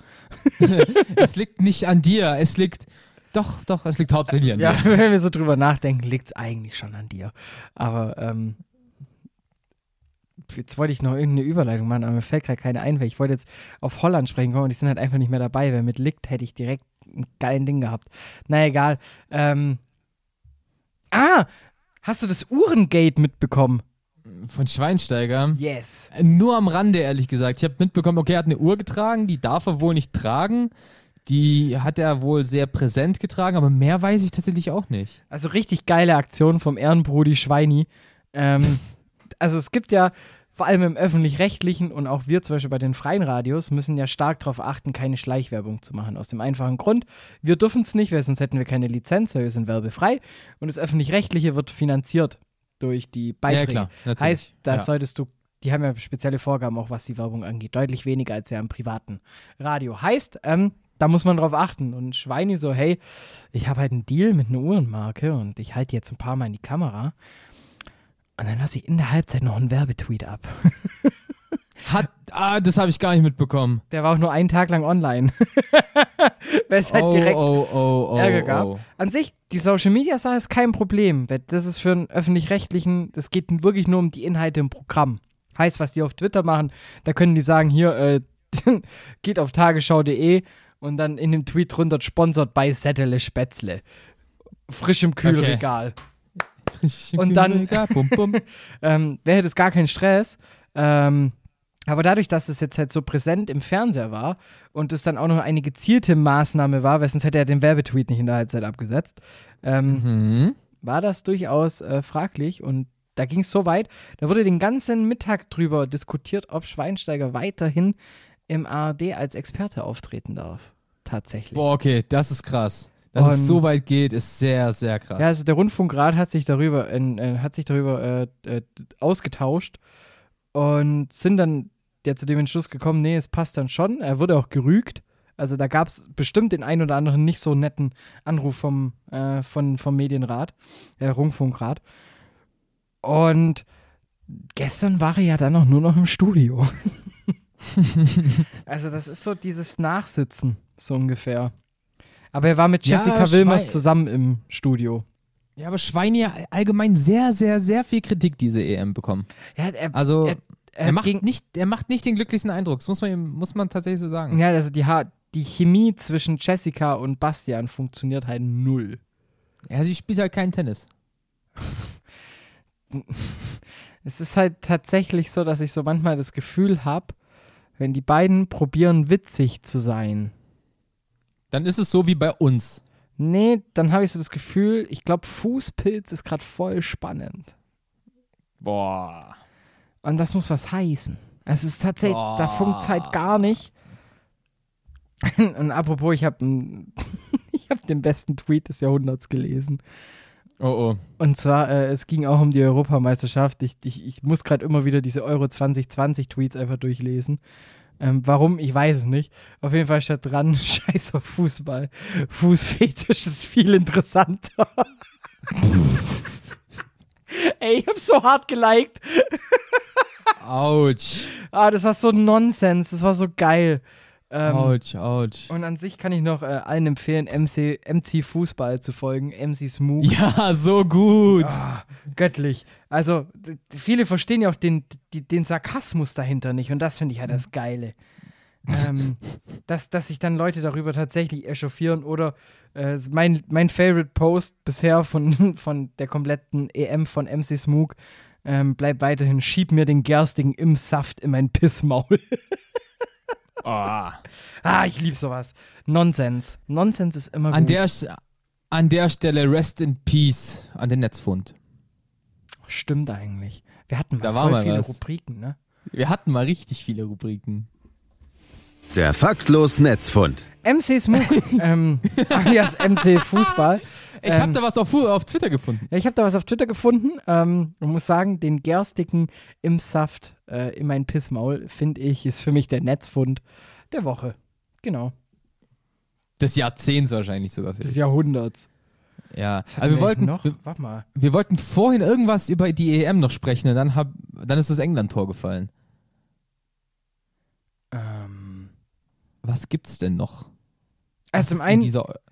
es 1.16 1.36
liegt 1.36 1.60
nicht 1.60 1.86
an 1.88 2.02
dir. 2.02 2.36
Es 2.38 2.56
liegt. 2.56 2.86
Doch, 3.32 3.64
doch, 3.64 3.84
es 3.86 3.98
liegt 3.98 4.12
hauptsächlich 4.12 4.52
an 4.52 4.58
Ja, 4.60 4.72
dir. 4.72 4.98
wenn 4.98 5.10
wir 5.10 5.18
so 5.18 5.28
drüber 5.30 5.56
nachdenken, 5.56 6.04
liegt 6.04 6.28
es 6.28 6.32
eigentlich 6.36 6.76
schon 6.76 6.94
an 6.94 7.08
dir. 7.08 7.32
Aber 7.74 8.16
ähm, 8.18 8.56
jetzt 10.54 10.78
wollte 10.78 10.92
ich 10.92 11.02
noch 11.02 11.14
irgendeine 11.14 11.42
Überleitung 11.42 11.88
machen, 11.88 12.04
aber 12.04 12.12
mir 12.14 12.22
fällt 12.22 12.44
gerade 12.44 12.60
keine 12.60 12.80
ein, 12.80 13.00
weil 13.00 13.06
ich 13.08 13.18
wollte 13.18 13.34
jetzt 13.34 13.48
auf 13.80 14.02
Holland 14.02 14.28
sprechen 14.28 14.52
kommen 14.52 14.64
und 14.64 14.70
die 14.70 14.76
sind 14.76 14.88
halt 14.88 14.98
einfach 14.98 15.18
nicht 15.18 15.30
mehr 15.30 15.40
dabei, 15.40 15.72
weil 15.72 15.82
mit 15.82 15.98
liegt 15.98 16.30
hätte 16.30 16.44
ich 16.44 16.54
direkt 16.54 16.84
ein 17.06 17.26
geilen 17.38 17.66
Ding 17.66 17.80
gehabt. 17.80 18.08
Na 18.48 18.64
egal. 18.66 18.98
Ähm, 19.30 19.78
ah, 21.10 21.46
hast 22.02 22.22
du 22.22 22.26
das 22.26 22.50
Uhrengate 22.50 23.20
mitbekommen? 23.20 23.82
Von 24.46 24.66
Schweinsteiger. 24.66 25.54
Yes. 25.56 26.10
Nur 26.22 26.56
am 26.56 26.68
Rande, 26.68 26.98
ehrlich 26.98 27.28
gesagt. 27.28 27.58
Ich 27.58 27.64
habe 27.64 27.74
mitbekommen, 27.78 28.18
okay, 28.18 28.32
er 28.32 28.38
hat 28.38 28.46
eine 28.46 28.58
Uhr 28.58 28.76
getragen, 28.76 29.26
die 29.26 29.40
darf 29.40 29.66
er 29.66 29.80
wohl 29.80 29.94
nicht 29.94 30.12
tragen. 30.12 30.70
Die 31.28 31.78
hat 31.78 31.98
er 31.98 32.22
wohl 32.22 32.44
sehr 32.44 32.66
präsent 32.66 33.18
getragen, 33.18 33.56
aber 33.56 33.68
mehr 33.68 34.00
weiß 34.00 34.24
ich 34.24 34.30
tatsächlich 34.30 34.70
auch 34.70 34.88
nicht. 34.90 35.24
Also 35.28 35.48
richtig 35.48 35.86
geile 35.86 36.14
Aktion 36.14 36.60
vom 36.60 36.78
Ehrenbrudi 36.78 37.34
Schweini. 37.34 37.86
Ähm, 38.32 38.78
also 39.38 39.58
es 39.58 39.72
gibt 39.72 39.90
ja 39.90 40.12
vor 40.52 40.66
allem 40.66 40.82
im 40.82 40.96
öffentlich-rechtlichen 40.96 41.92
und 41.92 42.06
auch 42.06 42.22
wir 42.26 42.42
zum 42.42 42.56
Beispiel 42.56 42.70
bei 42.70 42.78
den 42.78 42.94
freien 42.94 43.22
Radios 43.22 43.70
müssen 43.70 43.98
ja 43.98 44.06
stark 44.06 44.38
darauf 44.38 44.58
achten, 44.60 44.92
keine 44.92 45.16
Schleichwerbung 45.16 45.82
zu 45.82 45.94
machen. 45.94 46.16
Aus 46.16 46.28
dem 46.28 46.40
einfachen 46.40 46.78
Grund, 46.78 47.04
wir 47.42 47.56
dürfen 47.56 47.82
es 47.82 47.94
nicht, 47.94 48.12
weil 48.12 48.22
sonst 48.22 48.40
hätten 48.40 48.56
wir 48.56 48.64
keine 48.64 48.86
Lizenz, 48.86 49.34
weil 49.34 49.42
wir 49.42 49.50
sind 49.50 49.66
werbefrei. 49.66 50.20
Und 50.60 50.68
das 50.68 50.78
öffentlich-rechtliche 50.78 51.56
wird 51.56 51.70
finanziert 51.70 52.38
durch 52.78 53.10
die 53.10 53.32
Beiträge. 53.32 53.72
klar, 53.72 53.90
natürlich. 54.04 54.20
Heißt, 54.20 54.54
da 54.62 54.72
Ja. 54.74 54.78
solltest 54.78 55.18
du, 55.18 55.26
die 55.62 55.72
haben 55.72 55.82
ja 55.82 55.94
spezielle 55.96 56.38
Vorgaben 56.38 56.78
auch, 56.78 56.90
was 56.90 57.04
die 57.06 57.16
Werbung 57.18 57.44
angeht. 57.44 57.74
Deutlich 57.74 58.04
weniger 58.06 58.34
als 58.34 58.50
ja 58.50 58.58
im 58.60 58.68
privaten 58.68 59.20
Radio. 59.58 60.00
Heißt, 60.02 60.40
ähm, 60.42 60.72
da 60.98 61.08
muss 61.08 61.24
man 61.24 61.36
drauf 61.36 61.52
achten. 61.54 61.92
Und 61.94 62.16
Schweini 62.16 62.56
so, 62.56 62.72
hey, 62.72 62.98
ich 63.52 63.68
habe 63.68 63.80
halt 63.80 63.92
einen 63.92 64.06
Deal 64.06 64.32
mit 64.34 64.48
einer 64.48 64.58
Uhrenmarke 64.60 65.34
und 65.34 65.58
ich 65.58 65.74
halte 65.74 65.94
jetzt 65.96 66.10
ein 66.12 66.16
paar 66.16 66.36
Mal 66.36 66.46
in 66.46 66.52
die 66.54 66.58
Kamera. 66.58 67.12
Und 68.38 68.46
dann 68.46 68.58
lasse 68.58 68.78
ich 68.78 68.86
in 68.88 68.96
der 68.98 69.10
Halbzeit 69.12 69.42
noch 69.42 69.56
einen 69.56 69.70
Werbetweet 69.70 70.24
ab. 70.24 70.40
Hat, 71.84 72.10
ah, 72.30 72.60
das 72.60 72.78
habe 72.78 72.88
ich 72.88 72.98
gar 72.98 73.12
nicht 73.12 73.22
mitbekommen. 73.22 73.82
Der 73.92 74.02
war 74.02 74.14
auch 74.14 74.18
nur 74.18 74.32
einen 74.32 74.48
Tag 74.48 74.70
lang 74.70 74.84
online. 74.84 75.32
Weil 76.68 76.80
es 76.80 76.92
halt 76.92 77.04
oh, 77.04 77.12
direkt 77.12 77.36
oh, 77.36 77.68
oh, 77.72 78.08
oh, 78.12 78.16
Ärger 78.16 78.42
gab. 78.42 78.64
oh. 78.64 78.78
An 78.98 79.10
sich, 79.10 79.34
die 79.52 79.58
Social 79.58 79.90
Media 79.90 80.18
Sache 80.18 80.36
ist 80.36 80.48
kein 80.48 80.72
Problem. 80.72 81.26
Das 81.46 81.66
ist 81.66 81.78
für 81.78 81.92
einen 81.92 82.10
öffentlich-rechtlichen, 82.10 83.12
das 83.12 83.30
geht 83.30 83.46
wirklich 83.62 83.86
nur 83.86 83.98
um 83.98 84.10
die 84.10 84.24
Inhalte 84.24 84.60
im 84.60 84.70
Programm. 84.70 85.18
Heißt, 85.58 85.80
was 85.80 85.92
die 85.92 86.02
auf 86.02 86.14
Twitter 86.14 86.42
machen, 86.42 86.72
da 87.04 87.12
können 87.12 87.34
die 87.34 87.40
sagen, 87.40 87.70
hier, 87.70 87.94
äh, 87.94 88.20
geht 89.22 89.38
auf 89.38 89.52
tagesschau.de 89.52 90.42
und 90.80 90.96
dann 90.96 91.18
in 91.18 91.32
dem 91.32 91.44
Tweet 91.44 91.76
drunter 91.76 92.00
sponsert 92.00 92.54
bei 92.54 92.72
Sättele 92.72 93.20
Spätzle. 93.20 93.82
Frisch 94.70 95.02
im 95.02 95.14
Kühlregal. 95.14 95.94
Und 97.16 97.34
dann- 97.34 97.68
bum, 97.92 98.08
bum. 98.08 98.34
ähm, 98.82 99.18
wäre 99.24 99.42
das 99.42 99.54
gar 99.54 99.70
kein 99.70 99.86
Stress. 99.86 100.36
Ähm, 100.74 101.32
aber 101.86 102.02
dadurch, 102.02 102.28
dass 102.28 102.48
es 102.48 102.60
jetzt 102.60 102.78
halt 102.78 102.92
so 102.92 103.02
präsent 103.02 103.48
im 103.50 103.60
Fernseher 103.60 104.10
war 104.10 104.38
und 104.72 104.92
es 104.92 105.02
dann 105.02 105.18
auch 105.18 105.28
noch 105.28 105.38
eine 105.38 105.62
gezielte 105.62 106.16
Maßnahme 106.16 106.82
war, 106.82 107.00
weil 107.00 107.08
sonst 107.08 107.24
hätte 107.24 107.38
er 107.38 107.44
den 107.44 107.62
Werbetweet 107.62 108.10
nicht 108.10 108.18
in 108.20 108.26
der 108.26 108.34
Halbzeit 108.36 108.64
abgesetzt, 108.64 109.20
ähm, 109.62 110.02
Mhm. 110.02 110.54
war 110.82 111.00
das 111.00 111.22
durchaus 111.22 111.80
äh, 111.80 112.02
fraglich 112.02 112.62
und 112.62 112.86
da 113.14 113.24
ging 113.24 113.40
es 113.40 113.50
so 113.50 113.64
weit, 113.64 113.88
da 114.18 114.28
wurde 114.28 114.44
den 114.44 114.58
ganzen 114.58 115.08
Mittag 115.08 115.48
drüber 115.50 115.86
diskutiert, 115.86 116.48
ob 116.50 116.66
Schweinsteiger 116.66 117.32
weiterhin 117.32 117.94
im 118.48 118.66
ARD 118.66 119.14
als 119.14 119.34
Experte 119.34 119.84
auftreten 119.84 120.34
darf. 120.34 120.72
Tatsächlich. 121.04 121.54
Boah, 121.54 121.72
okay, 121.72 122.04
das 122.08 122.30
ist 122.30 122.42
krass. 122.42 122.90
Dass 123.12 123.28
Und- 123.28 123.32
es 123.34 123.46
so 123.46 123.62
weit 123.62 123.86
geht, 123.86 124.12
ist 124.12 124.38
sehr, 124.38 124.72
sehr 124.74 124.98
krass. 124.98 125.18
Ja, 125.18 125.28
also 125.28 125.44
der 125.44 125.54
Rundfunkrat 125.54 126.14
hat 126.16 126.30
sich 126.30 126.44
darüber, 126.44 126.92
äh, 126.92 127.38
hat 127.38 127.54
sich 127.54 127.64
darüber 127.64 128.28
äh, 128.44 128.56
äh, 128.56 128.62
ausgetauscht 129.00 129.78
und 130.52 131.12
sind 131.12 131.36
dann 131.38 131.70
ja 132.06 132.16
zu 132.16 132.26
dem 132.26 132.38
Entschluss 132.38 132.70
gekommen, 132.70 133.00
nee, 133.02 133.16
es 133.16 133.28
passt 133.28 133.56
dann 133.56 133.68
schon. 133.68 134.00
Er 134.00 134.18
wurde 134.18 134.36
auch 134.36 134.48
gerügt. 134.48 135.02
Also 135.36 135.56
da 135.58 135.66
gab 135.66 135.88
es 135.88 136.08
bestimmt 136.16 136.52
den 136.52 136.62
einen 136.62 136.80
oder 136.82 136.96
anderen 136.96 137.24
nicht 137.24 137.40
so 137.40 137.54
netten 137.54 137.90
Anruf 138.24 138.56
vom, 138.56 138.94
äh, 139.10 139.42
von, 139.42 139.76
vom 139.76 139.94
Medienrat, 139.96 140.54
äh, 140.98 141.08
Rundfunkrat. 141.08 141.82
Und 143.02 143.64
gestern 144.54 145.00
war 145.00 145.18
er 145.18 145.24
ja 145.24 145.36
dann 145.36 145.54
auch 145.56 145.66
nur 145.66 145.80
noch 145.82 145.96
im 145.96 146.06
Studio. 146.06 146.66
also 148.66 148.90
das 148.90 149.08
ist 149.08 149.22
so 149.22 149.34
dieses 149.34 149.78
Nachsitzen, 149.78 150.56
so 150.76 150.94
ungefähr. 150.94 151.52
Aber 152.32 152.48
er 152.48 152.56
war 152.56 152.68
mit 152.68 152.86
Ja, 152.86 152.96
Jessica 152.98 153.30
Wilmers 153.30 153.62
Schwei- 153.64 153.70
zusammen 153.72 154.06
im 154.06 154.38
Studio. 154.48 155.04
Ja, 155.54 155.68
aber 155.68 155.78
Schweine 155.78 156.18
ja 156.18 156.34
allgemein 156.50 156.96
sehr, 156.96 157.32
sehr, 157.32 157.60
sehr 157.60 157.82
viel 157.82 158.02
Kritik 158.02 158.36
diese 158.36 158.62
EM 158.62 158.92
bekommen. 158.92 159.24
Ja, 159.56 159.68
er, 159.68 159.94
Also, 159.94 160.26
er, 160.26 160.36
er, 160.78 160.92
macht 160.92 161.04
ging- 161.04 161.20
nicht, 161.22 161.44
er 161.56 161.66
macht 161.66 161.88
nicht 161.88 162.04
den 162.04 162.14
glücklichsten 162.16 162.50
Eindruck. 162.50 162.78
Das 162.80 162.88
muss 162.88 163.00
man, 163.00 163.28
muss 163.28 163.54
man 163.54 163.68
tatsächlich 163.68 164.00
so 164.00 164.08
sagen. 164.08 164.38
Ja, 164.38 164.48
also 164.48 164.70
die, 164.70 164.84
Ha- 164.84 165.10
die 165.34 165.44
Chemie 165.44 165.94
zwischen 165.96 166.36
Jessica 166.40 166.94
und 166.94 167.18
Bastian 167.20 167.68
funktioniert 167.68 168.26
halt 168.26 168.42
null. 168.42 168.98
Ja, 169.68 169.82
sie 169.84 169.94
spielt 169.94 170.18
halt 170.18 170.32
keinen 170.32 170.52
Tennis. 170.52 170.86
Es 174.04 174.20
ist 174.20 174.36
halt 174.36 174.62
tatsächlich 174.62 175.32
so, 175.32 175.42
dass 175.42 175.60
ich 175.60 175.72
so 175.72 175.82
manchmal 175.82 176.16
das 176.16 176.30
Gefühl 176.32 176.84
habe, 176.84 177.06
wenn 177.76 177.92
die 177.92 178.00
beiden 178.00 178.46
probieren, 178.48 179.10
witzig 179.10 179.62
zu 179.62 179.78
sein. 179.80 180.30
Dann 181.50 181.66
ist 181.66 181.78
es 181.78 181.90
so 181.90 182.06
wie 182.06 182.14
bei 182.14 182.32
uns. 182.32 182.84
Nee, 183.16 183.62
dann 183.74 183.90
habe 183.92 184.04
ich 184.04 184.12
so 184.12 184.18
das 184.20 184.30
Gefühl, 184.30 184.86
ich 184.90 185.02
glaube, 185.04 185.26
Fußpilz 185.26 186.12
ist 186.12 186.22
gerade 186.22 186.44
voll 186.44 186.82
spannend. 186.82 187.56
Boah. 188.60 189.34
Und 190.06 190.18
das 190.18 190.34
muss 190.34 190.50
was 190.50 190.70
heißen. 190.70 191.16
Es 191.44 191.64
ist 191.64 191.82
tatsächlich, 191.82 192.16
da 192.38 192.46
funkt 192.46 192.82
es 192.82 192.88
halt 192.88 193.10
gar 193.10 193.38
nicht. 193.38 193.72
Und 195.36 195.72
apropos, 195.72 196.14
ich 196.14 196.24
habe 196.24 196.36
ich 197.52 197.68
hab 197.70 197.84
den 197.88 198.02
besten 198.02 198.36
Tweet 198.36 198.68
des 198.68 198.80
Jahrhunderts 198.80 199.28
gelesen. 199.28 199.82
Oh 200.60 200.66
oh. 200.66 200.96
Und 201.18 201.36
zwar, 201.36 201.68
äh, 201.68 201.86
es 201.86 202.06
ging 202.06 202.24
auch 202.24 202.40
um 202.40 202.52
die 202.52 202.62
Europameisterschaft. 202.62 203.64
Ich, 203.64 203.76
ich, 203.82 204.06
ich 204.06 204.22
muss 204.22 204.44
gerade 204.44 204.64
immer 204.64 204.84
wieder 204.84 205.00
diese 205.00 205.24
Euro 205.24 205.48
2020 205.48 206.28
Tweets 206.28 206.54
einfach 206.54 206.76
durchlesen. 206.76 207.40
Ähm, 207.98 208.22
warum? 208.24 208.60
Ich 208.60 208.72
weiß 208.72 208.98
es 208.98 209.06
nicht. 209.06 209.32
Auf 209.60 209.72
jeden 209.72 209.88
Fall 209.88 210.02
steht 210.02 210.24
dran, 210.24 210.54
scheiß 210.54 211.14
auf 211.14 211.24
Fußball. 211.24 211.90
Fußfetisch 212.28 213.26
ist 213.26 213.44
viel 213.44 213.74
interessanter. 213.74 214.68
Ey, 217.58 217.78
ich 217.78 217.86
hab 217.88 217.98
so 217.98 218.22
hart 218.22 218.46
geliked. 218.46 219.00
Autsch. 220.46 221.26
Ah, 221.50 221.70
das 221.70 221.84
war 221.84 221.94
so 221.94 222.10
Nonsens. 222.10 222.90
Das 222.90 223.02
war 223.02 223.14
so 223.14 223.26
geil. 223.34 223.80
Ähm, 224.28 224.56
Autsch, 224.56 224.96
Autsch. 224.96 225.50
und 225.50 225.62
an 225.62 225.76
sich 225.76 225.98
kann 225.98 226.10
ich 226.10 226.20
noch 226.20 226.42
äh, 226.42 226.46
allen 226.46 226.88
empfehlen, 226.88 227.26
MC, 227.26 227.78
MC 227.88 228.24
Fußball 228.24 228.80
zu 228.80 228.90
folgen. 228.90 229.28
MC 229.28 229.68
Smook. 229.68 230.04
Ja, 230.04 230.52
so 230.52 230.84
gut. 230.84 231.44
Ah, 231.44 231.84
göttlich. 232.16 232.66
Also, 232.88 233.26
viele 233.70 234.04
verstehen 234.04 234.40
ja 234.40 234.48
auch 234.50 234.56
den, 234.56 234.84
den 235.12 235.44
Sarkasmus 235.44 236.14
dahinter 236.14 236.52
nicht 236.52 236.72
und 236.72 236.80
das 236.80 236.98
finde 236.98 237.12
ich 237.14 237.20
halt 237.20 237.30
das 237.30 237.52
Geile. 237.52 237.94
ähm, 238.84 239.16
dass, 239.68 239.90
dass 239.90 240.08
sich 240.08 240.18
dann 240.18 240.36
Leute 240.36 240.60
darüber 240.60 240.92
tatsächlich 240.92 241.46
echauffieren 241.46 242.02
oder 242.02 242.34
äh, 242.74 242.98
mein, 243.10 243.44
mein 243.46 243.68
Favorite 243.68 244.10
Post 244.12 244.56
bisher 244.64 245.04
von, 245.04 245.56
von 245.56 245.90
der 246.00 246.08
kompletten 246.08 246.68
EM 246.70 247.06
von 247.06 247.26
MC 247.26 247.56
Smook 247.56 247.94
ähm, 248.46 248.76
bleibt 248.76 249.00
weiterhin, 249.00 249.40
schieb 249.40 249.72
mir 249.72 249.84
den 249.84 250.02
Gerstigen 250.02 250.54
im 250.54 250.76
Saft 250.76 251.20
in 251.20 251.30
mein 251.32 251.50
Pissmaul. 251.50 252.20
Ah. 253.64 254.12
ah, 254.62 254.86
ich 254.86 255.00
liebe 255.00 255.16
sowas. 255.16 255.52
Nonsens. 255.86 256.58
Nonsens 256.68 257.16
ist 257.16 257.34
immer 257.34 257.52
An, 257.52 257.66
gut. 257.66 257.70
der, 257.70 257.88
an 258.70 258.88
der 258.88 259.10
Stelle 259.10 259.50
Rest 259.50 259.80
in 259.80 259.96
Peace 260.04 260.70
an 260.74 260.88
den 260.88 261.00
Netzfund. 261.00 261.56
Stimmt 262.68 263.10
eigentlich. 263.10 263.64
Wir 263.88 263.98
hatten 263.98 264.18
mal 264.18 264.22
Da 264.22 264.32
mal 264.32 264.62
viele 264.62 264.78
was. 264.78 264.88
Rubriken, 264.88 265.40
ne? 265.40 265.56
Wir 265.90 266.08
hatten 266.08 266.30
mal 266.30 266.44
richtig 266.44 266.84
viele 266.84 267.04
Rubriken. 267.04 267.66
Der 268.94 269.14
faktlos 269.14 269.80
Netzfund. 269.80 270.44
MC 270.62 271.00
Smook, 271.00 271.24
ähm, 271.60 272.00
alias 272.28 272.76
MC 272.78 273.18
Fußball. 273.18 273.80
Ich 274.22 274.32
Ähm, 274.34 274.40
habe 274.42 274.52
da 274.52 274.62
was 274.62 274.78
auf, 274.78 274.92
auf 274.94 275.24
Twitter 275.24 275.50
gefunden. 275.50 275.88
Ja, 275.90 275.98
ich 275.98 276.06
habe 276.06 276.14
da 276.14 276.22
was 276.24 276.34
auf 276.34 276.44
Twitter 276.44 276.66
gefunden. 276.66 277.12
Ähm, 277.26 277.74
ich 277.80 277.86
muss 277.86 278.06
sagen, 278.06 278.40
den 278.40 278.62
Gerstigen 278.62 279.28
im 279.62 279.78
Saft 279.78 280.36
äh, 280.48 280.74
in 280.76 280.86
mein 280.86 281.06
Pissmaul, 281.06 281.68
finde 281.68 282.00
ich, 282.00 282.26
ist 282.26 282.40
für 282.42 282.52
mich 282.52 282.68
der 282.68 282.80
Netzfund 282.80 283.42
der 283.92 284.04
Woche. 284.04 284.34
Genau. 284.82 285.12
Des 286.40 286.54
Jahrzehnts 286.56 287.10
wahrscheinlich 287.12 287.52
sogar. 287.52 287.72
Des. 287.74 287.96
Jahrhunderts. 287.96 288.68
Ja, 289.34 289.64
aber 289.76 289.90
wir 289.90 290.00
wollten, 290.00 290.24
noch. 290.26 290.44
wir, 290.44 290.54
Warte 290.64 290.80
mal. 290.80 291.04
wir 291.14 291.32
wollten 291.32 291.56
vorhin 291.58 292.00
irgendwas 292.00 292.48
über 292.48 292.72
die 292.72 293.04
EM 293.04 293.18
noch 293.20 293.30
sprechen 293.30 293.68
und 293.68 293.74
dann, 293.74 293.94
hab, 293.94 294.12
dann 294.32 294.58
ist 294.58 294.70
das 294.70 294.78
England-Tor 294.78 295.26
gefallen. 295.26 295.70
Ähm, 297.92 298.70
Was 299.42 299.68
gibt's 299.68 299.98
denn 299.98 300.16
noch? 300.16 300.50
Also, 301.32 301.54
zum 301.54 301.60
einen, 301.62 301.82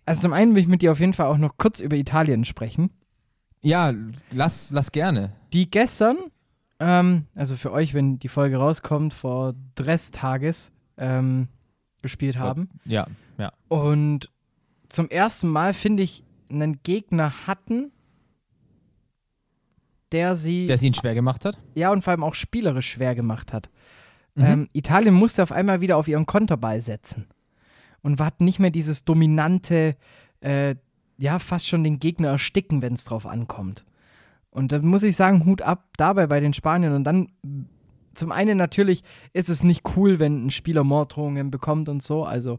also 0.06 0.20
zum 0.20 0.32
einen 0.32 0.54
will 0.54 0.62
ich 0.62 0.68
mit 0.68 0.82
dir 0.82 0.92
auf 0.92 1.00
jeden 1.00 1.12
Fall 1.12 1.26
auch 1.26 1.38
noch 1.38 1.56
kurz 1.58 1.80
über 1.80 1.96
Italien 1.96 2.44
sprechen. 2.44 2.90
ja, 3.62 3.92
lass, 4.30 4.70
lass 4.70 4.92
gerne. 4.92 5.32
Die 5.52 5.70
gestern, 5.70 6.16
ähm, 6.80 7.26
also 7.34 7.56
für 7.56 7.72
euch, 7.72 7.94
wenn 7.94 8.18
die 8.18 8.28
Folge 8.28 8.56
rauskommt, 8.56 9.14
vor 9.14 9.54
Dresstages 9.74 10.72
ähm, 10.96 11.48
gespielt 12.02 12.38
haben. 12.38 12.68
Ja, 12.84 13.06
ja. 13.38 13.52
Und 13.68 14.30
zum 14.88 15.08
ersten 15.08 15.48
Mal, 15.48 15.72
finde 15.72 16.02
ich, 16.02 16.22
einen 16.50 16.80
Gegner 16.82 17.46
hatten, 17.46 17.90
der 20.12 20.36
sie, 20.36 20.66
Der 20.66 20.74
es 20.76 20.82
ihnen 20.82 20.94
schwer 20.94 21.14
gemacht 21.14 21.44
hat. 21.44 21.58
ja, 21.74 21.90
und 21.90 22.02
vor 22.02 22.12
allem 22.12 22.22
auch 22.22 22.34
spielerisch 22.34 22.88
schwer 22.90 23.14
gemacht 23.14 23.52
hat. 23.52 23.70
Mhm. 24.36 24.44
Ähm, 24.44 24.68
Italien 24.72 25.14
musste 25.14 25.42
auf 25.42 25.52
einmal 25.52 25.80
wieder 25.80 25.96
auf 25.96 26.06
ihren 26.08 26.26
Konterball 26.26 26.80
setzen. 26.80 27.26
Und 28.04 28.20
hat 28.20 28.40
nicht 28.42 28.60
mehr 28.60 28.70
dieses 28.70 29.04
dominante, 29.04 29.96
äh, 30.40 30.76
ja, 31.16 31.38
fast 31.38 31.66
schon 31.66 31.82
den 31.82 31.98
Gegner 31.98 32.28
ersticken, 32.28 32.82
wenn 32.82 32.92
es 32.92 33.04
drauf 33.04 33.26
ankommt. 33.26 33.84
Und 34.50 34.72
dann 34.72 34.84
muss 34.86 35.02
ich 35.02 35.16
sagen, 35.16 35.46
Hut 35.46 35.62
ab 35.62 35.88
dabei 35.96 36.26
bei 36.26 36.38
den 36.38 36.52
Spaniern. 36.52 36.92
Und 36.92 37.04
dann, 37.04 37.32
zum 38.14 38.30
einen 38.30 38.58
natürlich 38.58 39.04
ist 39.32 39.48
es 39.48 39.64
nicht 39.64 39.96
cool, 39.96 40.18
wenn 40.18 40.46
ein 40.46 40.50
Spieler 40.50 40.84
Morddrohungen 40.84 41.50
bekommt 41.50 41.88
und 41.88 42.02
so. 42.02 42.24
Also, 42.24 42.58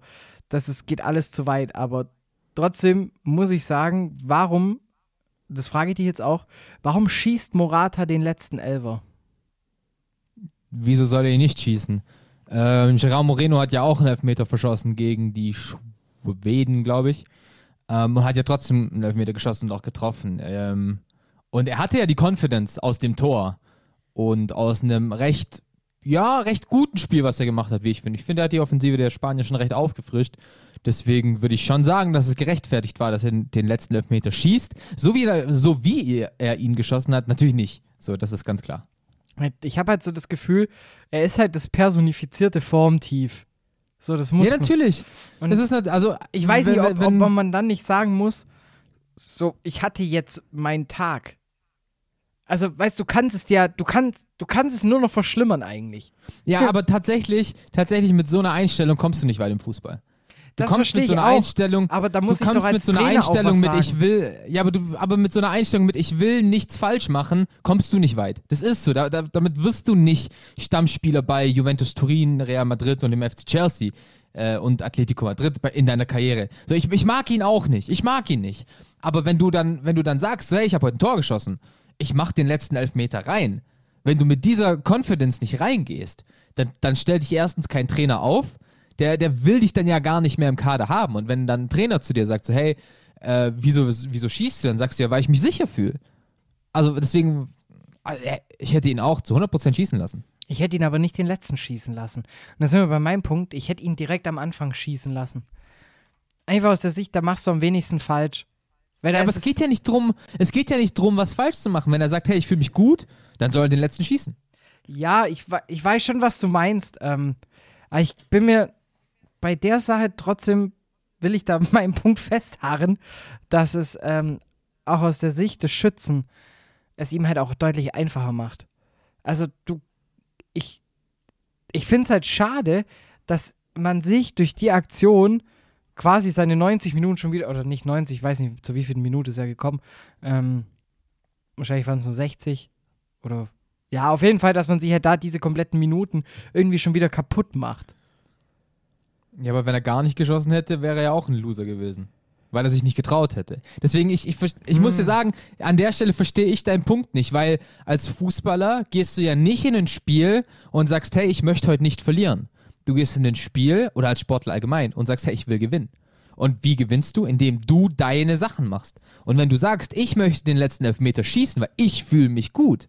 das 0.49 0.67
ist, 0.67 0.87
geht 0.87 1.01
alles 1.01 1.31
zu 1.31 1.45
weit. 1.45 1.75
Aber 1.75 2.09
trotzdem 2.55 3.11
muss 3.21 3.51
ich 3.51 3.65
sagen, 3.65 4.17
warum, 4.23 4.79
das 5.47 5.67
frage 5.67 5.91
ich 5.91 5.95
dich 5.97 6.07
jetzt 6.07 6.23
auch, 6.23 6.47
warum 6.81 7.07
schießt 7.07 7.53
Morata 7.53 8.07
den 8.07 8.23
letzten 8.23 8.57
Elver? 8.57 9.03
Wieso 10.71 11.05
soll 11.05 11.25
er 11.25 11.31
ihn 11.31 11.39
nicht 11.39 11.59
schießen? 11.59 12.01
Ähm, 12.49 12.97
Gerard 12.97 13.25
Moreno 13.25 13.59
hat 13.59 13.71
ja 13.71 13.81
auch 13.81 13.99
einen 13.99 14.07
Elfmeter 14.07 14.45
verschossen 14.45 14.95
gegen 14.95 15.33
die 15.33 15.53
Schweden, 15.53 16.83
glaube 16.83 17.09
ich. 17.09 17.25
Ähm, 17.89 18.17
und 18.17 18.23
hat 18.23 18.35
ja 18.35 18.43
trotzdem 18.43 18.89
einen 18.93 19.03
Elfmeter 19.03 19.33
geschossen 19.33 19.69
und 19.69 19.75
auch 19.75 19.81
getroffen. 19.81 20.39
Ähm, 20.43 20.99
und 21.49 21.67
er 21.67 21.77
hatte 21.77 21.99
ja 21.99 22.05
die 22.05 22.15
Confidence 22.19 22.79
aus 22.79 22.99
dem 22.99 23.15
Tor 23.15 23.59
und 24.13 24.53
aus 24.53 24.83
einem 24.83 25.11
recht, 25.11 25.61
ja, 26.03 26.39
recht 26.39 26.67
guten 26.67 26.97
Spiel, 26.97 27.23
was 27.23 27.39
er 27.39 27.45
gemacht 27.45 27.71
hat, 27.71 27.83
wie 27.83 27.91
ich 27.91 28.01
finde. 28.01 28.19
Ich 28.19 28.25
finde, 28.25 28.41
er 28.41 28.45
hat 28.45 28.51
die 28.51 28.59
Offensive 28.59 28.97
der 28.97 29.09
Spanier 29.09 29.43
schon 29.43 29.57
recht 29.57 29.73
aufgefrischt. 29.73 30.35
Deswegen 30.85 31.41
würde 31.41 31.55
ich 31.55 31.65
schon 31.65 31.83
sagen, 31.83 32.13
dass 32.13 32.27
es 32.27 32.35
gerechtfertigt 32.35 32.99
war, 32.99 33.11
dass 33.11 33.23
er 33.23 33.31
den, 33.31 33.67
letzten 33.67 33.95
Elfmeter 33.95 34.31
schießt. 34.31 34.75
So 34.95 35.15
wie, 35.15 35.25
er, 35.25 35.51
so 35.51 35.83
wie 35.83 36.27
er 36.37 36.57
ihn 36.57 36.75
geschossen 36.75 37.15
hat, 37.15 37.27
natürlich 37.27 37.55
nicht. 37.55 37.83
So, 37.97 38.17
das 38.17 38.31
ist 38.31 38.43
ganz 38.43 38.61
klar. 38.61 38.83
Ich 39.63 39.77
habe 39.77 39.91
halt 39.91 40.03
so 40.03 40.11
das 40.11 40.29
Gefühl, 40.29 40.69
er 41.11 41.23
ist 41.23 41.39
halt 41.39 41.55
das 41.55 41.67
personifizierte 41.67 42.61
Formtief. 42.61 43.45
So, 43.99 44.15
das 44.17 44.31
muss 44.31 44.49
ja, 44.49 44.57
natürlich. 44.57 45.03
Und 45.39 45.49
das 45.49 45.59
ist 45.59 45.71
nicht, 45.71 45.87
also, 45.87 46.15
Ich 46.31 46.47
weiß 46.47 46.65
wenn- 46.67 46.73
nicht, 46.73 46.81
ob, 46.81 46.99
wenn- 46.99 47.21
ob 47.21 47.29
man 47.29 47.51
dann 47.51 47.67
nicht 47.67 47.85
sagen 47.85 48.15
muss, 48.15 48.45
so, 49.15 49.55
ich 49.63 49.81
hatte 49.81 50.03
jetzt 50.03 50.43
meinen 50.51 50.87
Tag. 50.87 51.37
Also, 52.45 52.77
weißt 52.77 52.99
du, 52.99 53.03
du 53.03 53.07
kannst 53.07 53.35
es 53.35 53.49
ja, 53.49 53.67
du 53.67 53.83
kannst, 53.83 54.23
du 54.37 54.45
kannst 54.45 54.75
es 54.75 54.83
nur 54.83 54.99
noch 54.99 55.09
verschlimmern 55.09 55.63
eigentlich. 55.63 56.11
Ja, 56.45 56.69
aber 56.69 56.85
tatsächlich, 56.85 57.55
tatsächlich 57.71 58.13
mit 58.13 58.27
so 58.27 58.37
einer 58.39 58.51
Einstellung 58.51 58.97
kommst 58.97 59.23
du 59.23 59.27
nicht 59.27 59.39
weit 59.39 59.51
im 59.51 59.59
Fußball. 59.59 60.01
Du 60.55 60.63
Das 60.63 60.71
kommst 60.71 60.95
mit 60.95 61.07
so 61.07 61.13
einer 61.13 61.23
auch. 61.23 61.35
Einstellung, 61.35 61.89
Aber 61.89 62.07
da 62.07 62.21
du 62.21 62.27
muss 62.27 62.39
ich 62.39 62.45
kommst 62.47 62.61
doch 62.61 62.65
als 62.65 62.73
mit 62.73 62.81
so 62.83 62.91
einer 62.93 63.01
Trainer 63.01 63.17
Einstellung 63.17 63.59
mit 63.59 63.73
ich 63.73 63.99
will, 63.99 64.35
ja, 64.47 64.61
aber 64.61 64.71
du, 64.71 64.79
aber 64.95 65.17
mit 65.17 65.33
so 65.33 65.39
einer 65.39 65.49
Einstellung 65.49 65.85
mit 65.85 65.97
ich 65.97 66.19
will 66.19 66.43
nichts 66.43 66.77
falsch 66.77 67.09
machen, 67.09 67.45
kommst 67.61 67.91
du 67.91 67.99
nicht 67.99 68.15
weit. 68.15 68.41
Das 68.47 68.61
ist 68.61 68.85
so. 68.85 68.93
Da, 68.93 69.09
da, 69.09 69.23
damit 69.23 69.61
wirst 69.61 69.89
du 69.89 69.95
nicht 69.95 70.33
Stammspieler 70.57 71.21
bei 71.21 71.45
Juventus 71.45 71.93
Turin, 71.93 72.39
Real 72.39 72.63
Madrid 72.63 73.03
und 73.03 73.11
dem 73.11 73.21
FC 73.21 73.45
Chelsea 73.45 73.91
äh, 74.31 74.57
und 74.57 74.81
Atletico 74.81 75.25
Madrid 75.25 75.61
bei, 75.61 75.71
in 75.71 75.85
deiner 75.85 76.05
Karriere. 76.05 76.47
So, 76.67 76.75
ich, 76.75 76.89
ich 76.89 77.03
mag 77.03 77.29
ihn 77.31 77.43
auch 77.43 77.67
nicht. 77.67 77.89
Ich 77.89 78.03
mag 78.03 78.29
ihn 78.29 78.39
nicht. 78.39 78.65
Aber 79.01 79.25
wenn 79.25 79.37
du 79.37 79.51
dann, 79.51 79.83
wenn 79.83 79.97
du 79.97 80.03
dann 80.03 80.21
sagst, 80.21 80.51
hey, 80.51 80.65
ich 80.65 80.73
habe 80.73 80.85
heute 80.85 80.95
ein 80.95 80.99
Tor 80.99 81.17
geschossen, 81.17 81.59
ich 81.97 82.13
mach 82.13 82.31
den 82.31 82.47
letzten 82.47 82.77
Elfmeter 82.77 83.27
rein. 83.27 83.61
Wenn 84.05 84.17
du 84.19 84.25
mit 84.25 84.45
dieser 84.45 84.77
Confidence 84.77 85.41
nicht 85.41 85.59
reingehst, 85.59 86.23
dann, 86.55 86.69
dann 86.79 86.95
stellt 86.95 87.23
dich 87.23 87.33
erstens 87.33 87.67
kein 87.67 87.87
Trainer 87.87 88.21
auf, 88.21 88.45
der, 88.99 89.17
der 89.17 89.43
will 89.43 89.59
dich 89.59 89.73
dann 89.73 89.87
ja 89.87 89.99
gar 89.99 90.21
nicht 90.21 90.37
mehr 90.37 90.49
im 90.49 90.55
Kader 90.55 90.89
haben. 90.89 91.15
Und 91.15 91.27
wenn 91.27 91.47
dann 91.47 91.63
ein 91.63 91.69
Trainer 91.69 92.01
zu 92.01 92.13
dir 92.13 92.25
sagt, 92.25 92.45
so, 92.45 92.53
hey, 92.53 92.75
äh, 93.21 93.51
wieso, 93.55 93.87
wieso 93.87 94.29
schießt 94.29 94.63
du? 94.63 94.67
Dann 94.69 94.77
sagst 94.77 94.99
du 94.99 95.03
ja, 95.03 95.09
weil 95.09 95.19
ich 95.19 95.29
mich 95.29 95.41
sicher 95.41 95.67
fühle. 95.67 95.99
Also 96.73 96.99
deswegen, 96.99 97.53
äh, 98.05 98.39
ich 98.59 98.73
hätte 98.73 98.89
ihn 98.89 98.99
auch 98.99 99.21
zu 99.21 99.35
100% 99.35 99.73
schießen 99.73 99.97
lassen. 99.97 100.23
Ich 100.47 100.59
hätte 100.59 100.75
ihn 100.75 100.83
aber 100.83 100.99
nicht 100.99 101.17
den 101.17 101.27
letzten 101.27 101.57
schießen 101.57 101.93
lassen. 101.93 102.19
Und 102.19 102.27
da 102.59 102.67
sind 102.67 102.79
wir 102.79 102.87
bei 102.87 102.99
meinem 102.99 103.23
Punkt, 103.23 103.53
ich 103.53 103.69
hätte 103.69 103.83
ihn 103.83 103.95
direkt 103.95 104.27
am 104.27 104.37
Anfang 104.37 104.73
schießen 104.73 105.11
lassen. 105.11 105.43
Einfach 106.45 106.69
aus 106.69 106.81
der 106.81 106.91
Sicht, 106.91 107.15
da 107.15 107.21
machst 107.21 107.47
du 107.47 107.51
am 107.51 107.61
wenigsten 107.61 107.99
falsch. 107.99 108.45
Ja, 109.01 109.19
aber 109.19 109.29
es 109.29 109.41
geht 109.41 109.59
ja 109.59 109.67
nicht 109.67 109.87
drum, 109.87 110.13
es 110.39 110.51
geht 110.51 110.69
ja 110.69 110.77
nicht 110.77 110.97
drum, 110.97 111.17
was 111.17 111.35
falsch 111.35 111.57
zu 111.57 111.69
machen. 111.69 111.91
Wenn 111.91 112.01
er 112.01 112.09
sagt, 112.09 112.27
hey, 112.27 112.37
ich 112.37 112.47
fühle 112.47 112.59
mich 112.59 112.71
gut, 112.71 113.05
dann 113.37 113.51
soll 113.51 113.65
er 113.65 113.69
den 113.69 113.79
letzten 113.79 114.03
schießen. 114.03 114.35
Ja, 114.87 115.25
ich, 115.25 115.45
ich 115.67 115.83
weiß 115.83 116.03
schon, 116.03 116.21
was 116.21 116.39
du 116.39 116.47
meinst. 116.47 116.97
Ähm, 117.01 117.35
aber 117.89 118.01
ich 118.01 118.15
bin 118.29 118.45
mir 118.45 118.73
bei 119.45 119.53
der 119.53 119.79
Sache 119.79 120.11
trotzdem, 120.17 120.73
will 121.19 121.35
ich 121.35 121.45
da 121.45 121.59
meinen 121.71 121.93
Punkt 121.93 122.17
festharren, 122.17 122.97
dass 123.49 123.75
es 123.75 123.95
ähm, 124.01 124.39
auch 124.85 125.03
aus 125.03 125.19
der 125.19 125.29
Sicht 125.29 125.61
des 125.61 125.71
Schützen 125.71 126.25
es 126.95 127.11
ihm 127.11 127.27
halt 127.27 127.37
auch 127.37 127.53
deutlich 127.53 127.93
einfacher 127.93 128.31
macht. 128.31 128.65
Also 129.21 129.45
du, 129.65 129.81
ich, 130.53 130.81
ich 131.71 131.85
finde 131.85 132.05
es 132.05 132.09
halt 132.09 132.25
schade, 132.25 132.85
dass 133.27 133.53
man 133.75 134.01
sich 134.01 134.33
durch 134.33 134.55
die 134.55 134.71
Aktion 134.71 135.43
quasi 135.93 136.31
seine 136.31 136.55
90 136.55 136.95
Minuten 136.95 137.17
schon 137.17 137.31
wieder, 137.31 137.47
oder 137.47 137.63
nicht 137.63 137.85
90, 137.85 138.17
ich 138.17 138.23
weiß 138.23 138.39
nicht, 138.39 138.65
zu 138.65 138.73
wie 138.73 138.83
vielen 138.83 139.03
Minuten 139.03 139.29
ist 139.29 139.37
er 139.37 139.45
gekommen. 139.45 139.79
Ähm, 140.23 140.65
wahrscheinlich 141.55 141.85
waren 141.85 141.99
es 141.99 142.05
nur 142.05 142.15
60 142.15 142.71
oder 143.21 143.49
ja, 143.91 144.09
auf 144.09 144.23
jeden 144.23 144.39
Fall, 144.39 144.53
dass 144.53 144.69
man 144.69 144.79
sich 144.79 144.91
halt 144.91 145.05
da 145.05 145.17
diese 145.17 145.37
kompletten 145.37 145.79
Minuten 145.79 146.23
irgendwie 146.51 146.79
schon 146.79 146.95
wieder 146.95 147.09
kaputt 147.09 147.55
macht. 147.55 147.95
Ja, 149.41 149.51
aber 149.51 149.65
wenn 149.65 149.73
er 149.73 149.81
gar 149.81 150.03
nicht 150.03 150.17
geschossen 150.17 150.51
hätte, 150.51 150.81
wäre 150.81 150.97
er 150.97 151.03
ja 151.03 151.11
auch 151.11 151.27
ein 151.27 151.35
Loser 151.35 151.65
gewesen. 151.65 152.07
Weil 152.51 152.65
er 152.65 152.71
sich 152.71 152.83
nicht 152.83 152.95
getraut 152.95 153.35
hätte. 153.35 153.61
Deswegen, 153.81 154.09
ich, 154.09 154.27
ich, 154.27 154.37
ich 154.65 154.79
muss 154.79 154.95
dir 154.95 155.03
sagen, 155.03 155.33
an 155.59 155.77
der 155.77 155.91
Stelle 155.91 156.13
verstehe 156.13 156.45
ich 156.45 156.63
deinen 156.63 156.83
Punkt 156.83 157.13
nicht, 157.13 157.33
weil 157.33 157.59
als 157.85 158.07
Fußballer 158.07 158.85
gehst 158.91 159.17
du 159.17 159.21
ja 159.21 159.35
nicht 159.35 159.65
in 159.65 159.75
ein 159.75 159.87
Spiel 159.87 160.45
und 160.71 160.87
sagst, 160.87 161.15
hey, 161.15 161.25
ich 161.27 161.43
möchte 161.43 161.67
heute 161.67 161.83
nicht 161.83 162.01
verlieren. 162.01 162.47
Du 162.85 162.93
gehst 162.93 163.17
in 163.17 163.25
ein 163.25 163.35
Spiel 163.35 163.91
oder 163.95 164.09
als 164.09 164.19
Sportler 164.19 164.53
allgemein 164.53 164.93
und 164.93 165.07
sagst, 165.07 165.25
hey, 165.25 165.33
ich 165.33 165.47
will 165.47 165.59
gewinnen. 165.59 165.89
Und 166.35 166.63
wie 166.63 166.75
gewinnst 166.75 167.17
du? 167.17 167.25
Indem 167.25 167.61
du 167.61 167.89
deine 167.89 168.37
Sachen 168.37 168.67
machst. 168.67 168.99
Und 169.25 169.37
wenn 169.37 169.49
du 169.49 169.57
sagst, 169.57 169.93
ich 169.93 170.15
möchte 170.15 170.43
den 170.43 170.57
letzten 170.57 170.85
Elfmeter 170.85 171.23
schießen, 171.23 171.61
weil 171.61 171.69
ich 171.77 172.03
fühle 172.03 172.29
mich 172.29 172.53
gut, 172.53 172.87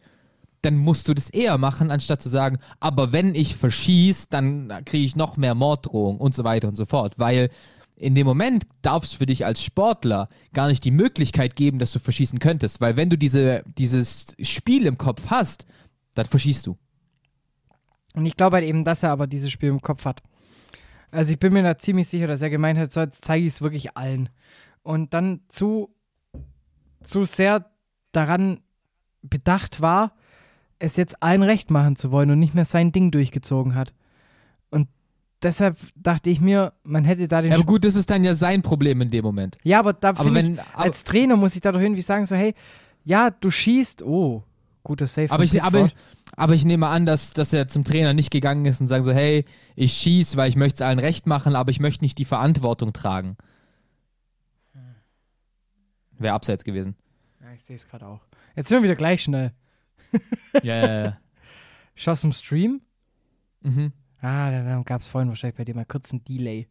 dann 0.66 0.76
musst 0.76 1.06
du 1.08 1.14
das 1.14 1.30
eher 1.30 1.56
machen, 1.58 1.90
anstatt 1.90 2.20
zu 2.20 2.28
sagen, 2.28 2.58
aber 2.80 3.12
wenn 3.12 3.34
ich 3.34 3.56
verschieße, 3.56 4.26
dann 4.30 4.72
kriege 4.84 5.04
ich 5.04 5.16
noch 5.16 5.36
mehr 5.36 5.54
Morddrohungen 5.54 6.20
und 6.20 6.34
so 6.34 6.44
weiter 6.44 6.68
und 6.68 6.76
so 6.76 6.84
fort. 6.84 7.18
Weil 7.18 7.50
in 7.94 8.14
dem 8.14 8.26
Moment 8.26 8.66
darf 8.82 9.04
es 9.04 9.14
für 9.14 9.26
dich 9.26 9.46
als 9.46 9.62
Sportler 9.62 10.28
gar 10.52 10.68
nicht 10.68 10.84
die 10.84 10.90
Möglichkeit 10.90 11.56
geben, 11.56 11.78
dass 11.78 11.92
du 11.92 11.98
verschießen 11.98 12.40
könntest. 12.40 12.80
Weil 12.80 12.96
wenn 12.96 13.08
du 13.08 13.16
diese, 13.16 13.62
dieses 13.78 14.34
Spiel 14.42 14.86
im 14.86 14.98
Kopf 14.98 15.22
hast, 15.30 15.66
dann 16.14 16.26
verschießt 16.26 16.66
du. 16.66 16.76
Und 18.14 18.26
ich 18.26 18.36
glaube 18.36 18.56
halt 18.56 18.66
eben, 18.66 18.84
dass 18.84 19.02
er 19.02 19.10
aber 19.10 19.26
dieses 19.26 19.50
Spiel 19.50 19.68
im 19.68 19.80
Kopf 19.80 20.04
hat. 20.04 20.22
Also 21.10 21.32
ich 21.32 21.38
bin 21.38 21.52
mir 21.52 21.62
da 21.62 21.78
ziemlich 21.78 22.08
sicher, 22.08 22.26
dass 22.26 22.42
er 22.42 22.50
gemeint 22.50 22.78
hat, 22.78 22.92
so 22.92 23.00
jetzt 23.00 23.24
zeige 23.24 23.46
ich 23.46 23.54
es 23.54 23.62
wirklich 23.62 23.96
allen. 23.96 24.28
Und 24.82 25.14
dann 25.14 25.40
zu, 25.48 25.94
zu 27.02 27.24
sehr 27.24 27.70
daran 28.12 28.60
bedacht 29.22 29.80
war, 29.80 30.12
es 30.78 30.96
jetzt 30.96 31.22
allen 31.22 31.42
recht 31.42 31.70
machen 31.70 31.96
zu 31.96 32.10
wollen 32.10 32.30
und 32.30 32.38
nicht 32.38 32.54
mehr 32.54 32.64
sein 32.64 32.92
Ding 32.92 33.10
durchgezogen 33.10 33.74
hat. 33.74 33.94
Und 34.70 34.88
deshalb 35.42 35.78
dachte 35.94 36.28
ich 36.30 36.40
mir, 36.40 36.72
man 36.82 37.04
hätte 37.04 37.28
da 37.28 37.40
den. 37.42 37.50
Ja, 37.52 37.56
aber 37.58 37.66
gut, 37.66 37.84
das 37.84 37.94
ist 37.94 38.10
dann 38.10 38.24
ja 38.24 38.34
sein 38.34 38.62
Problem 38.62 39.00
in 39.00 39.10
dem 39.10 39.24
Moment. 39.24 39.56
Ja, 39.62 39.78
aber 39.78 39.92
da 39.92 40.10
Aber 40.10 40.34
wenn- 40.34 40.54
ich, 40.54 40.60
als 40.74 41.04
Trainer 41.04 41.36
muss 41.36 41.54
ich 41.54 41.60
da 41.62 41.72
doch 41.72 41.80
irgendwie 41.80 42.02
sagen, 42.02 42.26
so, 42.26 42.36
hey, 42.36 42.54
ja, 43.04 43.30
du 43.30 43.50
schießt, 43.50 44.02
oh, 44.02 44.42
guter 44.82 45.06
Safe. 45.06 45.30
Aber 45.30 45.44
ich, 45.44 45.62
aber, 45.62 45.88
aber 46.36 46.54
ich 46.54 46.64
nehme 46.64 46.88
an, 46.88 47.06
dass, 47.06 47.32
dass 47.32 47.52
er 47.52 47.68
zum 47.68 47.84
Trainer 47.84 48.12
nicht 48.14 48.30
gegangen 48.30 48.64
ist 48.66 48.80
und 48.80 48.86
sagt 48.88 49.04
so, 49.04 49.12
hey, 49.12 49.44
ich 49.76 49.92
schieß, 49.94 50.36
weil 50.36 50.48
ich 50.48 50.56
möchte 50.56 50.76
es 50.76 50.82
allen 50.82 50.98
recht 50.98 51.26
machen, 51.26 51.54
aber 51.56 51.70
ich 51.70 51.80
möchte 51.80 52.04
nicht 52.04 52.18
die 52.18 52.24
Verantwortung 52.24 52.92
tragen. 52.92 53.36
Wäre 56.18 56.34
abseits 56.34 56.64
gewesen. 56.64 56.96
ja, 57.40 57.52
ich 57.54 57.62
sehe 57.62 57.76
es 57.76 57.86
gerade 57.86 58.06
auch. 58.06 58.20
Jetzt 58.54 58.68
sind 58.68 58.78
wir 58.78 58.82
wieder 58.84 58.96
gleich 58.96 59.22
schnell. 59.22 59.52
Ja, 60.62 60.76
ja, 60.86 61.04
ja. 61.04 61.18
Schoss 61.94 62.24
im 62.24 62.32
Stream? 62.32 62.80
Mhm. 63.62 63.92
Ah, 64.20 64.50
dann, 64.50 64.84
gab 64.84 65.00
es 65.00 65.06
vorhin 65.08 65.28
wahrscheinlich 65.28 65.56
bei 65.56 65.64
dir 65.64 65.74
mal 65.74 65.84
kurz 65.84 66.12
einen 66.12 66.24
Delay. 66.24 66.68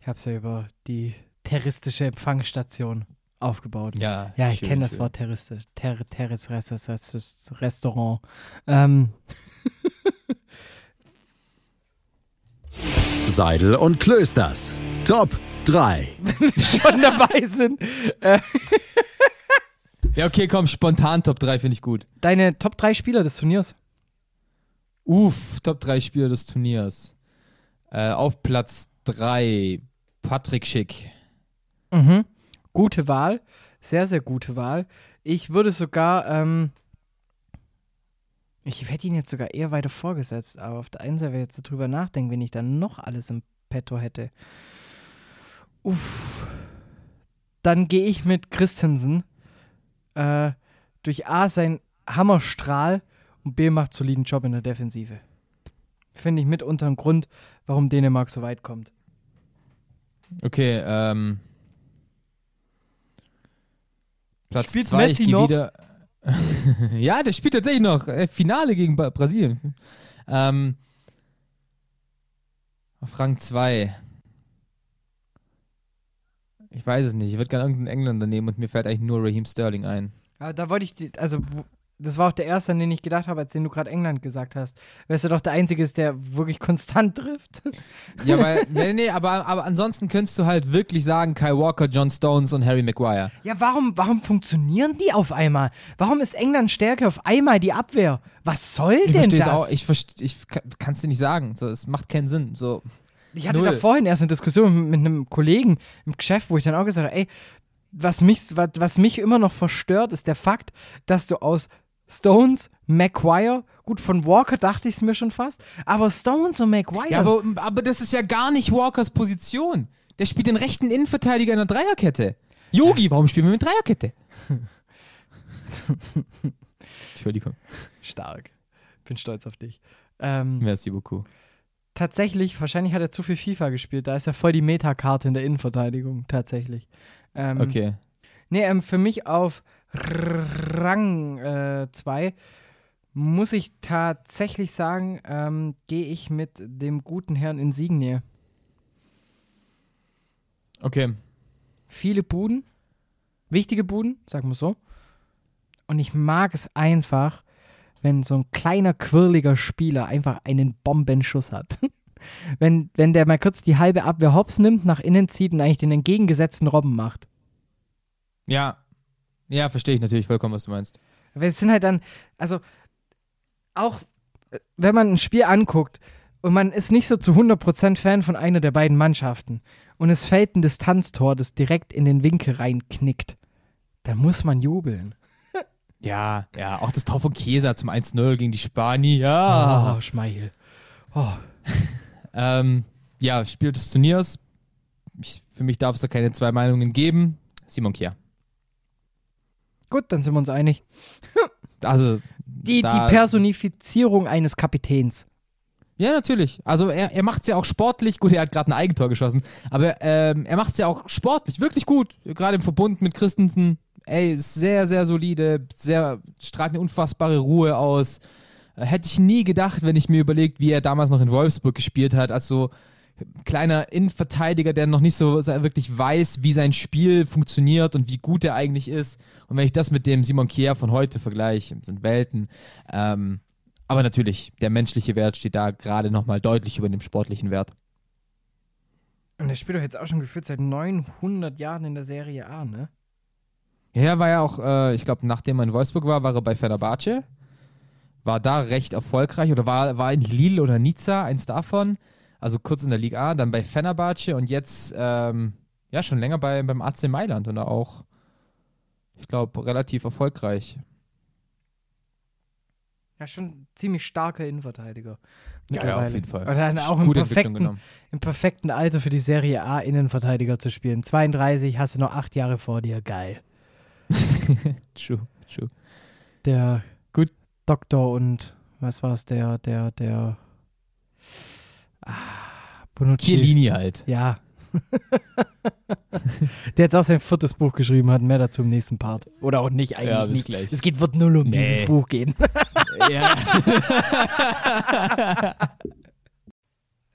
Ich 0.00 0.06
habe 0.08 0.18
es 0.18 0.24
ja 0.24 0.32
über 0.32 0.68
die 0.86 1.14
terroristische 1.44 2.06
Empfangsstation 2.06 3.04
aufgebaut. 3.40 3.96
Ja, 3.98 4.32
Ja, 4.36 4.50
ich 4.50 4.60
kenne 4.60 4.82
das. 4.84 4.98
Wort 4.98 5.14
terroristisch. 5.16 5.64
Ter 5.74 5.98
Rest- 6.00 7.60
Restaurant. 7.60 8.20
Ähm, 8.66 9.10
Seidel 13.28 13.74
und 13.76 14.00
Klösters. 14.00 14.74
Top 15.04 15.38
3. 15.66 16.08
schon 16.58 17.00
dabei 17.02 17.44
sind. 17.46 17.80
Äh, 18.20 18.38
Ja, 20.16 20.26
okay, 20.26 20.46
komm, 20.46 20.66
spontan 20.66 21.22
Top 21.22 21.38
3 21.40 21.58
finde 21.58 21.74
ich 21.74 21.82
gut. 21.82 22.06
deine 22.20 22.56
Top 22.58 22.76
3 22.76 22.94
Spieler 22.94 23.22
des 23.22 23.36
Turniers. 23.36 23.74
Uff, 25.04 25.60
Top 25.60 25.80
3 25.80 26.00
Spieler 26.00 26.28
des 26.28 26.46
Turniers. 26.46 27.16
Äh, 27.90 28.10
auf 28.10 28.42
Platz 28.42 28.88
3, 29.04 29.80
Patrick 30.22 30.66
Schick. 30.66 31.10
Mhm. 31.90 32.24
Gute 32.72 33.08
Wahl. 33.08 33.40
Sehr, 33.80 34.06
sehr 34.06 34.20
gute 34.20 34.56
Wahl. 34.56 34.86
Ich 35.24 35.50
würde 35.50 35.70
sogar, 35.72 36.26
ähm, 36.26 36.70
ich 38.64 38.88
hätte 38.88 39.06
ihn 39.08 39.14
jetzt 39.14 39.30
sogar 39.30 39.52
eher 39.52 39.72
weiter 39.72 39.90
vorgesetzt, 39.90 40.58
aber 40.58 40.78
auf 40.78 40.90
der 40.90 41.00
einen 41.02 41.18
Seite, 41.18 41.32
wenn 41.32 41.40
ich 41.40 41.46
jetzt 41.48 41.56
so 41.56 41.62
drüber 41.62 41.88
nachdenke, 41.88 42.32
wenn 42.32 42.40
ich 42.40 42.50
dann 42.50 42.78
noch 42.78 42.98
alles 42.98 43.30
im 43.30 43.42
Petto 43.68 43.98
hätte. 43.98 44.30
Uff. 45.82 46.46
Dann 47.62 47.88
gehe 47.88 48.06
ich 48.06 48.24
mit 48.24 48.50
Christensen. 48.50 49.24
Äh, 50.14 50.52
durch 51.02 51.26
A 51.26 51.48
sein 51.48 51.80
Hammerstrahl 52.08 53.02
und 53.44 53.56
B 53.56 53.70
macht 53.70 53.94
soliden 53.94 54.24
Job 54.24 54.44
in 54.44 54.52
der 54.52 54.62
Defensive. 54.62 55.20
Finde 56.14 56.42
ich 56.42 56.48
mitunter 56.48 56.86
ein 56.86 56.96
Grund, 56.96 57.28
warum 57.66 57.88
Dänemark 57.88 58.30
so 58.30 58.42
weit 58.42 58.62
kommt. 58.62 58.92
Okay, 60.42 60.82
ähm. 60.84 61.40
Platz 64.50 64.70
Spielt 64.70 64.86
2, 64.86 65.02
ich 65.02 65.08
Messi 65.08 65.24
gehe 65.24 65.32
noch? 65.32 65.48
wieder. 65.48 65.72
ja, 66.92 67.22
der 67.22 67.32
spielt 67.32 67.54
tatsächlich 67.54 67.82
noch. 67.82 68.08
Äh, 68.08 68.28
Finale 68.28 68.74
gegen 68.74 68.96
Brasilien. 68.96 69.74
Ähm. 70.26 70.76
Auf 73.00 73.18
Rang 73.18 73.38
2. 73.38 73.94
Ich 76.74 76.86
weiß 76.86 77.06
es 77.06 77.14
nicht. 77.14 77.30
Ich 77.32 77.38
würde 77.38 77.48
gerne 77.48 77.64
irgendeinen 77.64 77.86
Engländer 77.98 78.26
nehmen 78.26 78.48
und 78.48 78.58
mir 78.58 78.68
fällt 78.68 78.86
eigentlich 78.86 79.00
nur 79.00 79.22
Raheem 79.22 79.44
Sterling 79.44 79.84
ein. 79.84 80.12
Aber 80.38 80.52
da 80.52 80.68
wollte 80.70 80.84
ich, 80.84 80.94
die- 80.94 81.12
also 81.18 81.38
das 82.00 82.18
war 82.18 82.28
auch 82.28 82.32
der 82.32 82.46
erste, 82.46 82.72
an 82.72 82.80
den 82.80 82.90
ich 82.90 83.02
gedacht 83.02 83.28
habe, 83.28 83.42
als 83.42 83.52
den 83.52 83.62
du 83.62 83.70
gerade 83.70 83.88
England 83.88 84.20
gesagt 84.20 84.56
hast. 84.56 84.76
Es 85.06 85.22
ja 85.22 85.28
doch 85.28 85.40
der 85.40 85.52
einzige 85.52 85.80
ist, 85.80 85.96
der 85.96 86.14
wirklich 86.36 86.58
konstant 86.58 87.14
trifft. 87.16 87.62
Ja, 88.24 88.36
weil, 88.42 88.66
nee, 88.68 88.92
nee, 88.92 89.08
aber, 89.10 89.46
aber 89.46 89.64
ansonsten 89.64 90.08
könntest 90.08 90.36
du 90.38 90.44
halt 90.44 90.72
wirklich 90.72 91.04
sagen, 91.04 91.34
Kai 91.34 91.52
Walker, 91.56 91.86
John 91.86 92.10
Stones 92.10 92.52
und 92.52 92.64
Harry 92.66 92.82
Maguire. 92.82 93.30
Ja, 93.44 93.54
warum, 93.60 93.92
warum 93.96 94.20
funktionieren 94.20 94.98
die 94.98 95.12
auf 95.12 95.30
einmal? 95.30 95.70
Warum 95.96 96.20
ist 96.20 96.34
England 96.34 96.72
stärker 96.72 97.06
auf 97.06 97.24
einmal 97.24 97.60
die 97.60 97.72
Abwehr? 97.72 98.20
Was 98.42 98.74
soll 98.74 98.94
Ich 98.94 99.12
denn 99.12 99.30
verstehe 99.30 99.40
es 99.40 99.46
das? 99.46 99.54
auch, 99.56 99.68
ich, 99.70 99.84
verste- 99.84 100.20
ich 100.22 100.36
kann 100.80 100.94
es 100.94 101.00
dir 101.00 101.08
nicht 101.08 101.18
sagen. 101.18 101.54
So, 101.54 101.68
es 101.68 101.86
macht 101.86 102.08
keinen 102.08 102.26
Sinn. 102.26 102.56
So, 102.56 102.82
Ich 103.34 103.48
hatte 103.48 103.58
Null. 103.58 103.66
da 103.66 103.72
vorhin 103.72 104.06
erst 104.06 104.22
eine 104.22 104.28
Diskussion 104.28 104.88
mit 104.90 105.00
einem 105.00 105.28
Kollegen 105.28 105.78
im 106.06 106.16
Geschäft, 106.16 106.50
wo 106.50 106.56
ich 106.56 106.64
dann 106.64 106.74
auch 106.74 106.84
gesagt 106.84 107.06
habe, 107.08 107.16
ey, 107.16 107.26
was 107.90 108.20
mich, 108.20 108.40
was, 108.56 108.70
was 108.76 108.98
mich 108.98 109.18
immer 109.18 109.38
noch 109.38 109.52
verstört, 109.52 110.12
ist 110.12 110.26
der 110.26 110.34
Fakt, 110.34 110.72
dass 111.06 111.26
du 111.26 111.36
aus 111.36 111.68
Stones, 112.08 112.70
Maguire, 112.86 113.64
gut, 113.84 114.00
von 114.00 114.26
Walker 114.26 114.56
dachte 114.56 114.88
ich 114.88 114.96
es 114.96 115.02
mir 115.02 115.14
schon 115.14 115.30
fast, 115.30 115.64
aber 115.86 116.10
Stones 116.10 116.60
und 116.60 116.70
Maguire. 116.70 117.10
Ja, 117.10 117.20
aber, 117.20 117.42
aber 117.56 117.82
das 117.82 118.00
ist 118.00 118.12
ja 118.12 118.22
gar 118.22 118.50
nicht 118.50 118.72
Walkers 118.72 119.10
Position. 119.10 119.88
Der 120.18 120.26
spielt 120.26 120.46
den 120.46 120.56
rechten 120.56 120.90
Innenverteidiger 120.90 121.52
in 121.52 121.58
der 121.58 121.66
Dreierkette. 121.66 122.36
Yogi, 122.72 123.10
warum 123.10 123.26
spielen 123.28 123.46
wir 123.46 123.52
mit 123.52 123.62
Dreierkette? 123.62 124.12
Entschuldigung. 127.14 127.54
stark. 128.00 128.50
Bin 129.04 129.16
stolz 129.16 129.46
auf 129.46 129.56
dich. 129.56 129.80
Ähm, 130.18 130.58
Merci 130.58 130.90
beaucoup. 130.90 131.24
Tatsächlich, 131.94 132.60
wahrscheinlich 132.60 132.92
hat 132.92 133.02
er 133.02 133.10
zu 133.10 133.22
viel 133.22 133.36
FIFA 133.36 133.70
gespielt. 133.70 134.06
Da 134.06 134.16
ist 134.16 134.26
er 134.26 134.34
voll 134.34 134.52
die 134.52 134.62
Metakarte 134.62 135.28
in 135.28 135.34
der 135.34 135.44
Innenverteidigung, 135.44 136.26
tatsächlich. 136.26 136.88
Ähm, 137.34 137.60
Okay. 137.60 137.94
Nee, 138.50 138.62
ähm, 138.64 138.82
für 138.82 138.98
mich 138.98 139.26
auf 139.26 139.62
Rang 139.92 141.88
2 141.92 142.34
muss 143.12 143.52
ich 143.52 143.72
tatsächlich 143.80 144.72
sagen, 144.72 145.20
ähm, 145.24 145.76
gehe 145.86 146.06
ich 146.06 146.30
mit 146.30 146.50
dem 146.58 147.04
guten 147.04 147.36
Herrn 147.36 147.60
Insigne. 147.60 148.22
Okay. 150.82 151.14
Viele 151.86 152.24
Buden, 152.24 152.64
wichtige 153.50 153.84
Buden, 153.84 154.18
sagen 154.26 154.48
wir 154.48 154.54
so. 154.56 154.76
Und 155.86 156.00
ich 156.00 156.12
mag 156.12 156.54
es 156.54 156.68
einfach, 156.74 157.43
wenn 158.04 158.22
so 158.22 158.36
ein 158.36 158.50
kleiner, 158.52 158.92
quirliger 158.92 159.56
Spieler 159.56 160.06
einfach 160.06 160.38
einen 160.44 160.74
Bombenschuss 160.84 161.50
hat. 161.50 161.78
wenn, 162.58 162.90
wenn 162.94 163.14
der 163.14 163.26
mal 163.26 163.38
kurz 163.38 163.62
die 163.62 163.78
halbe 163.78 164.04
Abwehr 164.04 164.34
hops 164.34 164.58
nimmt, 164.58 164.84
nach 164.84 165.00
innen 165.00 165.28
zieht 165.28 165.52
und 165.52 165.60
eigentlich 165.60 165.78
den 165.78 165.90
entgegengesetzten 165.90 166.68
Robben 166.68 166.94
macht. 166.94 167.26
Ja. 168.46 168.76
Ja, 169.48 169.68
verstehe 169.70 169.94
ich 169.94 170.00
natürlich 170.00 170.26
vollkommen, 170.26 170.54
was 170.54 170.64
du 170.64 170.70
meinst. 170.70 171.00
Weil 171.34 171.48
es 171.48 171.58
sind 171.58 171.70
halt 171.70 171.82
dann, 171.82 172.00
also 172.38 172.60
auch 173.74 174.00
äh, 174.50 174.58
wenn 174.76 174.94
man 174.94 175.12
ein 175.12 175.18
Spiel 175.18 175.44
anguckt 175.44 175.98
und 176.42 176.52
man 176.52 176.72
ist 176.72 176.92
nicht 176.92 177.08
so 177.08 177.16
zu 177.16 177.32
100% 177.32 177.96
Fan 177.96 178.22
von 178.22 178.36
einer 178.36 178.60
der 178.60 178.70
beiden 178.70 178.98
Mannschaften 178.98 179.62
und 179.96 180.10
es 180.10 180.26
fällt 180.26 180.56
ein 180.56 180.62
Distanztor, 180.62 181.36
das 181.36 181.54
direkt 181.54 181.92
in 181.92 182.04
den 182.04 182.22
Winkel 182.22 182.54
reinknickt, 182.54 183.38
dann 184.02 184.18
muss 184.18 184.44
man 184.44 184.60
jubeln. 184.60 185.14
Ja, 186.04 186.46
ja, 186.56 186.80
auch 186.82 186.92
das 186.92 187.04
Tor 187.04 187.18
von 187.20 187.32
Chiesa 187.32 187.74
zum 187.74 187.88
1-0 187.88 188.36
gegen 188.36 188.52
die 188.52 188.58
Spanier. 188.58 189.18
Ja. 189.18 189.96
Oh, 189.96 190.00
Schmeichel. 190.00 190.52
Oh. 191.14 191.28
Ähm, 192.36 192.84
ja, 193.20 193.44
Spiel 193.44 193.70
des 193.70 193.90
Turniers. 193.92 194.40
Ich, 195.22 195.40
für 195.54 195.62
mich 195.62 195.78
darf 195.78 195.94
es 195.94 196.00
da 196.00 196.08
keine 196.08 196.32
zwei 196.32 196.50
Meinungen 196.50 196.92
geben. 196.92 197.38
Simon 197.68 197.92
Kier. 197.92 198.16
Gut, 199.90 200.06
dann 200.08 200.22
sind 200.24 200.34
wir 200.34 200.38
uns 200.38 200.48
einig. 200.48 200.82
Also, 201.84 202.20
Die, 202.46 202.80
Da- 202.80 203.06
die 203.08 203.14
Personifizierung 203.14 204.26
eines 204.26 204.56
Kapitäns. 204.56 205.26
ja, 205.98 206.12
natürlich. 206.12 206.60
Also, 206.64 206.88
er, 206.88 207.12
er 207.12 207.22
macht 207.22 207.42
es 207.42 207.46
ja 207.46 207.56
auch 207.56 207.66
sportlich. 207.66 208.18
Gut, 208.18 208.32
er 208.32 208.40
hat 208.40 208.52
gerade 208.52 208.70
ein 208.70 208.72
Eigentor 208.72 209.08
geschossen. 209.10 209.42
Aber 209.70 210.00
ähm, 210.00 210.46
er 210.46 210.56
macht 210.56 210.72
es 210.72 210.78
ja 210.78 210.86
auch 210.86 211.06
sportlich 211.08 211.60
wirklich 211.60 211.84
gut. 211.86 212.16
Gerade 212.24 212.54
im 212.56 212.62
Verbund 212.62 213.02
mit 213.02 213.12
Christensen. 213.14 213.78
Ey, 214.06 214.36
sehr, 214.38 214.86
sehr 214.86 215.06
solide. 215.06 215.66
Sehr, 215.74 216.20
strahlt 216.38 216.70
eine 216.70 216.80
unfassbare 216.80 217.38
Ruhe 217.38 217.76
aus. 217.76 218.18
Äh, 218.76 218.84
Hätte 218.84 219.06
ich 219.06 219.18
nie 219.18 219.44
gedacht, 219.44 219.82
wenn 219.82 219.96
ich 219.96 220.08
mir 220.08 220.20
überlegt, 220.20 220.60
wie 220.60 220.70
er 220.70 220.80
damals 220.80 221.10
noch 221.10 221.20
in 221.20 221.30
Wolfsburg 221.30 221.74
gespielt 221.74 222.14
hat. 222.14 222.30
Also, 222.30 222.70
kleiner 223.44 223.92
Innenverteidiger, 223.92 224.72
der 224.72 224.86
noch 224.86 225.00
nicht 225.00 225.14
so 225.14 225.46
wirklich 225.46 225.96
weiß, 225.96 226.42
wie 226.42 226.52
sein 226.52 226.72
Spiel 226.72 227.26
funktioniert 227.26 227.94
und 227.94 228.10
wie 228.10 228.18
gut 228.18 228.44
er 228.44 228.54
eigentlich 228.54 228.88
ist. 228.88 229.20
Und 229.46 229.56
wenn 229.56 229.64
ich 229.64 229.72
das 229.72 229.90
mit 229.90 230.06
dem 230.06 230.24
Simon 230.24 230.48
Kier 230.48 230.74
von 230.74 230.90
heute 230.90 231.20
vergleiche, 231.20 231.76
sind 231.82 232.02
Welten. 232.02 232.48
Ähm, 232.92 233.40
aber 233.86 234.02
natürlich, 234.02 234.52
der 234.60 234.70
menschliche 234.70 235.14
Wert 235.14 235.36
steht 235.36 235.54
da 235.54 235.70
gerade 235.70 236.10
nochmal 236.10 236.40
deutlich 236.40 236.78
über 236.78 236.88
dem 236.88 237.00
sportlichen 237.00 237.50
Wert. 237.50 237.70
Und 239.38 239.48
der 239.48 239.56
spielt 239.56 239.76
doch 239.76 239.82
jetzt 239.82 239.98
auch 239.98 240.06
schon 240.06 240.20
gefühlt 240.20 240.44
seit 240.44 240.60
900 240.60 241.58
Jahren 241.58 241.84
in 241.84 241.94
der 241.94 242.04
Serie 242.04 242.46
A, 242.46 242.64
ne? 242.64 242.88
Ja, 243.94 244.02
er 244.02 244.18
war 244.18 244.28
ja 244.28 244.40
auch, 244.40 244.58
äh, 244.58 244.94
ich 244.94 245.04
glaube, 245.04 245.26
nachdem 245.26 245.60
er 245.60 245.64
in 245.64 245.72
Wolfsburg 245.72 246.04
war, 246.04 246.22
war 246.22 246.34
er 246.34 246.42
bei 246.42 246.56
Fenerbahce. 246.56 247.22
War 248.24 248.40
da 248.40 248.60
recht 248.60 248.92
erfolgreich 248.92 249.52
oder 249.52 249.66
war, 249.66 249.96
war 249.98 250.12
in 250.12 250.20
Lille 250.20 250.60
oder 250.60 250.78
Nizza, 250.78 251.22
eins 251.22 251.46
davon. 251.46 251.96
Also 252.40 252.58
kurz 252.58 252.82
in 252.82 252.90
der 252.90 252.98
Liga 252.98 253.30
A, 253.30 253.34
dann 253.34 253.52
bei 253.52 253.62
Fenerbahce 253.62 254.34
und 254.34 254.50
jetzt, 254.50 254.92
ähm, 254.96 255.54
ja, 255.90 256.02
schon 256.02 256.18
länger 256.18 256.38
bei, 256.38 256.62
beim 256.62 256.82
AC 256.82 257.04
Mailand 257.04 257.46
und 257.46 257.56
auch, 257.58 258.04
ich 259.16 259.28
glaube, 259.28 259.64
relativ 259.64 260.04
erfolgreich. 260.04 260.78
Ja, 263.20 263.28
schon 263.28 263.68
ziemlich 263.76 264.04
starker 264.04 264.44
Innenverteidiger. 264.44 265.18
Ja, 265.70 266.04
auf 266.04 266.12
jeden 266.12 266.26
Fall. 266.26 266.48
Und 266.48 266.56
dann 266.56 266.78
auch 266.80 267.00
im 267.00 267.12
perfekten, 267.12 267.54
genommen. 267.54 267.80
im 268.10 268.18
perfekten 268.18 268.70
Alter 268.70 269.00
für 269.00 269.08
die 269.10 269.20
Serie 269.20 269.62
A 269.62 269.78
Innenverteidiger 269.78 270.58
zu 270.58 270.70
spielen. 270.70 271.04
32, 271.04 271.78
hast 271.78 271.94
du 271.94 272.00
noch 272.00 272.12
acht 272.12 272.34
Jahre 272.34 272.58
vor 272.58 272.82
dir. 272.82 273.00
Geil. 273.00 273.40
True, 274.94 275.20
true. 275.52 275.68
Der 276.44 276.82
Gut. 277.12 277.30
Doktor 277.66 278.12
und 278.12 278.54
was 278.80 279.02
war 279.02 279.14
es, 279.14 279.24
der, 279.24 279.56
der, 279.58 279.90
der 279.92 280.36
ah, 282.04 282.12
Bonucci. 282.94 283.24
Chiellini 283.36 283.66
halt. 283.66 284.04
Ja. 284.06 284.38
der 286.76 286.84
jetzt 286.84 286.94
auch 286.96 287.04
sein 287.04 287.20
viertes 287.20 287.54
Buch 287.54 287.72
geschrieben 287.72 288.10
hat. 288.10 288.20
Mehr 288.20 288.38
dazu 288.38 288.62
im 288.62 288.68
nächsten 288.68 288.98
Part. 288.98 289.26
Oder 289.40 289.60
auch 289.60 289.70
nicht, 289.70 289.96
eigentlich 289.96 290.10
Ja, 290.10 290.26
bis 290.26 290.36
nicht. 290.36 290.46
gleich. 290.46 290.72
Es 290.72 290.82
geht, 290.82 291.00
wird 291.00 291.14
null 291.14 291.36
um 291.38 291.48
Nee. 291.48 291.58
dieses 291.58 291.86
Buch 291.86 292.06
gehen. 292.08 292.34
ja. 293.10 293.34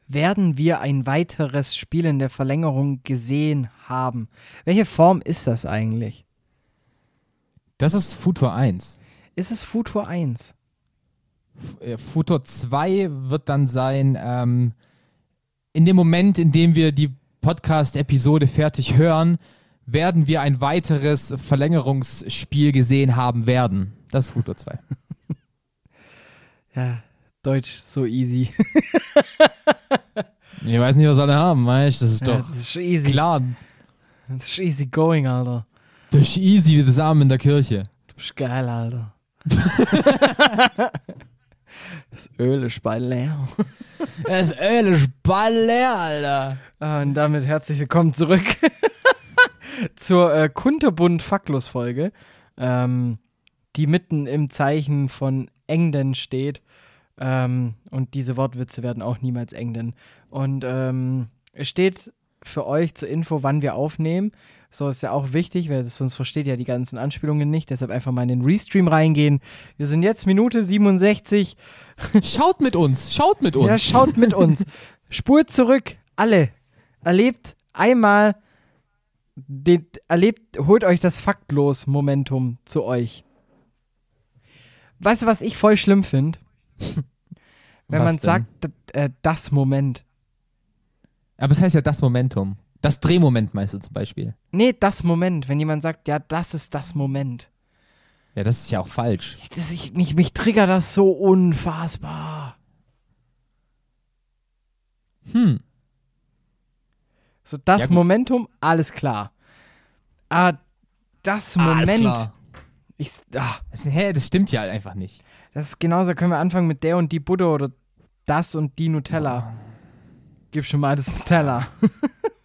Werden 0.08 0.58
wir 0.58 0.80
ein 0.80 1.06
weiteres 1.06 1.76
Spiel 1.78 2.06
in 2.06 2.18
der 2.18 2.30
Verlängerung 2.32 3.04
gesehen 3.04 3.70
haben? 3.88 4.30
Welche 4.66 4.86
Form 4.86 5.22
ist 5.22 5.46
das 5.46 5.66
eigentlich? 5.68 6.26
Das 7.80 7.94
ist 7.96 8.14
Futur 8.14 8.54
1. 8.54 9.00
Ist 9.36 9.52
es 9.52 9.64
Futur 9.64 10.08
1? 10.08 10.54
Äh, 11.80 11.98
Futur 11.98 12.44
2 12.44 13.08
wird 13.10 13.48
dann 13.50 13.66
sein, 13.68 14.18
ähm, 14.22 14.74
in 15.74 15.86
dem 15.86 15.96
Moment, 15.96 16.38
in 16.40 16.52
dem 16.52 16.76
wir 16.76 16.92
die 16.92 17.10
Podcast-Episode 17.42 18.48
fertig 18.48 18.98
hören, 18.98 19.38
werden 19.86 20.28
wir 20.28 20.42
ein 20.42 20.60
weiteres 20.62 21.34
Verlängerungsspiel 21.38 22.72
gesehen 22.74 23.16
haben 23.16 23.48
werden. 23.48 23.94
Das 24.12 24.26
ist 24.26 24.32
Futur 24.32 24.56
2. 24.56 24.78
Ja, 26.76 27.02
Deutsch 27.42 27.80
so 27.80 28.06
easy. 28.06 28.54
Ich 30.66 30.78
weiß 30.78 30.96
nicht, 30.98 31.08
was 31.08 31.18
alle 31.18 31.36
haben, 31.36 31.66
weißt 31.66 32.02
du? 32.02 32.06
Das 32.06 32.12
ist 32.14 32.20
Ja, 32.22 32.28
doch 32.28 32.38
das 32.38 32.50
ist 32.50 32.76
easy. 32.76 33.12
klar. 33.12 33.42
Das 34.28 34.46
ist 34.48 34.60
easy 34.60 34.86
going, 34.88 35.26
Alter. 35.26 35.66
Das 36.12 36.22
ist 36.22 36.38
easy 36.38 36.78
wie 36.78 36.84
das 36.84 36.98
Arm 36.98 37.22
in 37.22 37.30
der 37.30 37.38
Kirche. 37.38 37.84
Du 38.08 38.16
bist 38.16 38.36
geil, 38.36 38.68
Alter. 38.68 39.14
das 42.12 42.32
Öl 42.40 42.64
ist 42.64 42.82
bald 42.82 43.04
leer. 43.04 43.48
Das 44.24 44.52
Öl 44.60 44.88
ist 44.88 45.12
bald 45.22 45.68
leer, 45.68 45.96
Alter. 45.96 46.58
Ah, 46.80 47.02
Und 47.04 47.14
damit 47.14 47.46
herzlich 47.46 47.78
willkommen 47.78 48.16
zurück 48.16 48.44
zur 49.96 50.34
äh, 50.34 50.50
Kunterbund-Facklos-Folge, 50.50 52.12
ähm, 52.58 53.20
die 53.76 53.86
mitten 53.86 54.26
im 54.26 54.50
Zeichen 54.50 55.10
von 55.10 55.52
Engden 55.68 56.16
steht. 56.16 56.64
Ähm, 57.20 57.76
und 57.92 58.16
diese 58.16 58.36
Wortwitze 58.36 58.82
werden 58.82 59.04
auch 59.04 59.22
niemals 59.22 59.54
Engden. 59.54 59.94
Und 60.32 60.66
ähm, 60.66 61.28
es 61.54 61.68
steht 61.70 62.12
für 62.42 62.66
euch 62.66 62.96
zur 62.96 63.10
Info, 63.10 63.44
wann 63.44 63.62
wir 63.62 63.76
aufnehmen. 63.76 64.32
So 64.72 64.88
ist 64.88 65.02
ja 65.02 65.12
auch 65.12 65.34
wichtig, 65.34 65.70
weil 65.70 65.84
sonst 65.86 66.14
versteht 66.14 66.46
ihr 66.46 66.56
die 66.56 66.64
ganzen 66.64 67.00
Anspielungen 67.00 67.50
nicht. 67.50 67.72
Deshalb 67.72 67.90
einfach 67.90 68.12
mal 68.12 68.22
in 68.22 68.28
den 68.28 68.42
Restream 68.44 68.88
reingehen. 68.88 69.40
Wir 69.78 69.88
sind 69.88 70.04
jetzt 70.04 70.28
Minute 70.28 70.64
67. 70.64 71.58
Schaut 72.24 72.62
mit 72.62 72.76
uns, 72.76 73.14
schaut 73.14 73.42
mit 73.42 73.56
uns. 73.56 73.68
Ja, 73.68 73.78
schaut 73.78 74.16
mit 74.18 74.34
uns. 74.36 74.66
Spurt 75.10 75.50
zurück, 75.50 75.98
alle. 76.16 76.50
Erlebt 77.04 77.56
einmal, 77.74 78.36
den, 79.36 79.88
erlebt, 80.08 80.60
holt 80.60 80.84
euch 80.84 81.00
das 81.00 81.20
Faktlos-Momentum 81.20 82.58
zu 82.66 82.84
euch. 82.84 83.24
Weißt 85.00 85.24
du, 85.24 85.28
was 85.28 85.42
ich 85.42 85.58
voll 85.58 85.78
schlimm 85.78 86.04
finde? 86.04 86.40
Wenn 87.88 88.02
Was 88.02 88.06
man 88.06 88.16
denn? 88.16 88.20
sagt, 88.20 88.70
äh, 88.94 89.10
das 89.22 89.52
Moment. 89.52 90.06
Aber 91.38 91.54
es 91.54 91.62
heißt 91.62 91.74
ja 91.74 91.82
das 91.82 92.02
Momentum. 92.02 92.58
Das 92.82 93.00
Drehmoment 93.00 93.54
meinst 93.54 93.74
du 93.74 93.80
zum 93.80 93.94
Beispiel. 93.94 94.36
Nee, 94.52 94.74
das 94.80 95.04
Moment. 95.04 95.50
Wenn 95.50 95.60
jemand 95.60 95.82
sagt, 95.82 96.08
ja, 96.08 96.20
das 96.20 96.54
ist 96.54 96.74
das 96.74 96.96
Moment. 96.96 97.52
Ja, 98.36 98.44
das 98.44 98.60
ist 98.62 98.72
ja 98.72 98.80
auch 98.80 98.88
falsch. 98.88 99.38
Das, 99.56 99.72
ich, 99.72 99.94
mich, 99.94 100.16
mich 100.16 100.34
triggert 100.34 100.70
das 100.70 100.94
so 100.94 101.12
unfassbar. 101.12 102.58
Hm. 105.32 105.60
So, 107.44 107.58
das 107.66 107.82
Ja. 107.82 107.88
Momentum, 107.90 108.48
alles 108.62 108.92
klar. 108.94 109.32
Ah, 110.30 110.54
das 111.24 111.58
Alles 111.58 111.88
Moment. 111.92 112.00
klar. 112.02 112.34
Ich, 112.98 113.12
ah, 113.36 113.56
Das, 113.72 113.86
hä, 113.86 114.14
das 114.14 114.28
stimmt 114.28 114.52
ja 114.52 114.62
einfach 114.62 114.94
nicht. 114.94 115.24
Das 115.54 115.68
ist 115.70 115.80
genauso, 115.80 116.14
können 116.14 116.32
wir 116.32 116.38
anfangen 116.38 116.68
mit 116.68 116.84
der 116.84 116.98
und 116.98 117.12
die 117.12 117.20
Butter 117.20 117.54
oder 117.54 117.72
das 118.26 118.56
und 118.56 118.78
die 118.78 118.90
Nutella. 118.90 119.54
Gib 120.52 120.66
schon 120.66 120.80
mal 120.80 120.96
das 120.96 121.18
Nutella. 121.18 121.68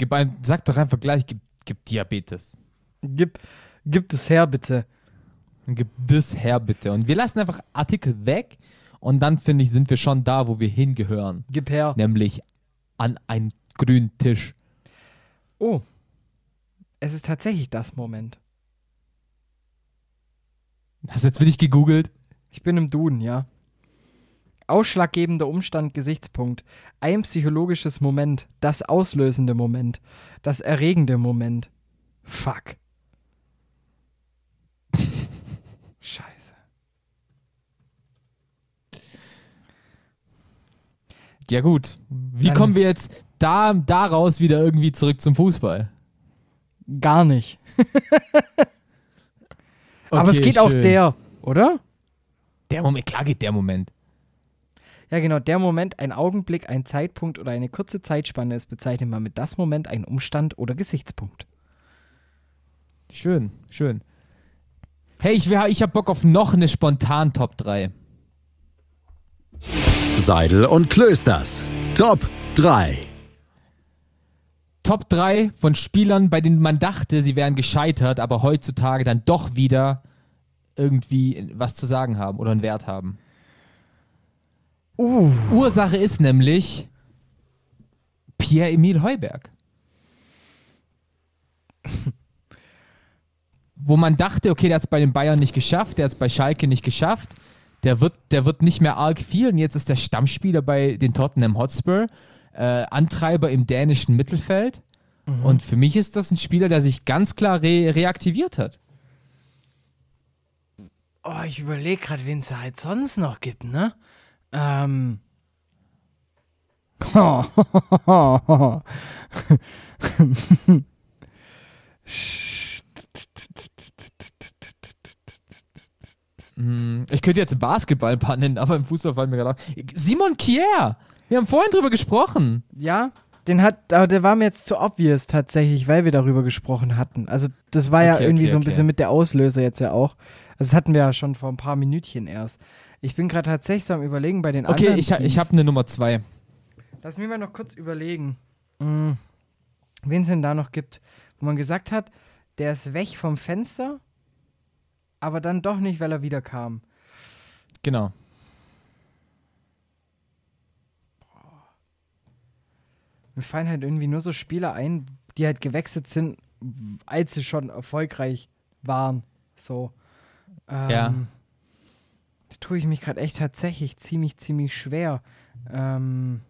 Gib 0.00 0.14
ein, 0.14 0.34
sag 0.42 0.64
doch 0.64 0.78
einfach 0.78 0.98
gleich, 0.98 1.26
gib, 1.26 1.40
gib 1.66 1.84
Diabetes. 1.84 2.56
Gib, 3.02 3.38
gib 3.84 4.08
das 4.08 4.30
her, 4.30 4.46
bitte. 4.46 4.86
Gib 5.66 5.88
das 6.06 6.34
her, 6.34 6.58
bitte. 6.58 6.90
Und 6.94 7.06
wir 7.06 7.16
lassen 7.16 7.38
einfach 7.38 7.60
Artikel 7.74 8.24
weg 8.24 8.56
und 8.98 9.20
dann, 9.20 9.36
finde 9.36 9.62
ich, 9.62 9.70
sind 9.70 9.90
wir 9.90 9.98
schon 9.98 10.24
da, 10.24 10.48
wo 10.48 10.58
wir 10.58 10.68
hingehören. 10.68 11.44
Gib 11.50 11.68
her. 11.68 11.92
Nämlich 11.98 12.40
an 12.96 13.20
einen 13.26 13.52
grünen 13.76 14.16
Tisch. 14.16 14.54
Oh. 15.58 15.82
Es 16.98 17.12
ist 17.12 17.26
tatsächlich 17.26 17.68
das 17.68 17.94
Moment. 17.94 18.38
Hast 21.08 21.24
du 21.24 21.28
jetzt 21.28 21.40
wirklich 21.40 21.58
gegoogelt? 21.58 22.10
Ich 22.50 22.62
bin 22.62 22.78
im 22.78 22.88
Duden, 22.88 23.20
ja. 23.20 23.44
Ausschlaggebender 24.70 25.46
Umstand, 25.48 25.92
Gesichtspunkt. 25.94 26.64
Ein 27.00 27.22
psychologisches 27.22 28.00
Moment. 28.00 28.46
Das 28.60 28.82
auslösende 28.82 29.54
Moment. 29.54 30.00
Das 30.42 30.60
erregende 30.60 31.18
Moment. 31.18 31.70
Fuck. 32.22 32.76
Scheiße. 36.00 36.54
Ja, 41.50 41.60
gut. 41.60 41.96
Wie 42.08 42.46
Dann- 42.46 42.56
kommen 42.56 42.74
wir 42.76 42.82
jetzt 42.84 43.10
da, 43.38 43.74
daraus 43.74 44.40
wieder 44.40 44.62
irgendwie 44.62 44.92
zurück 44.92 45.20
zum 45.20 45.34
Fußball? 45.34 45.90
Gar 47.00 47.24
nicht. 47.24 47.58
Aber 50.10 50.30
es 50.30 50.40
geht 50.40 50.58
auch 50.58 50.70
schön. 50.70 50.82
der, 50.82 51.14
oder? 51.42 51.78
Der 52.70 52.82
Moment, 52.82 53.06
klar 53.06 53.24
geht 53.24 53.42
der 53.42 53.52
Moment. 53.52 53.92
Ja, 55.10 55.18
genau, 55.18 55.40
der 55.40 55.58
Moment, 55.58 55.98
ein 55.98 56.12
Augenblick, 56.12 56.70
ein 56.70 56.84
Zeitpunkt 56.86 57.38
oder 57.38 57.50
eine 57.50 57.68
kurze 57.68 58.00
Zeitspanne 58.00 58.54
ist 58.54 58.66
bezeichnet 58.66 59.08
man 59.10 59.22
mit 59.22 59.38
das 59.38 59.56
Moment, 59.58 59.88
ein 59.88 60.04
Umstand 60.04 60.56
oder 60.58 60.74
Gesichtspunkt. 60.74 61.46
Schön, 63.10 63.50
schön. 63.70 64.02
Hey, 65.18 65.34
ich, 65.34 65.50
wär- 65.50 65.68
ich 65.68 65.82
hab 65.82 65.92
Bock 65.92 66.08
auf 66.08 66.22
noch 66.24 66.54
eine 66.54 66.68
spontan 66.68 67.32
Top 67.32 67.56
3. 67.56 67.90
Seidel 70.18 70.64
und 70.64 70.90
Klösters. 70.90 71.64
Top 71.94 72.20
3. 72.54 72.96
Top 74.82 75.08
3 75.08 75.50
von 75.58 75.74
Spielern, 75.74 76.30
bei 76.30 76.40
denen 76.40 76.60
man 76.60 76.78
dachte, 76.78 77.22
sie 77.22 77.36
wären 77.36 77.54
gescheitert, 77.54 78.18
aber 78.20 78.42
heutzutage 78.42 79.04
dann 79.04 79.22
doch 79.24 79.54
wieder 79.56 80.02
irgendwie 80.76 81.50
was 81.54 81.74
zu 81.74 81.84
sagen 81.86 82.16
haben 82.16 82.38
oder 82.38 82.52
einen 82.52 82.62
Wert 82.62 82.86
haben. 82.86 83.18
Uh. 85.00 85.32
Ursache 85.50 85.96
ist 85.96 86.20
nämlich 86.20 86.86
Pierre-Emil 88.36 89.00
Heuberg. 89.00 89.48
Wo 93.76 93.96
man 93.96 94.18
dachte, 94.18 94.50
okay, 94.50 94.68
der 94.68 94.74
hat 94.74 94.82
es 94.82 94.86
bei 94.86 95.00
den 95.00 95.14
Bayern 95.14 95.38
nicht 95.38 95.54
geschafft, 95.54 95.96
der 95.96 96.04
hat 96.04 96.12
es 96.12 96.18
bei 96.18 96.28
Schalke 96.28 96.66
nicht 96.66 96.84
geschafft, 96.84 97.30
der 97.82 98.00
wird, 98.00 98.12
der 98.30 98.44
wird 98.44 98.60
nicht 98.60 98.82
mehr 98.82 98.98
arg 98.98 99.20
viel 99.20 99.48
und 99.48 99.56
jetzt 99.56 99.74
ist 99.74 99.88
der 99.88 99.96
Stammspieler 99.96 100.60
bei 100.60 100.98
den 100.98 101.14
Tottenham 101.14 101.56
Hotspur, 101.56 102.06
äh, 102.52 102.84
Antreiber 102.90 103.50
im 103.50 103.66
dänischen 103.66 104.16
Mittelfeld. 104.16 104.82
Und 105.44 105.62
für 105.62 105.76
mich 105.76 105.96
ist 105.96 106.16
das 106.16 106.30
ein 106.30 106.36
Spieler, 106.36 106.68
der 106.68 106.82
sich 106.82 107.06
ganz 107.06 107.36
klar 107.36 107.62
re 107.62 107.94
reaktiviert 107.94 108.58
hat. 108.58 108.80
Oh, 111.22 111.42
ich 111.46 111.60
überlege 111.60 112.02
gerade, 112.02 112.26
wen 112.26 112.40
es 112.40 112.54
halt 112.54 112.78
sonst 112.78 113.16
noch 113.16 113.40
gibt, 113.40 113.64
ne? 113.64 113.94
Ähm. 114.52 115.20
Hm, 126.56 127.06
Ich 127.10 127.22
könnte 127.22 127.40
jetzt 127.40 127.58
Basketball 127.58 128.12
ein 128.12 128.18
paar 128.18 128.36
nennen, 128.36 128.58
aber 128.58 128.76
im 128.76 128.84
Fußball 128.84 129.14
fallen 129.14 129.30
mir 129.30 129.36
gerade 129.36 129.50
auf. 129.50 129.56
Simon 129.94 130.36
Kier! 130.36 130.96
Wir 131.28 131.38
haben 131.38 131.46
vorhin 131.46 131.70
drüber 131.70 131.90
gesprochen. 131.90 132.64
ja, 132.76 133.12
den 133.46 133.62
hat, 133.62 133.92
aber 133.92 134.06
der 134.06 134.22
war 134.22 134.36
mir 134.36 134.44
jetzt 134.44 134.66
zu 134.66 134.78
obvious 134.78 135.26
tatsächlich, 135.26 135.88
weil 135.88 136.04
wir 136.04 136.12
darüber 136.12 136.42
gesprochen 136.42 136.96
hatten. 136.98 137.26
Also 137.28 137.48
das 137.70 137.90
war 137.90 138.04
ja 138.04 138.14
Okay, 138.14 138.24
irgendwie 138.24 138.44
okay, 138.44 138.50
so 138.50 138.56
ein 138.56 138.58
okay. 138.58 138.64
bisschen 138.66 138.86
mit 138.86 138.98
der 138.98 139.10
Auslöser 139.10 139.62
jetzt 139.62 139.80
ja 139.80 139.92
auch. 139.92 140.16
Also 140.58 140.70
das 140.70 140.74
hatten 140.74 140.92
wir 140.92 141.00
ja 141.00 141.12
schon 141.12 141.34
vor 141.34 141.48
ein 141.50 141.56
paar 141.56 141.74
Minütchen 141.74 142.26
erst. 142.26 142.60
Ich 143.00 143.14
bin 143.14 143.28
gerade 143.28 143.48
tatsächlich 143.48 143.84
so 143.86 143.94
am 143.94 144.02
überlegen 144.02 144.42
bei 144.42 144.52
den 144.52 144.66
Okay, 144.66 144.72
anderen 144.86 144.98
ich, 144.98 145.10
ha- 145.12 145.16
ich 145.16 145.34
Teams. 145.34 145.38
habe 145.38 145.50
eine 145.52 145.64
Nummer 145.64 145.86
zwei. 145.86 146.20
Lass 147.02 147.16
mich 147.16 147.28
mal 147.28 147.38
noch 147.38 147.52
kurz 147.52 147.74
überlegen, 147.74 148.36
mm, 148.78 149.12
wen 150.02 150.22
es 150.22 150.28
denn 150.28 150.42
da 150.42 150.54
noch 150.54 150.70
gibt, 150.70 151.00
wo 151.38 151.46
man 151.46 151.56
gesagt 151.56 151.92
hat, 151.92 152.10
der 152.58 152.72
ist 152.72 152.92
weg 152.92 153.16
vom 153.16 153.38
Fenster, 153.38 154.00
aber 155.18 155.40
dann 155.40 155.62
doch 155.62 155.78
nicht, 155.78 155.98
weil 156.00 156.12
er 156.12 156.20
wiederkam. 156.20 156.82
Genau. 157.82 158.12
Mir 163.34 163.42
fallen 163.42 163.68
halt 163.68 163.82
irgendwie 163.82 164.06
nur 164.08 164.20
so 164.20 164.32
Spieler 164.32 164.72
ein, 164.74 165.06
die 165.38 165.46
halt 165.46 165.60
gewechselt 165.60 166.08
sind, 166.08 166.38
als 167.06 167.34
sie 167.34 167.44
schon 167.44 167.70
erfolgreich 167.70 168.48
waren. 168.82 169.22
So. 169.56 169.92
Ähm, 170.68 170.90
Ja. 170.90 171.14
Da 172.50 172.56
tue 172.58 172.78
ich 172.78 172.86
mich 172.86 173.00
gerade 173.00 173.20
echt 173.20 173.38
tatsächlich 173.38 173.96
ziemlich, 173.96 174.36
ziemlich 174.36 174.76
schwer. 174.76 175.22
Ähm, 175.72 176.40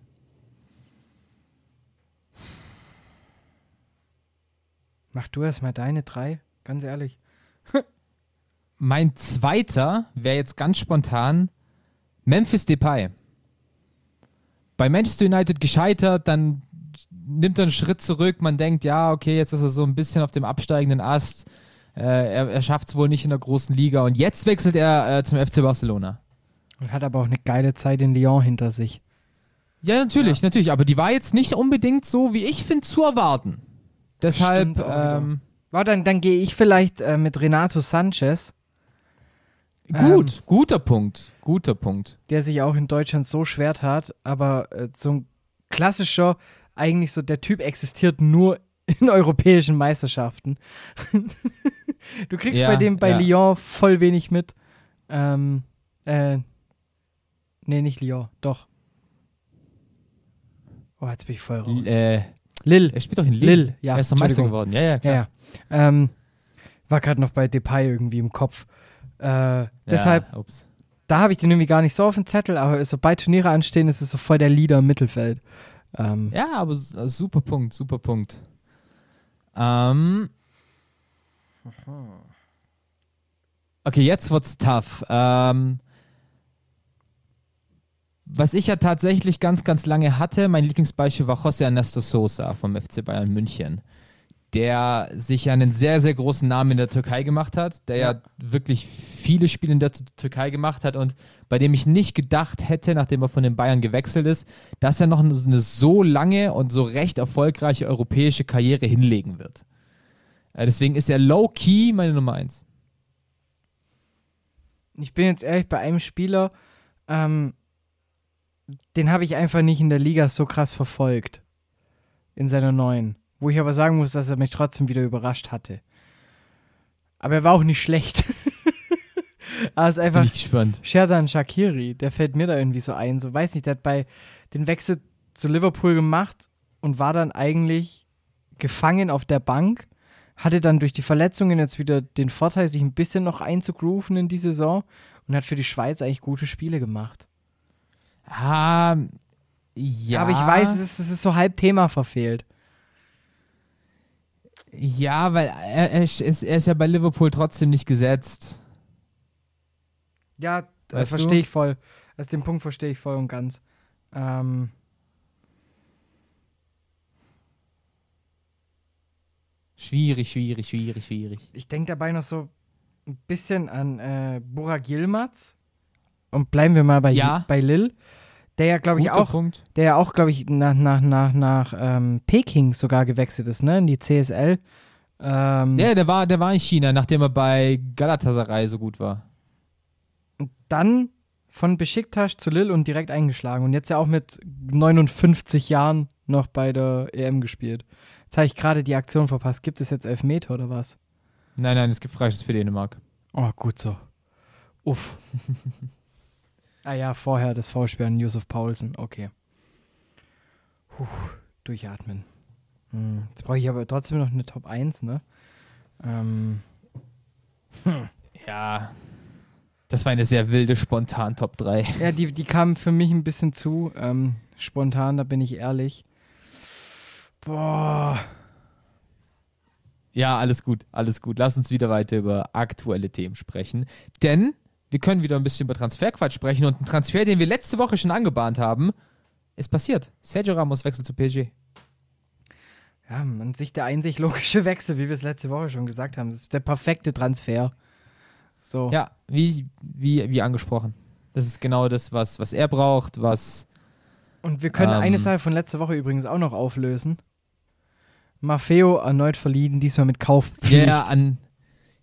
mach 5.12 5.28
du 5.28 5.42
erst 5.42 5.62
mal 5.62 5.72
deine 5.72 6.02
drei, 6.02 6.40
ganz 6.64 6.84
ehrlich. 6.84 7.18
Mein 8.78 9.14
zweiter 9.14 10.06
wäre 10.14 10.36
jetzt 10.36 10.56
ganz 10.56 10.78
spontan 10.78 11.50
Memphis 12.24 12.64
Depay. 12.64 13.10
Bei 14.78 14.88
Manchester 14.88 15.26
United 15.26 15.60
gescheitert, 15.60 16.26
dann 16.26 16.62
nimmt 17.10 17.58
er 17.58 17.64
einen 17.64 17.72
Schritt 17.72 18.00
zurück. 18.00 18.40
Man 18.40 18.56
denkt, 18.56 18.84
ja, 18.84 19.12
okay, 19.12 19.36
jetzt 19.36 19.52
ist 19.52 19.60
er 19.60 19.68
so 19.68 19.84
ein 19.84 19.94
bisschen 19.94 20.22
auf 20.22 20.30
dem 20.30 20.44
absteigenden 20.44 21.02
Ast. 21.02 21.44
Äh, 21.96 22.02
er 22.02 22.48
er 22.50 22.62
schafft 22.62 22.88
es 22.88 22.94
wohl 22.94 23.08
nicht 23.08 23.24
in 23.24 23.30
der 23.30 23.38
großen 23.38 23.74
Liga. 23.74 24.02
Und 24.02 24.16
jetzt 24.16 24.46
wechselt 24.46 24.76
er 24.76 25.18
äh, 25.18 25.24
zum 25.24 25.38
FC 25.38 25.62
Barcelona. 25.62 26.20
Und 26.80 26.92
hat 26.92 27.04
aber 27.04 27.20
auch 27.20 27.26
eine 27.26 27.38
geile 27.44 27.74
Zeit 27.74 28.00
in 28.02 28.14
Lyon 28.14 28.42
hinter 28.42 28.70
sich. 28.70 29.02
Ja, 29.82 29.96
natürlich, 29.96 30.42
natürlich. 30.42 30.72
Aber 30.72 30.84
die 30.84 30.96
war 30.96 31.10
jetzt 31.10 31.34
nicht 31.34 31.54
unbedingt 31.54 32.04
so, 32.04 32.32
wie 32.32 32.44
ich 32.44 32.64
finde, 32.64 32.86
zu 32.86 33.02
erwarten. 33.02 33.62
Deshalb, 34.22 34.78
ähm, 34.78 35.40
War 35.70 35.84
dann, 35.84 36.04
dann 36.04 36.20
gehe 36.20 36.42
ich 36.42 36.54
vielleicht 36.54 37.00
äh, 37.00 37.16
mit 37.16 37.40
Renato 37.40 37.80
Sanchez, 37.80 38.52
gut, 39.92 40.42
guter 40.46 40.78
Punkt. 40.78 41.32
Guter 41.40 41.74
Punkt. 41.74 42.18
der 42.28 42.42
sich 42.42 42.62
auch 42.62 42.74
in 42.74 42.86
Deutschland 42.86 43.26
so 43.26 43.44
schwer 43.44 43.74
tat, 43.74 44.14
aber 44.24 44.70
äh, 44.72 44.88
so 44.94 45.12
ein 45.12 45.26
klassischer, 45.68 46.36
eigentlich 46.74 47.12
so 47.12 47.22
der 47.22 47.40
Typ 47.40 47.60
existiert 47.60 48.20
nur 48.20 48.60
in 49.00 49.08
europäischen 49.08 49.76
Meisterschaften. 49.76 50.58
du 52.28 52.36
kriegst 52.36 52.60
Ja, 52.60 52.68
bei 52.68 52.76
dem 52.76 52.96
bei 52.96 53.10
ja. 53.10 53.18
Lyon 53.18 53.56
voll 53.56 54.00
wenig 54.00 54.30
mit. 54.30 54.54
Ähm, 55.08 55.62
äh, 56.04 56.38
nee, 57.66 57.82
nicht 57.82 58.00
Lyon, 58.00 58.28
doch. 58.40 58.66
Oh, 61.00 61.08
jetzt 61.08 61.26
bin 61.26 61.34
ich 61.34 61.40
voll 61.40 61.60
raus. 61.60 61.86
Äh, 61.86 62.22
Lille. 62.64 62.92
er 62.92 63.00
spielt 63.00 63.18
doch 63.18 63.24
in 63.26 63.32
Lille. 63.32 63.54
Lille, 63.56 63.74
ja. 63.80 63.94
Er 63.94 64.00
ist 64.00 64.12
doch 64.12 64.18
Meister 64.18 64.42
geworden. 64.42 64.72
Ja, 64.72 64.80
ja, 64.82 64.88
Ja, 64.90 64.98
klar. 64.98 65.14
ja. 65.14 65.88
Ähm, 65.88 66.10
war 66.88 67.00
gerade 67.00 67.20
noch 67.20 67.30
bei 67.30 67.48
Depay 67.48 67.88
irgendwie 67.88 68.18
im 68.18 68.30
Kopf. 68.30 68.66
Äh, 69.18 69.66
deshalb, 69.86 70.30
Ja, 70.32 70.38
ups. 70.38 70.68
da 71.06 71.20
habe 71.20 71.32
ich 71.32 71.38
den 71.38 71.50
irgendwie 71.50 71.66
gar 71.66 71.80
nicht 71.82 71.94
so 71.94 72.04
auf 72.04 72.14
dem 72.16 72.26
Zettel, 72.26 72.56
aber 72.58 72.84
sobald 72.84 73.22
Turniere 73.24 73.48
anstehen, 73.50 73.88
ist 73.88 74.00
es 74.02 74.10
so 74.10 74.18
voll 74.18 74.38
der 74.38 74.48
Leader 74.50 74.78
im 74.78 74.86
Mittelfeld. 74.86 75.40
Ähm, 75.96 76.30
Ja, 76.34 76.52
aber 76.54 76.72
äh, 76.72 76.76
super 77.08 77.40
Punkt, 77.40 77.72
super 77.72 77.98
Punkt. 77.98 78.40
Ähm. 79.56 80.30
Okay, 83.84 84.02
jetzt 84.02 84.30
wird's 84.30 84.58
tough. 84.58 85.04
Ähm, 85.08 85.78
was 88.24 88.54
ich 88.54 88.66
ja 88.68 88.76
tatsächlich 88.76 89.40
ganz, 89.40 89.64
ganz 89.64 89.86
lange 89.86 90.18
hatte, 90.18 90.48
mein 90.48 90.64
Lieblingsbeispiel 90.64 91.26
war 91.26 91.36
José 91.38 91.64
Ernesto 91.64 92.00
Sosa 92.00 92.54
vom 92.54 92.76
FC 92.76 93.04
Bayern 93.04 93.30
München, 93.32 93.80
der 94.54 95.10
sich 95.16 95.46
ja 95.46 95.52
einen 95.52 95.72
sehr, 95.72 95.98
sehr 96.00 96.14
großen 96.14 96.46
Namen 96.46 96.72
in 96.72 96.76
der 96.76 96.88
Türkei 96.88 97.22
gemacht 97.24 97.56
hat, 97.56 97.88
der 97.88 97.96
ja, 97.96 98.12
Ja. 98.12 98.22
wirklich 98.38 98.86
viele 98.86 99.48
Spiele 99.48 99.72
in 99.72 99.80
der 99.80 99.90
Türkei 99.92 100.50
gemacht 100.50 100.84
hat 100.84 100.94
und 100.96 101.14
bei 101.48 101.58
dem 101.58 101.74
ich 101.74 101.86
nicht 101.86 102.14
gedacht 102.14 102.68
hätte, 102.68 102.94
nachdem 102.94 103.22
er 103.22 103.28
von 103.28 103.42
den 103.42 103.56
Bayern 103.56 103.80
gewechselt 103.80 104.26
ist, 104.26 104.46
dass 104.78 105.00
er 105.00 105.08
noch 105.08 105.20
eine 105.20 105.34
so 105.34 106.02
lange 106.04 106.52
und 106.52 106.70
so 106.70 106.84
recht 106.84 107.18
erfolgreiche 107.18 107.86
europäische 107.88 108.44
Karriere 108.44 108.86
hinlegen 108.86 109.38
wird. 109.40 109.62
Äh, 110.52 110.66
deswegen 110.66 110.96
ist 110.96 111.10
er 111.10 111.18
low-key 111.18 111.92
meine 111.92 112.12
Nummer 112.12 112.34
eins. 112.34 112.64
ich 114.94 115.14
bin 115.14 115.26
jetzt 115.26 115.42
ehrlich 115.42 115.68
bei 115.68 115.78
einem 115.78 115.98
Spieler, 115.98 116.52
ähm, 117.08 117.54
den 118.96 119.10
habe 119.10 119.24
ich 119.24 119.34
einfach 119.36 119.62
nicht 119.62 119.80
in 119.80 119.88
der 119.88 119.98
Liga 119.98 120.28
so 120.28 120.46
krass 120.46 120.72
verfolgt. 120.72 121.42
In 122.34 122.48
seiner 122.48 122.72
neuen. 122.72 123.16
Wo 123.38 123.50
ich 123.50 123.58
aber 123.58 123.72
sagen 123.72 123.96
muss, 123.96 124.12
dass 124.12 124.30
er 124.30 124.36
mich 124.36 124.50
trotzdem 124.50 124.88
wieder 124.88 125.02
überrascht 125.02 125.50
hatte. 125.50 125.80
Aber 127.18 127.34
er 127.34 127.44
war 127.44 127.52
auch 127.52 127.64
nicht 127.64 127.82
schlecht. 127.82 128.24
aber 129.74 129.88
es 129.88 129.96
ist 129.96 130.02
Bin 130.02 130.06
einfach. 130.06 130.24
ich 130.24 130.32
gespannt. 130.32 130.80
Sherdan 130.82 131.28
Shakiri, 131.28 131.94
der 131.94 132.12
fällt 132.12 132.36
mir 132.36 132.46
da 132.46 132.56
irgendwie 132.56 132.80
so 132.80 132.92
ein. 132.94 133.18
So 133.18 133.32
weiß 133.34 133.54
nicht, 133.54 133.66
der 133.66 133.72
hat 133.72 133.82
bei 133.82 134.06
den 134.54 134.66
Wechsel 134.66 135.00
zu 135.34 135.48
Liverpool 135.48 135.94
gemacht 135.94 136.48
und 136.80 136.98
war 136.98 137.12
dann 137.12 137.32
eigentlich 137.32 138.06
gefangen 138.58 139.10
auf 139.10 139.24
der 139.24 139.40
Bank. 139.40 139.86
Hatte 140.40 140.62
dann 140.62 140.78
durch 140.78 140.94
die 140.94 141.02
Verletzungen 141.02 141.58
jetzt 141.58 141.78
wieder 141.78 142.00
den 142.00 142.30
Vorteil, 142.30 142.68
sich 142.68 142.80
ein 142.80 142.92
bisschen 142.92 143.24
noch 143.24 143.42
einzugrooven 143.42 144.16
in 144.16 144.28
die 144.28 144.38
Saison 144.38 144.84
und 145.28 145.36
hat 145.36 145.44
für 145.44 145.54
die 145.54 145.64
Schweiz 145.64 146.00
eigentlich 146.00 146.22
gute 146.22 146.46
Spiele 146.46 146.80
gemacht. 146.80 147.28
Ah, 148.24 148.96
ja. 149.74 150.22
Aber 150.22 150.30
ich 150.30 150.38
weiß, 150.38 150.70
es 150.70 150.80
ist, 150.80 150.98
es 150.98 151.10
ist 151.10 151.20
so 151.20 151.34
halb 151.34 151.58
Thema 151.58 151.88
verfehlt. 151.88 152.46
Ja, 154.72 155.34
weil 155.34 155.48
er, 155.48 155.90
er, 155.90 156.02
ist, 156.02 156.20
er 156.20 156.56
ist 156.56 156.66
ja 156.66 156.74
bei 156.74 156.86
Liverpool 156.86 157.30
trotzdem 157.30 157.68
nicht 157.68 157.86
gesetzt. 157.86 158.60
Ja, 160.38 160.68
das 160.88 161.10
verstehe 161.10 161.40
ich 161.40 161.48
voll. 161.50 161.76
Also 162.16 162.30
den 162.30 162.42
Punkt 162.42 162.62
verstehe 162.62 162.92
ich 162.92 162.98
voll 162.98 163.16
und 163.16 163.28
ganz. 163.28 163.60
Ähm, 164.14 164.70
Schwierig, 169.80 170.30
schwierig, 170.30 170.68
schwierig, 170.68 171.06
schwierig. 171.06 171.50
ich 171.54 171.66
denke 171.66 171.86
dabei 171.92 172.12
noch 172.12 172.20
so 172.22 172.48
ein 173.06 173.16
bisschen 173.26 173.68
an 173.70 173.98
äh, 173.98 174.40
Burak 174.44 174.88
Yilmaz. 174.88 175.56
Und 176.30 176.50
bleiben 176.50 176.74
wir 176.74 176.84
mal 176.84 177.00
bei, 177.00 177.12
Ja. 177.12 177.44
bei 177.48 177.60
Lil. 177.60 177.94
Der 178.58 178.66
ja, 178.66 178.78
glaube 178.78 179.00
ich, 179.00 179.10
auch, 179.10 179.30
Punkt. 179.30 179.64
der 179.76 179.84
ja 179.84 179.96
auch, 179.96 180.12
glaube 180.12 180.30
ich, 180.30 180.44
nach, 180.50 180.74
nach, 180.74 181.00
nach, 181.00 181.32
nach 181.32 181.72
ähm, 181.76 182.20
Peking 182.26 182.74
sogar 182.74 183.06
gewechselt 183.06 183.48
ist, 183.48 183.62
ne? 183.62 183.78
In 183.78 183.86
die 183.86 183.98
CSL. 183.98 184.58
Ähm, 185.18 185.78
Ja, 185.78 185.94
der 185.94 186.06
war, 186.06 186.26
der 186.26 186.40
war 186.40 186.52
in 186.52 186.58
China, 186.60 186.92
nachdem 186.92 187.22
er 187.22 187.30
bei 187.30 187.80
Galatasaray 187.96 188.68
so 188.68 188.78
gut 188.78 189.00
war. 189.00 189.24
Dann 190.68 191.08
von 191.48 191.78
Besiktas 191.78 192.36
zu 192.36 192.50
Lille 192.50 192.72
und 192.74 192.86
direkt 192.86 193.10
eingeschlagen. 193.10 193.64
Und 193.64 193.72
jetzt 193.72 193.88
ja 193.88 193.96
auch 193.96 194.06
mit 194.06 194.38
59 194.44 195.68
Jahren 195.70 196.08
noch 196.26 196.46
bei 196.46 196.72
der 196.72 197.08
EM 197.12 197.40
gespielt. 197.40 197.84
Jetzt 198.30 198.36
habe 198.36 198.46
ich 198.46 198.54
gerade 198.54 198.84
die 198.84 198.94
Aktion 198.94 199.26
verpasst. 199.26 199.64
Gibt 199.64 199.80
es 199.80 199.90
jetzt 199.90 200.06
Elfmeter 200.06 200.54
oder 200.54 200.70
was? 200.70 200.98
Nein, 201.56 201.76
nein, 201.76 201.90
es 201.90 201.98
gibt 201.98 202.14
Freischuss 202.14 202.42
für 202.42 202.52
Dänemark. 202.52 202.96
Oh, 203.32 203.50
gut 203.56 203.76
so. 203.76 203.96
Uff. 204.84 205.18
ah 206.84 206.92
ja, 206.92 207.12
vorher 207.12 207.54
das 207.54 207.68
Foulspiel 207.70 208.06
an 208.06 208.20
Yusuf 208.20 208.46
Paulsen. 208.46 208.94
Okay. 208.96 209.30
Puh, 210.90 211.06
durchatmen. 211.64 212.24
Hm, 212.92 213.24
Jetzt 213.30 213.42
brauche 213.42 213.58
ich 213.58 213.68
aber 213.68 213.84
trotzdem 213.84 214.18
noch 214.18 214.30
eine 214.30 214.46
Top 214.46 214.64
1, 214.64 215.02
ne? 215.02 215.22
Ähm, 216.04 216.62
Ja, 218.46 218.92
das 219.88 220.04
war 220.04 220.12
eine 220.12 220.24
sehr 220.24 220.52
wilde, 220.52 220.76
spontan 220.76 221.34
Top 221.34 221.56
3. 221.56 221.82
ja, 221.98 222.12
die, 222.12 222.30
die 222.32 222.44
kam 222.44 222.76
für 222.76 222.92
mich 222.92 223.10
ein 223.10 223.24
bisschen 223.24 223.52
zu 223.52 223.90
ähm, 223.96 224.36
spontan, 224.56 225.16
da 225.16 225.24
bin 225.24 225.40
ich 225.40 225.56
ehrlich. 225.56 226.04
Boah. 227.40 228.18
Ja, 230.12 230.38
alles 230.38 230.64
gut, 230.64 230.84
alles 230.92 231.20
gut. 231.20 231.38
Lass 231.38 231.56
uns 231.56 231.70
wieder 231.70 231.88
weiter 231.88 232.16
über 232.18 232.50
aktuelle 232.52 233.10
Themen 233.10 233.36
sprechen. 233.36 233.86
Denn 234.22 234.54
wir 234.90 234.98
können 234.98 235.22
wieder 235.22 235.36
ein 235.36 235.44
bisschen 235.44 235.66
über 235.66 235.74
Transferquatsch 235.74 236.34
sprechen 236.34 236.66
und 236.66 236.80
ein 236.80 236.84
Transfer, 236.84 237.24
den 237.24 237.38
wir 237.38 237.46
letzte 237.46 237.78
Woche 237.78 237.96
schon 237.96 238.10
angebahnt 238.10 238.58
haben, 238.58 238.90
ist 239.56 239.68
passiert. 239.68 240.10
Sergio 240.20 240.54
Ramos 240.54 240.84
wechselt 240.84 241.06
zu 241.06 241.14
PSG. 241.14 241.50
Ja, 243.08 243.16
an 243.16 243.54
sich 243.54 243.72
der 243.72 243.84
einzig 243.84 244.18
logische 244.18 244.64
Wechsel, 244.64 244.98
wie 244.98 245.08
wir 245.08 245.14
es 245.14 245.22
letzte 245.22 245.50
Woche 245.50 245.68
schon 245.68 245.86
gesagt 245.86 246.16
haben. 246.16 246.30
Das 246.30 246.38
ist 246.38 246.52
der 246.52 246.60
perfekte 246.60 247.12
Transfer. 247.12 247.72
So. 248.60 248.90
Ja, 248.92 249.10
wie, 249.28 249.66
wie, 249.82 250.28
wie 250.28 250.42
angesprochen. 250.42 250.94
Das 251.32 251.46
ist 251.46 251.60
genau 251.60 251.88
das, 251.88 252.12
was, 252.12 252.38
was 252.38 252.52
er 252.52 252.68
braucht, 252.68 253.20
was. 253.22 253.66
Und 254.42 254.62
wir 254.62 254.70
können 254.70 254.92
Ähm. 254.92 255.00
eine 255.00 255.18
Sache 255.18 255.38
von 255.38 255.52
letzter 255.52 255.78
Woche 255.78 255.94
übrigens 255.94 256.26
auch 256.26 256.38
noch 256.38 256.52
auflösen. 256.52 257.18
Maffeo 258.40 258.96
erneut 258.96 259.36
verliehen, 259.36 259.80
diesmal 259.80 260.06
mit 260.06 260.18
Kaufpflicht. 260.18 260.86
Ja, 260.86 261.02
an, 261.02 261.38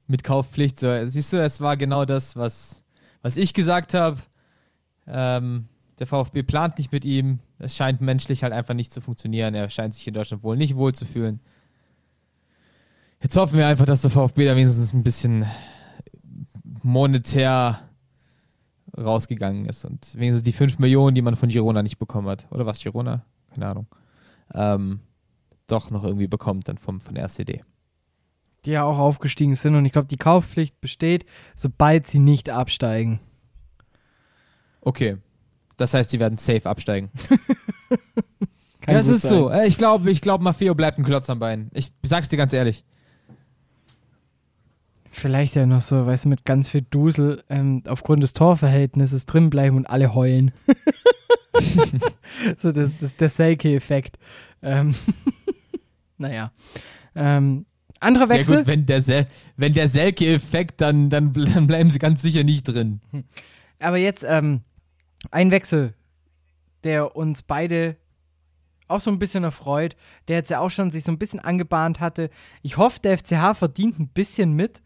mit 0.07 0.23
Kaufpflicht. 0.23 0.79
So. 0.79 1.05
Siehst 1.05 1.33
du, 1.33 1.37
es 1.37 1.61
war 1.61 1.77
genau 1.77 2.05
das, 2.05 2.35
was, 2.35 2.83
was 3.21 3.37
ich 3.37 3.53
gesagt 3.53 3.93
habe. 3.93 4.17
Ähm, 5.07 5.65
der 5.99 6.07
VfB 6.07 6.43
plant 6.43 6.77
nicht 6.77 6.91
mit 6.91 7.05
ihm. 7.05 7.39
Es 7.59 7.75
scheint 7.75 8.01
menschlich 8.01 8.43
halt 8.43 8.53
einfach 8.53 8.75
nicht 8.75 8.91
zu 8.91 9.01
funktionieren. 9.01 9.55
Er 9.55 9.69
scheint 9.69 9.95
sich 9.95 10.07
in 10.07 10.13
Deutschland 10.13 10.43
wohl 10.43 10.57
nicht 10.57 10.75
wohl 10.75 10.93
zu 10.93 11.05
fühlen. 11.05 11.39
Jetzt 13.21 13.35
hoffen 13.35 13.57
wir 13.57 13.67
einfach, 13.67 13.85
dass 13.85 14.01
der 14.01 14.11
VfB 14.11 14.45
da 14.45 14.55
wenigstens 14.55 14.93
ein 14.93 15.03
bisschen 15.03 15.45
monetär 16.83 17.79
rausgegangen 18.95 19.65
ist 19.65 19.85
und 19.85 20.13
wenigstens 20.15 20.43
die 20.43 20.53
5 20.53 20.79
Millionen, 20.79 21.15
die 21.15 21.21
man 21.21 21.35
von 21.35 21.49
Girona 21.49 21.81
nicht 21.81 21.97
bekommen 21.97 22.27
hat. 22.27 22.47
Oder 22.51 22.65
was, 22.65 22.81
Girona? 22.81 23.25
Keine 23.53 23.67
Ahnung. 23.67 23.87
Ähm, 24.53 24.99
doch 25.67 25.91
noch 25.91 26.03
irgendwie 26.03 26.27
bekommt 26.27 26.67
dann 26.67 26.77
vom, 26.77 26.99
von 26.99 27.15
RCD. 27.15 27.63
die 28.65 28.71
ja 28.71 28.83
auch 28.83 28.97
aufgestiegen 28.97 29.55
sind. 29.55 29.75
Und 29.75 29.85
ich 29.85 29.91
glaube, 29.91 30.07
die 30.07 30.17
Kaufpflicht 30.17 30.79
besteht, 30.81 31.25
sobald 31.55 32.07
sie 32.07 32.19
nicht 32.19 32.49
absteigen. 32.49 33.19
Okay. 34.81 35.17
Das 35.77 35.93
heißt, 35.93 36.09
sie 36.09 36.19
werden 36.19 36.37
safe 36.37 36.67
absteigen. 36.67 37.09
Gut 38.85 38.95
ist 38.95 39.07
sein. 39.21 39.29
so. 39.29 39.49
Äh, 39.49 39.67
Ich 39.67 39.77
glaube, 39.77 40.09
ich 40.09 40.21
glaub, 40.21 40.41
Maffeo 40.41 40.73
bleibt 40.73 40.97
ein 40.97 41.03
Klotz 41.03 41.29
am 41.29 41.39
Bein. 41.39 41.69
Ich 41.73 41.91
sag's 42.03 42.29
dir 42.29 42.37
ganz 42.37 42.53
ehrlich. 42.53 42.83
Vielleicht 45.11 45.55
ja 45.55 45.65
noch 45.65 45.81
so, 45.81 46.05
weißt 46.05 46.25
du, 46.25 46.29
mit 46.29 46.45
ganz 46.45 46.69
viel 46.69 46.83
Dusel 46.89 47.43
ähm, 47.49 47.83
aufgrund 47.87 48.21
des 48.23 48.33
Torverhältnisses 48.33 49.25
drinbleiben 49.25 49.77
und 49.77 49.85
alle 49.87 50.13
heulen. 50.13 50.51
so 52.57 52.71
das, 52.71 52.91
das, 52.99 53.15
der 53.15 53.29
Selke-Effekt. 53.29 54.19
Ähm, 54.61 54.95
naja. 56.17 56.51
Ähm, 57.15 57.65
anderer 57.99 58.25
Ja 58.25 58.29
Wechsel. 58.29 58.57
gut, 58.59 58.67
wenn 58.67 58.85
der, 58.85 59.01
Sel 59.01 59.27
wenn 59.55 59.73
der 59.73 59.87
Selke-Effekt, 59.87 60.81
dann, 60.81 61.09
dann, 61.09 61.33
dann 61.33 61.67
bleiben 61.67 61.89
sie 61.89 61.99
ganz 61.99 62.21
sicher 62.21 62.43
nicht 62.43 62.63
drin. 62.63 63.01
Aber 63.79 63.97
jetzt 63.97 64.25
ähm, 64.27 64.61
ein 65.31 65.51
Wechsel, 65.51 65.93
der 66.83 67.15
uns 67.15 67.41
beide 67.41 67.95
auch 68.87 69.01
so 69.01 69.11
ein 69.11 69.19
bisschen 69.19 69.43
erfreut, 69.43 69.95
der 70.27 70.37
jetzt 70.37 70.49
ja 70.49 70.59
auch 70.59 70.69
schon 70.69 70.91
sich 70.91 71.03
so 71.03 71.11
ein 71.11 71.17
bisschen 71.17 71.39
angebahnt 71.39 71.99
hatte. 71.99 72.29
Ich 72.61 72.77
hoffe, 72.77 72.99
der 73.01 73.17
FCH 73.17 73.55
verdient 73.57 73.99
ein 73.99 74.07
bisschen 74.07 74.53
mit. 74.53 74.81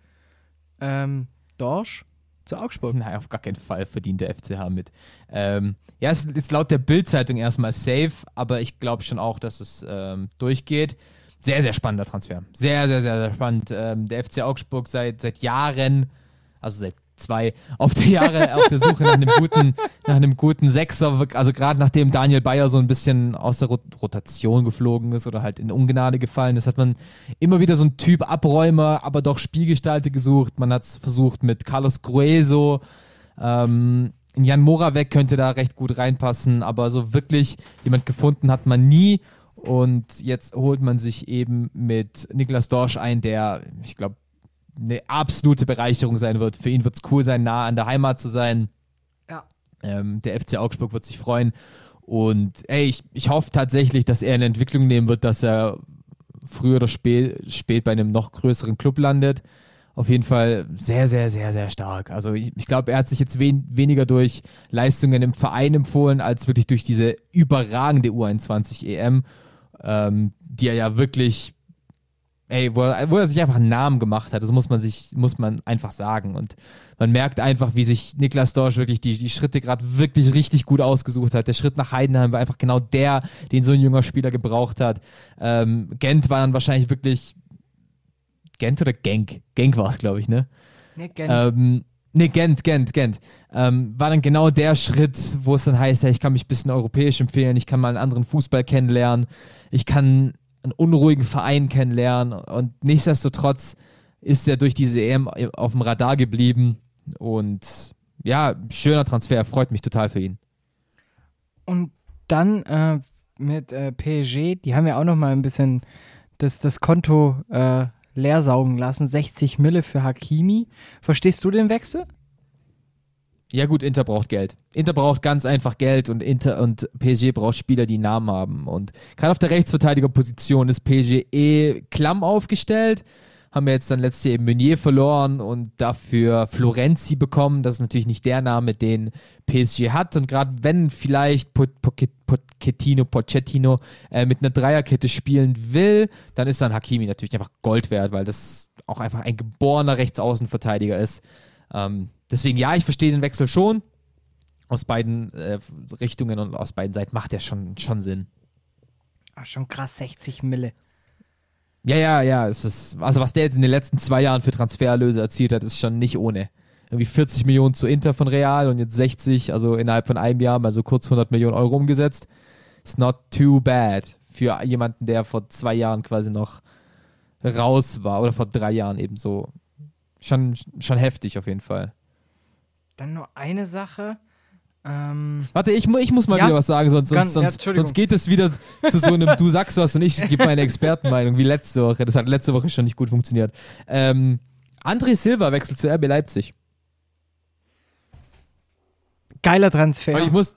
Ähm, 0.80 1.28
Dorsch 1.58 2.06
zu 2.46 2.58
Augsburg. 2.58 2.96
Nein, 2.96 3.16
auf 3.16 3.30
gar 3.30 3.40
keinen 3.42 3.56
Fall 3.56 3.86
verdient 3.86 4.22
der 4.22 4.34
FCH 4.34 4.70
mit. 4.70 4.92
Ähm, 5.30 5.76
ja, 6.00 6.10
es 6.10 6.26
ist 6.26 6.36
jetzt 6.36 6.52
laut 6.52 6.72
der 6.72 6.80
Bild-Zeitung 6.80 7.38
erstmal 7.38 7.72
safe, 7.72 8.14
aber 8.34 8.62
ich 8.62 8.80
glaube 8.80 9.04
schon 9.04 9.20
auch, 9.20 9.38
dass 9.38 9.60
es 9.60 9.86
ähm, 9.88 10.30
durchgeht. 10.40 10.98
Sehr, 11.42 11.62
sehr 11.62 11.74
spannender 11.74 12.06
Transfer. 12.06 12.44
Sehr, 12.54 12.88
sehr, 12.88 13.02
sehr, 13.02 13.16
sehr 13.16 13.34
spannend. 13.34 13.72
Ähm, 13.72 14.06
der 14.06 14.24
FC 14.24 14.42
Augsburg 14.42 14.88
seit, 14.88 15.22
seit 15.22 15.40
Jahren, 15.40 16.08
also 16.62 16.80
seit 16.80 16.96
zwei, 17.16 17.54
auf 17.78 17.94
der 17.94 18.08
Jahre 18.08 18.56
auf 18.56 18.68
der 18.68 18.80
Suche 18.80 19.04
nach 19.04 19.14
einem 19.14 19.30
guten, 19.38 19.76
nach 20.08 20.16
einem 20.16 20.38
guten 20.38 20.70
Sechser. 20.70 21.26
Also 21.34 21.54
gerade 21.54 21.80
nachdem 21.80 22.12
Daniel 22.12 22.42
Bayer 22.42 22.70
so 22.70 22.78
ein 22.78 22.88
bisschen 22.88 23.36
aus 23.36 23.60
der 23.60 23.70
Rot 23.70 23.82
Rotation 24.02 24.66
geflogen 24.66 25.14
ist 25.14 25.28
oder 25.28 25.42
halt 25.42 25.60
in 25.60 25.72
Ungnade 25.72 26.20
gefallen 26.20 26.58
ist, 26.58 26.68
hat 26.68 26.78
man 26.78 26.96
immer 27.40 27.60
wieder 27.60 27.76
so 27.76 27.84
einen 27.84 27.98
Typ 27.98 28.30
Abräumer, 28.30 29.04
aber 29.04 29.22
doch 29.22 29.40
Spielgestalte 29.40 30.12
gesucht. 30.12 30.60
Man 30.60 30.74
hat 30.74 30.84
es 30.84 30.98
versucht 30.98 31.44
mit 31.44 31.66
Carlos 31.66 32.02
Grueso. 32.02 32.82
Ähm, 33.40 34.14
Jan 34.36 34.62
Moravec 34.62 35.10
könnte 35.12 35.36
da 35.36 35.52
recht 35.52 35.76
gut 35.76 35.98
reinpassen, 35.98 36.64
aber 36.64 36.90
so 36.90 37.14
wirklich 37.14 37.58
jemand 37.84 38.06
gefunden 38.06 38.50
hat 38.52 38.66
man 38.66 38.88
nie. 38.88 39.20
Und 39.62 40.22
jetzt 40.22 40.56
holt 40.56 40.82
man 40.82 40.98
sich 40.98 41.28
eben 41.28 41.70
mit 41.74 42.28
Niklas 42.34 42.68
Dorsch 42.68 42.98
ein, 42.98 43.22
der, 43.22 43.62
ich 43.84 43.96
glaube, 43.96 44.16
eine 44.80 45.08
absolute 45.08 45.66
Bereicherung 45.66 46.18
sein 46.18 46.40
wird. 46.40 46.56
Für 46.56 46.70
ihn 46.70 46.84
wird 46.84 46.96
es 46.96 47.12
cool 47.12 47.22
sein, 47.22 47.44
nah 47.44 47.68
an 47.68 47.76
der 47.76 47.86
Heimat 47.86 48.20
zu 48.20 48.28
sein. 48.28 48.70
Ja. 49.30 49.44
Ähm, 49.84 50.22
der 50.24 50.40
FC 50.40 50.56
Augsburg 50.56 50.94
wird 50.94 51.06
sich 51.06 51.20
freuen. 51.20 51.54
Und 52.02 52.68
ey, 52.70 52.86
ich, 52.86 53.04
ich 53.14 53.30
hoffe 53.30 53.52
tatsächlich, 53.52 54.04
dass 54.04 54.24
er 54.24 54.34
eine 54.34 54.46
Entwicklung 54.46 54.88
nehmen 54.88 55.08
wird, 55.08 55.24
dass 55.24 55.44
er 55.44 55.78
früher 56.44 56.78
oder 56.78 56.88
spät, 56.88 57.54
spät 57.54 57.84
bei 57.84 57.92
einem 57.92 58.12
noch 58.12 58.32
größeren 58.32 58.78
Club 58.78 58.98
landet. 58.98 59.44
Auf 59.94 60.10
jeden 60.10 60.24
Fall 60.24 60.66
sehr, 60.76 61.08
sehr, 61.08 61.30
sehr, 61.30 61.54
sehr 61.54 61.70
stark. 61.70 62.10
Also 62.12 62.34
ich, 62.34 62.52
ich 62.56 62.66
glaube, 62.66 62.92
er 62.92 63.00
hat 63.00 63.10
sich 63.10 63.20
jetzt 63.20 63.40
wen, 63.40 63.68
weniger 63.70 64.06
durch 64.06 64.42
Leistungen 64.70 65.22
im 65.22 65.34
Verein 65.34 65.74
empfohlen, 65.74 66.22
als 66.22 66.48
wirklich 66.48 66.66
durch 66.66 66.84
diese 66.84 67.16
überragende 67.32 68.10
U21 68.10 68.88
EM, 68.88 69.24
ähm, 69.84 70.34
die 70.40 70.68
er 70.68 70.76
ja 70.76 70.98
wirklich 70.98 71.54
ey, 72.52 72.76
wo 72.76 72.84
er, 72.84 73.10
wo 73.10 73.18
er 73.18 73.28
sich 73.28 73.40
einfach 73.40 73.56
einen 73.56 73.70
Namen 73.70 73.98
gemacht 73.98 74.34
hat, 74.34 74.44
das 74.44 74.52
muss 74.52 74.70
man 74.70 74.80
sich, 74.80 75.12
muss 75.16 75.38
man 75.38 75.62
einfach 75.64 75.92
sagen. 75.92 76.36
Und 76.36 76.56
man 77.00 77.12
merkt 77.12 77.40
einfach, 77.40 77.76
wie 77.76 77.86
sich 77.86 78.18
Niklas 78.18 78.52
Dorsch 78.52 78.76
wirklich 78.76 79.00
die, 79.00 79.18
die 79.18 79.30
Schritte 79.30 79.62
gerade 79.62 79.84
wirklich 79.98 80.34
richtig 80.34 80.66
gut 80.66 80.82
ausgesucht 80.82 81.34
hat. 81.34 81.48
Der 81.48 81.54
Schritt 81.54 81.78
nach 81.78 81.94
Heidenheim 81.94 82.34
war 82.34 82.42
einfach 82.42 82.58
genau 82.58 82.80
der, 82.80 83.22
den 83.52 83.64
so 83.64 83.72
ein 83.72 83.80
junger 83.80 84.04
Spieler 84.04 84.32
gebraucht 84.32 84.82
hat. 84.82 85.00
Ähm, 85.40 85.92
Gent 85.98 86.30
war 86.30 86.42
dann 86.42 86.54
wahrscheinlich 86.54 86.90
wirklich 86.90 87.36
Gent 88.60 88.82
oder 88.82 88.94
Genk? 88.94 89.42
Genk 89.56 89.78
war 89.78 89.90
es, 89.90 89.98
glaube 89.98 90.20
ich, 90.20 90.28
ne? 90.28 90.48
Nee, 90.98 91.08
Gent. 91.08 91.32
Ähm, 91.32 91.86
nee, 92.12 92.28
Gent, 92.28 92.66
Gent, 92.66 92.92
Gent. 92.92 93.20
Ähm, 93.54 93.96
war 93.98 94.10
dann 94.10 94.22
genau 94.22 94.50
der 94.50 94.76
Schritt, 94.76 95.18
wo 95.42 95.56
es 95.56 95.64
dann 95.64 95.80
heißt, 95.80 96.04
hey, 96.04 96.12
ich 96.12 96.20
kann 96.20 96.34
mich 96.34 96.44
ein 96.44 96.50
bisschen 96.50 96.70
europäisch 96.70 97.22
empfehlen, 97.22 97.56
ich 97.56 97.66
kann 97.66 97.80
mal 97.80 97.90
einen 97.90 97.98
anderen 97.98 98.26
Fußball 98.26 98.66
kennenlernen, 98.66 99.26
ich 99.72 99.86
kann 99.86 100.34
einen 100.64 100.74
unruhigen 100.74 101.24
Verein 101.24 101.70
kennenlernen 101.70 102.34
und 102.34 102.84
nichtsdestotrotz 102.84 103.76
ist 104.22 104.48
er 104.48 104.58
durch 104.58 104.76
diese 104.76 105.02
EM 105.02 105.28
auf 105.28 105.72
dem 105.72 105.82
Radar 105.82 106.16
geblieben 106.16 106.78
und 107.18 107.96
ja, 108.24 108.56
schöner 108.72 109.06
Transfer, 109.06 109.44
freut 109.46 109.72
mich 109.72 109.82
total 109.82 110.10
für 110.10 110.20
ihn. 110.20 110.38
Und 111.66 111.92
dann 112.28 112.64
äh, 112.64 113.00
mit 113.40 113.72
äh, 113.72 113.92
PSG, 113.92 114.62
die 114.62 114.76
haben 114.76 114.86
ja 114.86 115.00
auch 115.00 115.04
noch 115.04 115.16
mal 115.16 115.32
ein 115.32 115.42
bisschen 115.42 115.82
das, 116.38 116.60
das 116.60 116.80
Konto 116.80 117.36
äh, 117.50 117.88
leer 118.14 118.42
lassen. 118.42 119.08
60 119.08 119.58
Mille 119.60 119.84
für 119.84 120.04
Hakimi. 120.04 120.68
Verstehst 121.02 121.44
du 121.44 121.52
den 121.52 121.70
Wechsel? 121.70 122.06
Ja 123.54 123.66
gut, 123.66 123.84
Inter 123.84 124.06
braucht 124.06 124.30
Geld. 124.30 124.56
Inter 124.74 124.94
braucht 124.94 125.22
ganz 125.22 125.46
einfach 125.46 125.78
Geld 125.78 126.10
und 126.10 126.24
Inter 126.24 126.62
und 126.62 126.90
PSG 126.98 127.34
braucht 127.34 127.58
Spieler, 127.58 127.86
die 127.86 127.98
Namen 127.98 128.32
haben. 128.32 128.68
Und 128.68 128.94
gerade 129.18 129.32
auf 129.32 129.40
der 129.40 129.50
Rechtsverteidigerposition 129.50 130.70
ist 130.70 130.82
PSG 130.82 131.26
eh 131.32 131.82
klamm 131.90 132.24
aufgestellt. 132.24 133.04
haben 133.52 133.66
wir 133.66 133.74
jetzt 133.74 133.92
dann 133.92 134.00
letztes 134.00 134.24
Jahr 134.24 134.36
eben 134.36 134.46
Meunier 134.46 134.78
verloren 134.78 135.42
und 135.42 135.74
dafür 135.76 136.48
Florenzi 136.48 137.18
bekommen. 137.18 137.64
Das 137.64 137.74
ist 137.74 137.80
natürlich 137.82 138.08
nicht 138.08 138.24
der 138.24 138.42
Name, 138.42 138.74
den 138.74 139.12
PSG 139.48 139.90
hat. 139.90 140.16
Und 140.16 140.30
gerade 140.30 140.54
wenn 140.62 140.90
vielleicht 140.90 141.54
Pochettino, 141.54 143.04
Pochettino 143.04 143.76
äh, 144.10 144.26
mit 144.26 144.42
einer 144.42 144.52
Dreierkette 144.52 145.10
spielen 145.10 145.74
will, 145.74 146.08
dann 146.36 146.48
ist 146.48 146.62
dann 146.62 146.72
Hakimi 146.72 147.06
natürlich 147.06 147.34
einfach 147.34 147.52
Gold 147.62 147.92
wert, 147.92 148.14
weil 148.14 148.24
das 148.24 148.72
auch 148.86 149.02
einfach 149.02 149.20
ein 149.20 149.36
geborener 149.36 149.98
Rechtsaußenverteidiger 149.98 150.98
ist. 150.98 151.22
Ähm, 151.74 152.10
deswegen 152.30 152.58
ja, 152.58 152.76
ich 152.76 152.84
verstehe 152.84 153.12
den 153.12 153.22
Wechsel 153.22 153.48
schon. 153.48 153.82
Aus 154.68 154.86
beiden 154.86 155.34
äh, 155.34 155.60
Richtungen 156.00 156.40
und 156.40 156.56
aus 156.56 156.72
beiden 156.72 156.94
Seiten 156.94 157.14
macht 157.14 157.34
der 157.34 157.40
schon, 157.40 157.78
schon 157.78 158.00
Sinn. 158.00 158.28
Ach, 159.36 159.46
schon 159.46 159.68
krass, 159.68 159.98
60 159.98 160.44
Mille. 160.44 160.74
Ja, 161.84 161.98
ja, 161.98 162.22
ja. 162.22 162.48
Es 162.48 162.64
ist, 162.64 162.98
also 163.02 163.20
was 163.20 163.34
der 163.34 163.44
jetzt 163.44 163.56
in 163.56 163.62
den 163.62 163.72
letzten 163.72 163.98
zwei 163.98 164.22
Jahren 164.22 164.42
für 164.42 164.52
Transfererlöse 164.52 165.20
erzielt 165.20 165.52
hat, 165.52 165.64
ist 165.64 165.80
schon 165.80 166.00
nicht 166.00 166.18
ohne. 166.18 166.48
Irgendwie 166.90 167.06
40 167.06 167.46
Millionen 167.46 167.74
zu 167.74 167.88
Inter 167.88 168.14
von 168.14 168.28
Real 168.28 168.68
und 168.68 168.78
jetzt 168.78 168.96
60, 168.96 169.54
also 169.54 169.76
innerhalb 169.76 170.08
von 170.08 170.18
einem 170.18 170.40
Jahr 170.42 170.60
mal 170.60 170.72
so 170.72 170.84
kurz 170.84 171.06
100 171.06 171.32
Millionen 171.32 171.56
Euro 171.56 171.76
umgesetzt. 171.76 172.28
It's 172.82 172.98
not 172.98 173.16
too 173.32 173.62
bad 173.62 174.20
für 174.32 174.62
jemanden, 174.64 175.06
der 175.06 175.24
vor 175.24 175.50
zwei 175.50 175.74
Jahren 175.74 176.04
quasi 176.04 176.32
noch 176.32 176.62
raus 177.44 178.04
war 178.04 178.22
oder 178.22 178.34
vor 178.34 178.46
drei 178.46 178.72
Jahren 178.72 179.00
eben 179.00 179.16
so. 179.16 179.50
Schon, 180.22 180.54
schon 180.80 180.98
heftig 180.98 181.38
auf 181.38 181.48
jeden 181.48 181.62
Fall. 181.62 181.94
Dann 182.98 183.14
nur 183.14 183.28
eine 183.34 183.66
Sache. 183.66 184.18
Ähm, 184.84 185.48
Warte, 185.54 185.72
ich, 185.72 185.88
ich 185.88 186.12
muss 186.12 186.28
mal 186.28 186.40
ja, 186.40 186.46
wieder 186.46 186.56
was 186.56 186.66
sagen, 186.68 186.90
sonst, 186.90 187.10
sonst, 187.10 187.18
kann, 187.18 187.28
sonst, 187.28 187.66
ja, 187.66 187.76
sonst 187.76 187.94
geht 187.94 188.12
es 188.12 188.28
wieder 188.28 188.52
zu 188.88 188.98
so 188.98 189.14
einem 189.14 189.36
Du 189.38 189.50
sagst 189.50 189.78
was 189.78 189.96
und 189.96 190.02
ich 190.02 190.18
gebe 190.28 190.46
meine 190.46 190.62
Expertenmeinung, 190.62 191.38
wie 191.38 191.44
letzte 191.44 191.84
Woche. 191.84 192.04
Das 192.06 192.16
hat 192.16 192.28
letzte 192.28 192.54
Woche 192.54 192.70
schon 192.70 192.86
nicht 192.86 192.96
gut 192.96 193.10
funktioniert. 193.10 193.54
Ähm, 193.88 194.40
André 194.84 195.16
Silva 195.16 195.52
wechselt 195.52 195.80
zu 195.80 195.88
RB 195.88 196.08
Leipzig. 196.08 196.54
Geiler 199.44 199.72
Transfer. 199.72 200.16
Und 200.16 200.24
ich 200.24 200.32
muss, 200.32 200.56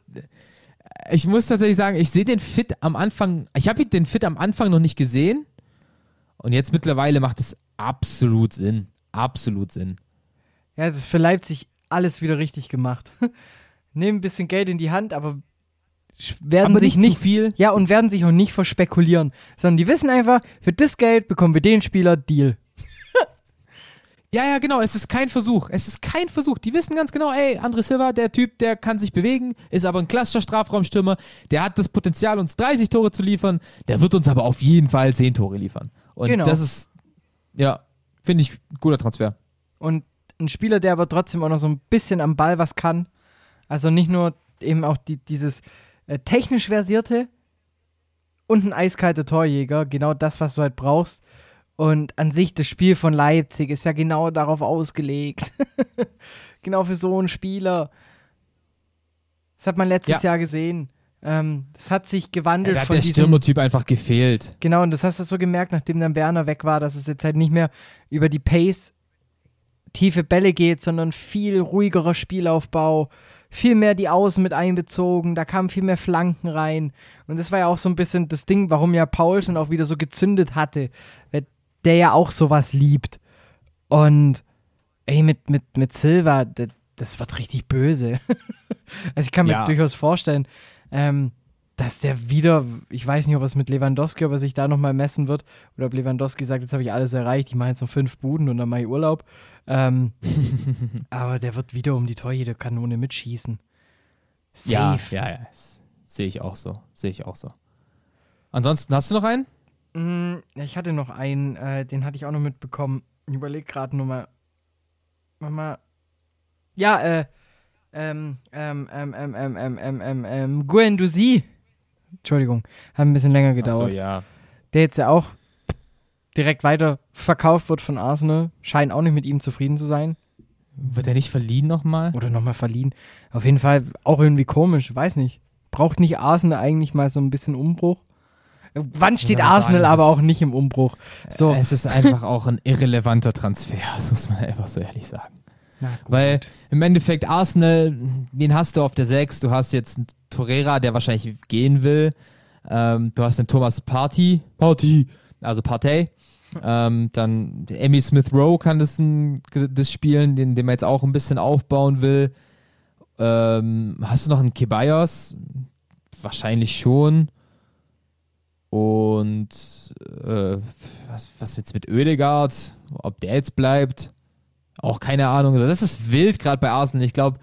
ich 1.11 1.27
muss 1.27 1.47
tatsächlich 1.47 1.77
sagen, 1.77 1.97
ich 1.97 2.11
sehe 2.11 2.25
den 2.25 2.39
Fit 2.39 2.83
am 2.83 2.97
Anfang, 2.97 3.47
ich 3.55 3.69
habe 3.69 3.85
den 3.85 4.07
Fit 4.07 4.25
am 4.25 4.39
Anfang 4.39 4.71
noch 4.71 4.79
nicht 4.79 4.97
gesehen 4.97 5.47
und 6.39 6.53
jetzt 6.53 6.73
mittlerweile 6.73 7.21
macht 7.21 7.41
es 7.41 7.57
absolut 7.77 8.53
Sinn. 8.53 8.89
Absolut 9.15 9.73
Sinn. 9.73 9.97
Ja, 10.77 10.87
es 10.87 10.97
ist 10.97 11.07
für 11.07 11.19
Leipzig 11.19 11.69
alles 11.89 12.21
wieder 12.21 12.39
richtig 12.39 12.69
gemacht. 12.69 13.13
nehmen 13.95 14.19
ein 14.19 14.21
bisschen 14.21 14.49
Geld 14.49 14.69
in 14.69 14.79
die 14.79 14.91
Hand, 14.91 15.13
aber 15.13 15.39
werden 16.41 16.73
aber 16.73 16.81
sich 16.81 16.97
nicht, 16.97 17.09
nicht 17.09 17.19
viel. 17.19 17.55
Ja, 17.57 17.71
und 17.71 17.89
werden 17.89 18.11
sich 18.11 18.25
auch 18.25 18.31
nicht 18.31 18.53
verspekulieren, 18.53 19.33
sondern 19.57 19.77
die 19.77 19.87
wissen 19.87 20.11
einfach, 20.11 20.41
für 20.61 20.73
das 20.73 20.97
Geld 20.97 21.29
bekommen 21.29 21.55
wir 21.55 21.61
den 21.61 21.81
Spieler 21.81 22.17
Deal. 22.17 22.57
ja, 24.33 24.45
ja, 24.45 24.59
genau, 24.59 24.81
es 24.81 24.95
ist 24.95 25.09
kein 25.09 25.29
Versuch. 25.29 25.69
Es 25.71 25.89
ist 25.89 26.03
kein 26.03 26.29
Versuch. 26.29 26.59
Die 26.59 26.73
wissen 26.73 26.95
ganz 26.95 27.11
genau, 27.11 27.33
ey, 27.33 27.59
André 27.59 27.83
Silva, 27.83 28.13
der 28.13 28.31
Typ, 28.31 28.59
der 28.59 28.77
kann 28.77 28.99
sich 28.99 29.13
bewegen, 29.13 29.55
ist 29.71 29.87
aber 29.87 29.99
ein 30.01 30.09
klassischer 30.09 30.41
Strafraumstürmer, 30.41 31.17
der 31.51 31.65
hat 31.65 31.79
das 31.79 31.89
Potenzial, 31.89 32.39
uns 32.39 32.57
30 32.57 32.89
Tore 32.89 33.11
zu 33.11 33.23
liefern, 33.23 33.61
der 33.89 34.01
wird 34.01 34.15
uns 34.15 34.29
aber 34.29 34.45
auf 34.45 34.63
jeden 34.63 34.89
Fall 34.89 35.15
10 35.15 35.35
Tore 35.35 35.57
liefern. 35.57 35.91
Und 36.15 36.29
genau. 36.29 36.45
das 36.45 36.61
ist, 36.61 36.91
ja, 37.55 37.84
finde 38.25 38.43
ich, 38.43 38.55
ein 38.55 38.79
guter 38.81 38.99
Transfer. 38.99 39.37
Und 39.79 40.05
ein 40.41 40.49
Spieler, 40.49 40.81
der 40.81 40.93
aber 40.93 41.09
trotzdem 41.09 41.45
auch 41.45 41.49
noch 41.49 41.59
so 41.59 41.69
ein 41.69 41.81
bisschen 41.91 42.21
am 42.21 42.35
Ball 42.35 42.59
was 42.59 42.75
kann, 42.75 43.07
also 43.69 43.91
nicht 43.91 44.11
nur 44.11 44.35
eben 44.61 44.85
auch 44.85 44.97
die, 44.97 45.19
dieses 45.19 45.63
äh, 46.07 46.19
technisch 46.19 46.69
versierte 46.69 47.29
und 48.47 48.65
ein 48.65 48.73
eiskalter 48.73 49.25
Torjäger, 49.25 49.87
genau 49.87 50.15
das, 50.15 50.41
was 50.41 50.55
du 50.55 50.63
halt 50.63 50.77
brauchst. 50.77 51.23
Und 51.77 52.17
an 52.19 52.31
sich, 52.31 52.55
das 52.55 52.67
Spiel 52.69 52.95
von 52.95 53.13
Leipzig 53.13 53.71
ist 53.71 53.85
ja 53.85 53.93
genau 53.93 54.31
darauf 54.31 54.63
ausgelegt. 54.63 55.53
genau 56.63 56.85
für 56.85 56.95
so 56.95 57.19
einen 57.19 57.29
Spieler. 57.29 57.91
Das 59.57 59.67
hat 59.67 59.77
man 59.77 59.89
letztes 59.89 60.23
ja. 60.23 60.31
Jahr 60.31 60.39
gesehen. 60.39 60.89
Ähm, 61.25 61.65
das 61.73 61.91
hat 61.91 62.07
sich 62.07 62.31
gewandelt. 62.33 62.77
Ja, 62.77 62.83
da 62.83 62.89
hat 62.89 62.97
der 62.97 63.03
Stürmertyp 63.03 63.59
einfach 63.59 63.87
gefehlt. 63.87 64.55
Genau, 64.61 64.83
und 64.83 64.91
das 64.91 65.05
hast 65.05 65.19
du 65.21 65.25
so 65.25 65.39
gemerkt, 65.39 65.73
nachdem 65.73 65.99
dann 65.99 66.15
Werner 66.15 66.47
weg 66.47 66.65
war, 66.65 66.81
dass 66.81 66.95
es 66.95 67.07
jetzt 67.07 67.25
halt 67.25 67.37
nicht 67.37 67.51
mehr 67.51 67.71
über 68.11 68.29
die 68.29 68.39
Pace 68.39 68.93
tiefe 69.95 70.23
Bälle 70.23 70.53
geht, 70.53 70.83
sondern 70.83 71.13
viel 71.13 71.61
ruhigerer 71.61 72.15
Spielaufbau, 72.15 73.09
viel 73.49 73.75
mehr 73.75 73.95
die 73.95 74.09
Außen 74.09 74.43
mit 74.43 74.53
einbezogen, 74.53 75.35
da 75.35 75.45
kamen 75.45 75.71
viel 75.71 75.85
mehr 75.85 75.97
Flanken 75.97 76.49
rein. 76.49 76.93
Und 77.27 77.39
das 77.39 77.53
war 77.53 77.61
ja 77.61 77.67
auch 77.69 77.79
so 77.79 77.89
ein 77.89 77.97
bisschen 77.97 78.29
das 78.29 78.45
Ding, 78.45 78.69
warum 78.69 78.93
ja 78.93 79.07
Paulsen 79.07 79.57
auch 79.57 79.71
wieder 79.71 79.87
so 79.87 79.97
gezündet 79.97 80.55
hatte, 80.55 80.91
der 81.85 81.97
ja 81.97 82.13
auch 82.13 82.33
sowas 82.33 82.73
liebt. 82.73 83.21
Und 83.89 84.43
ey, 85.07 85.23
mit, 85.23 85.49
mit, 85.49 85.63
mit 85.77 85.93
Silva, 85.93 86.45
das, 86.45 86.69
das 86.97 87.21
wird 87.21 87.39
richtig 87.39 87.67
böse. 87.67 88.21
also 89.15 89.27
ich 89.27 89.31
kann 89.31 89.47
mir 89.47 89.53
ja. 89.53 89.65
durchaus 89.65 89.95
vorstellen, 89.95 90.49
ähm, 90.95 91.33
dass 91.75 91.99
der 91.99 92.31
wieder, 92.31 92.65
ich 92.89 93.05
weiß 93.05 93.27
nicht, 93.27 93.35
ob 93.35 93.43
es 93.43 93.57
mit 93.57 93.69
Lewandowski, 93.69 94.25
ob 94.25 94.31
er 94.31 94.39
sich 94.39 94.55
da 94.55 94.69
nochmal 94.69 94.95
messen 94.95 95.27
wird, 95.27 95.45
oder 95.77 95.87
ob 95.87 95.95
Lewandowski 95.95 96.45
sagt, 96.45 96.63
jetzt 96.63 96.73
habe 96.73 96.85
ich 96.85 96.93
alles 96.93 97.13
erreicht, 97.13 97.49
ich 97.49 97.57
mache 97.57 97.71
jetzt 97.71 97.81
noch 97.81 97.89
fünf 97.89 98.17
Buden 98.19 98.49
und 98.49 98.59
dann 98.59 98.69
mache 98.69 98.83
ich 98.83 98.87
Urlaub. 98.87 99.25
Ähm, 99.67 100.13
aber 101.11 101.41
der 101.41 101.57
wird 101.57 101.75
wieder 101.75 101.97
um 101.97 102.07
die 102.07 102.15
Torjägerkanone 102.15 102.97
mitschießen. 102.97 103.59
Safe. 104.53 105.17
Ja, 105.17 105.27
ja, 105.27 105.31
ja. 105.31 105.47
Sehe 106.07 106.29
ich 106.29 106.41
auch 106.41 106.55
so. 106.55 106.81
Sehe 106.93 107.11
ich 107.11 107.27
auch 107.27 107.35
so. 107.35 107.53
Ansonsten, 108.53 108.95
hast 108.95 109.11
du 109.11 109.17
noch 109.17 109.25
einen? 109.25 109.47
Mm, 109.95 110.43
ich 110.55 110.77
hatte 110.77 110.93
noch 110.93 111.11
einen, 111.11 111.57
äh, 111.57 111.85
den 111.85 112.05
hatte 112.05 112.15
ich 112.15 112.25
auch 112.25 112.31
noch 112.31 112.39
mitbekommen. 112.39 113.03
Ich 113.27 113.35
überlege 113.35 113.65
gerade 113.65 113.97
nur 113.97 114.07
mal. 114.07 114.29
Mama. 115.41 115.81
Ja, 116.77 117.01
äh, 117.01 117.25
ähm, 117.95 118.39
ähm, 118.53 118.89
ähm, 118.93 119.15
ähm, 119.17 119.35
ähm, 119.37 119.57
ähm, 119.57 119.79
ähm, 119.81 120.01
ähm, 120.03 120.25
ähm 120.29 120.67
Guendouzi 120.67 121.45
Entschuldigung, 122.19 122.63
hat 122.95 123.07
ein 123.07 123.13
bisschen 123.13 123.33
länger 123.33 123.55
gedauert. 123.55 123.75
Ach 123.75 123.89
so, 123.89 123.89
ja. 123.89 124.23
Der 124.73 124.83
jetzt 124.83 124.99
ja 124.99 125.09
auch 125.09 125.27
direkt 126.37 126.65
weiter 126.65 126.99
verkauft 127.13 127.69
wird 127.69 127.81
von 127.81 127.99
Arsenal, 127.99 128.51
scheint 128.63 128.93
auch 128.93 129.03
nicht 129.03 129.13
mit 129.13 129.27
ihm 129.27 129.41
zufrieden 129.41 129.77
zu 129.77 129.85
sein. 129.85 130.17
Wird 130.77 131.07
er 131.07 131.15
nicht 131.15 131.31
verliehen 131.31 131.67
nochmal? 131.67 132.13
Oder 132.15 132.31
nochmal 132.31 132.55
verliehen. 132.55 132.95
Auf 133.31 133.45
jeden 133.45 133.59
Fall 133.59 133.85
auch 134.03 134.21
irgendwie 134.21 134.45
komisch, 134.45 134.93
weiß 134.95 135.17
nicht. 135.17 135.41
Braucht 135.71 136.01
nicht 136.01 136.19
Arsenal 136.19 136.59
eigentlich 136.59 136.95
mal 136.95 137.09
so 137.11 137.21
ein 137.21 137.31
bisschen 137.31 137.55
Umbruch? 137.55 138.03
Wann 138.75 139.19
steht 139.19 139.41
Arsenal 139.41 139.83
sagen, 139.83 139.93
aber 139.93 140.05
auch 140.07 140.21
nicht 140.21 140.43
im 140.43 140.53
Umbruch? 140.53 140.97
So. 141.31 141.53
Es 141.53 141.71
ist 141.71 141.87
einfach 141.87 142.25
auch 142.25 142.49
ein 142.49 142.61
irrelevanter 142.65 143.33
Transfer, 143.33 143.77
das 143.97 144.11
muss 144.11 144.29
man 144.29 144.39
einfach 144.39 144.67
so 144.67 144.81
ehrlich 144.81 145.07
sagen. 145.07 145.35
Weil 146.09 146.41
im 146.71 146.83
Endeffekt 146.83 147.29
Arsenal, 147.29 147.97
wen 148.33 148.55
hast 148.55 148.77
du 148.77 148.83
auf 148.83 148.95
der 148.95 149.07
6? 149.07 149.41
Du 149.41 149.51
hast 149.51 149.73
jetzt 149.73 149.99
einen 149.99 150.07
Torreira, 150.31 150.81
der 150.81 150.95
wahrscheinlich 150.95 151.37
gehen 151.49 151.83
will. 151.83 152.11
Ähm, 152.69 153.13
du 153.15 153.23
hast 153.23 153.39
einen 153.39 153.47
Thomas 153.47 153.81
Party. 153.81 154.41
Party. 154.59 155.07
Also 155.41 155.63
Partey. 155.63 156.09
Ähm, 156.63 157.11
dann 157.13 157.67
Emmy 157.69 158.01
Smith 158.01 158.33
Rowe 158.33 158.59
kann 158.59 158.79
das, 158.79 159.03
das 159.71 159.91
spielen, 159.91 160.37
den, 160.37 160.55
den 160.55 160.67
man 160.67 160.75
jetzt 160.75 160.85
auch 160.85 161.03
ein 161.03 161.13
bisschen 161.13 161.39
aufbauen 161.39 162.01
will. 162.01 162.31
Ähm, 163.19 163.97
hast 164.03 164.27
du 164.27 164.31
noch 164.31 164.41
einen 164.41 164.55
Kebayos? 164.55 165.37
Wahrscheinlich 166.23 166.79
schon. 166.79 167.29
Und 168.71 169.95
äh, 170.25 170.57
was, 171.09 171.31
was 171.39 171.57
jetzt 171.57 171.75
mit 171.75 171.89
Oedegaard? 171.89 172.77
Ob 172.95 173.21
der 173.21 173.35
jetzt 173.35 173.55
bleibt? 173.55 174.13
Auch 174.85 175.01
keine 175.01 175.29
Ahnung. 175.29 175.57
Das 175.57 175.81
ist 175.81 176.13
wild 176.13 176.39
gerade 176.39 176.59
bei 176.59 176.69
Arsenal. 176.69 177.07
Ich 177.07 177.15
glaube, 177.15 177.39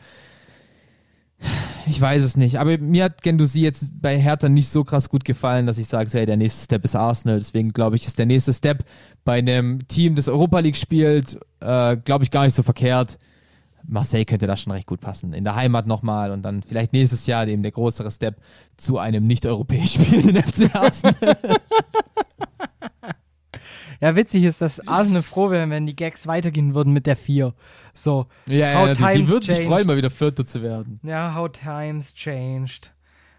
ich 1.87 1.99
weiß 1.99 2.23
es 2.23 2.37
nicht. 2.37 2.59
Aber 2.59 2.77
mir 2.77 3.05
hat 3.05 3.23
Gendusi 3.23 3.61
jetzt 3.61 3.99
bei 3.99 4.19
Hertha 4.19 4.47
nicht 4.47 4.69
so 4.69 4.83
krass 4.83 5.09
gut 5.09 5.25
gefallen, 5.25 5.65
dass 5.65 5.79
ich 5.79 5.87
sage, 5.87 6.07
hey, 6.13 6.27
der 6.27 6.37
nächste 6.37 6.63
Step 6.65 6.85
ist 6.85 6.95
Arsenal. 6.95 7.39
Deswegen 7.39 7.73
glaube 7.73 7.95
ich, 7.95 8.05
ist 8.05 8.19
der 8.19 8.27
nächste 8.27 8.53
Step 8.53 8.85
bei 9.25 9.39
einem 9.39 9.87
Team, 9.87 10.13
das 10.13 10.27
Europa 10.27 10.59
League 10.59 10.77
spielt, 10.77 11.39
äh, 11.61 11.97
glaube 11.97 12.23
ich, 12.23 12.29
gar 12.29 12.43
nicht 12.43 12.53
so 12.53 12.61
verkehrt. 12.61 13.17
Marseille 13.87 14.25
könnte 14.25 14.45
da 14.45 14.55
schon 14.55 14.73
recht 14.73 14.85
gut 14.85 15.01
passen. 15.01 15.33
In 15.33 15.43
der 15.43 15.55
Heimat 15.55 15.87
nochmal 15.87 16.29
und 16.29 16.43
dann 16.43 16.61
vielleicht 16.61 16.93
nächstes 16.93 17.25
Jahr 17.25 17.47
eben 17.47 17.63
der 17.63 17.71
größere 17.71 18.11
Step 18.11 18.35
zu 18.77 18.99
einem 18.99 19.25
nicht-europäisch 19.25 19.93
spielenden 19.95 20.43
FC 20.43 20.75
Arsenal. 20.75 21.37
Ja, 24.01 24.15
witzig 24.15 24.43
ist, 24.43 24.61
dass 24.61 24.85
Arsenal 24.87 25.21
froh 25.21 25.51
wäre, 25.51 25.69
wenn 25.69 25.85
die 25.85 25.95
Gags 25.95 26.25
weitergehen 26.25 26.73
würden 26.73 26.91
mit 26.91 27.05
der 27.05 27.15
4. 27.15 27.53
So. 27.93 28.25
Ja, 28.47 28.87
ja 28.87 28.93
die, 28.95 29.19
die 29.19 29.29
würden 29.29 29.43
sich 29.43 29.67
freuen, 29.67 29.85
mal 29.85 29.95
wieder 29.95 30.09
Vierter 30.09 30.43
zu 30.43 30.63
werden. 30.63 30.99
Ja, 31.03 31.35
how 31.35 31.49
times 31.51 32.13
changed. 32.15 32.93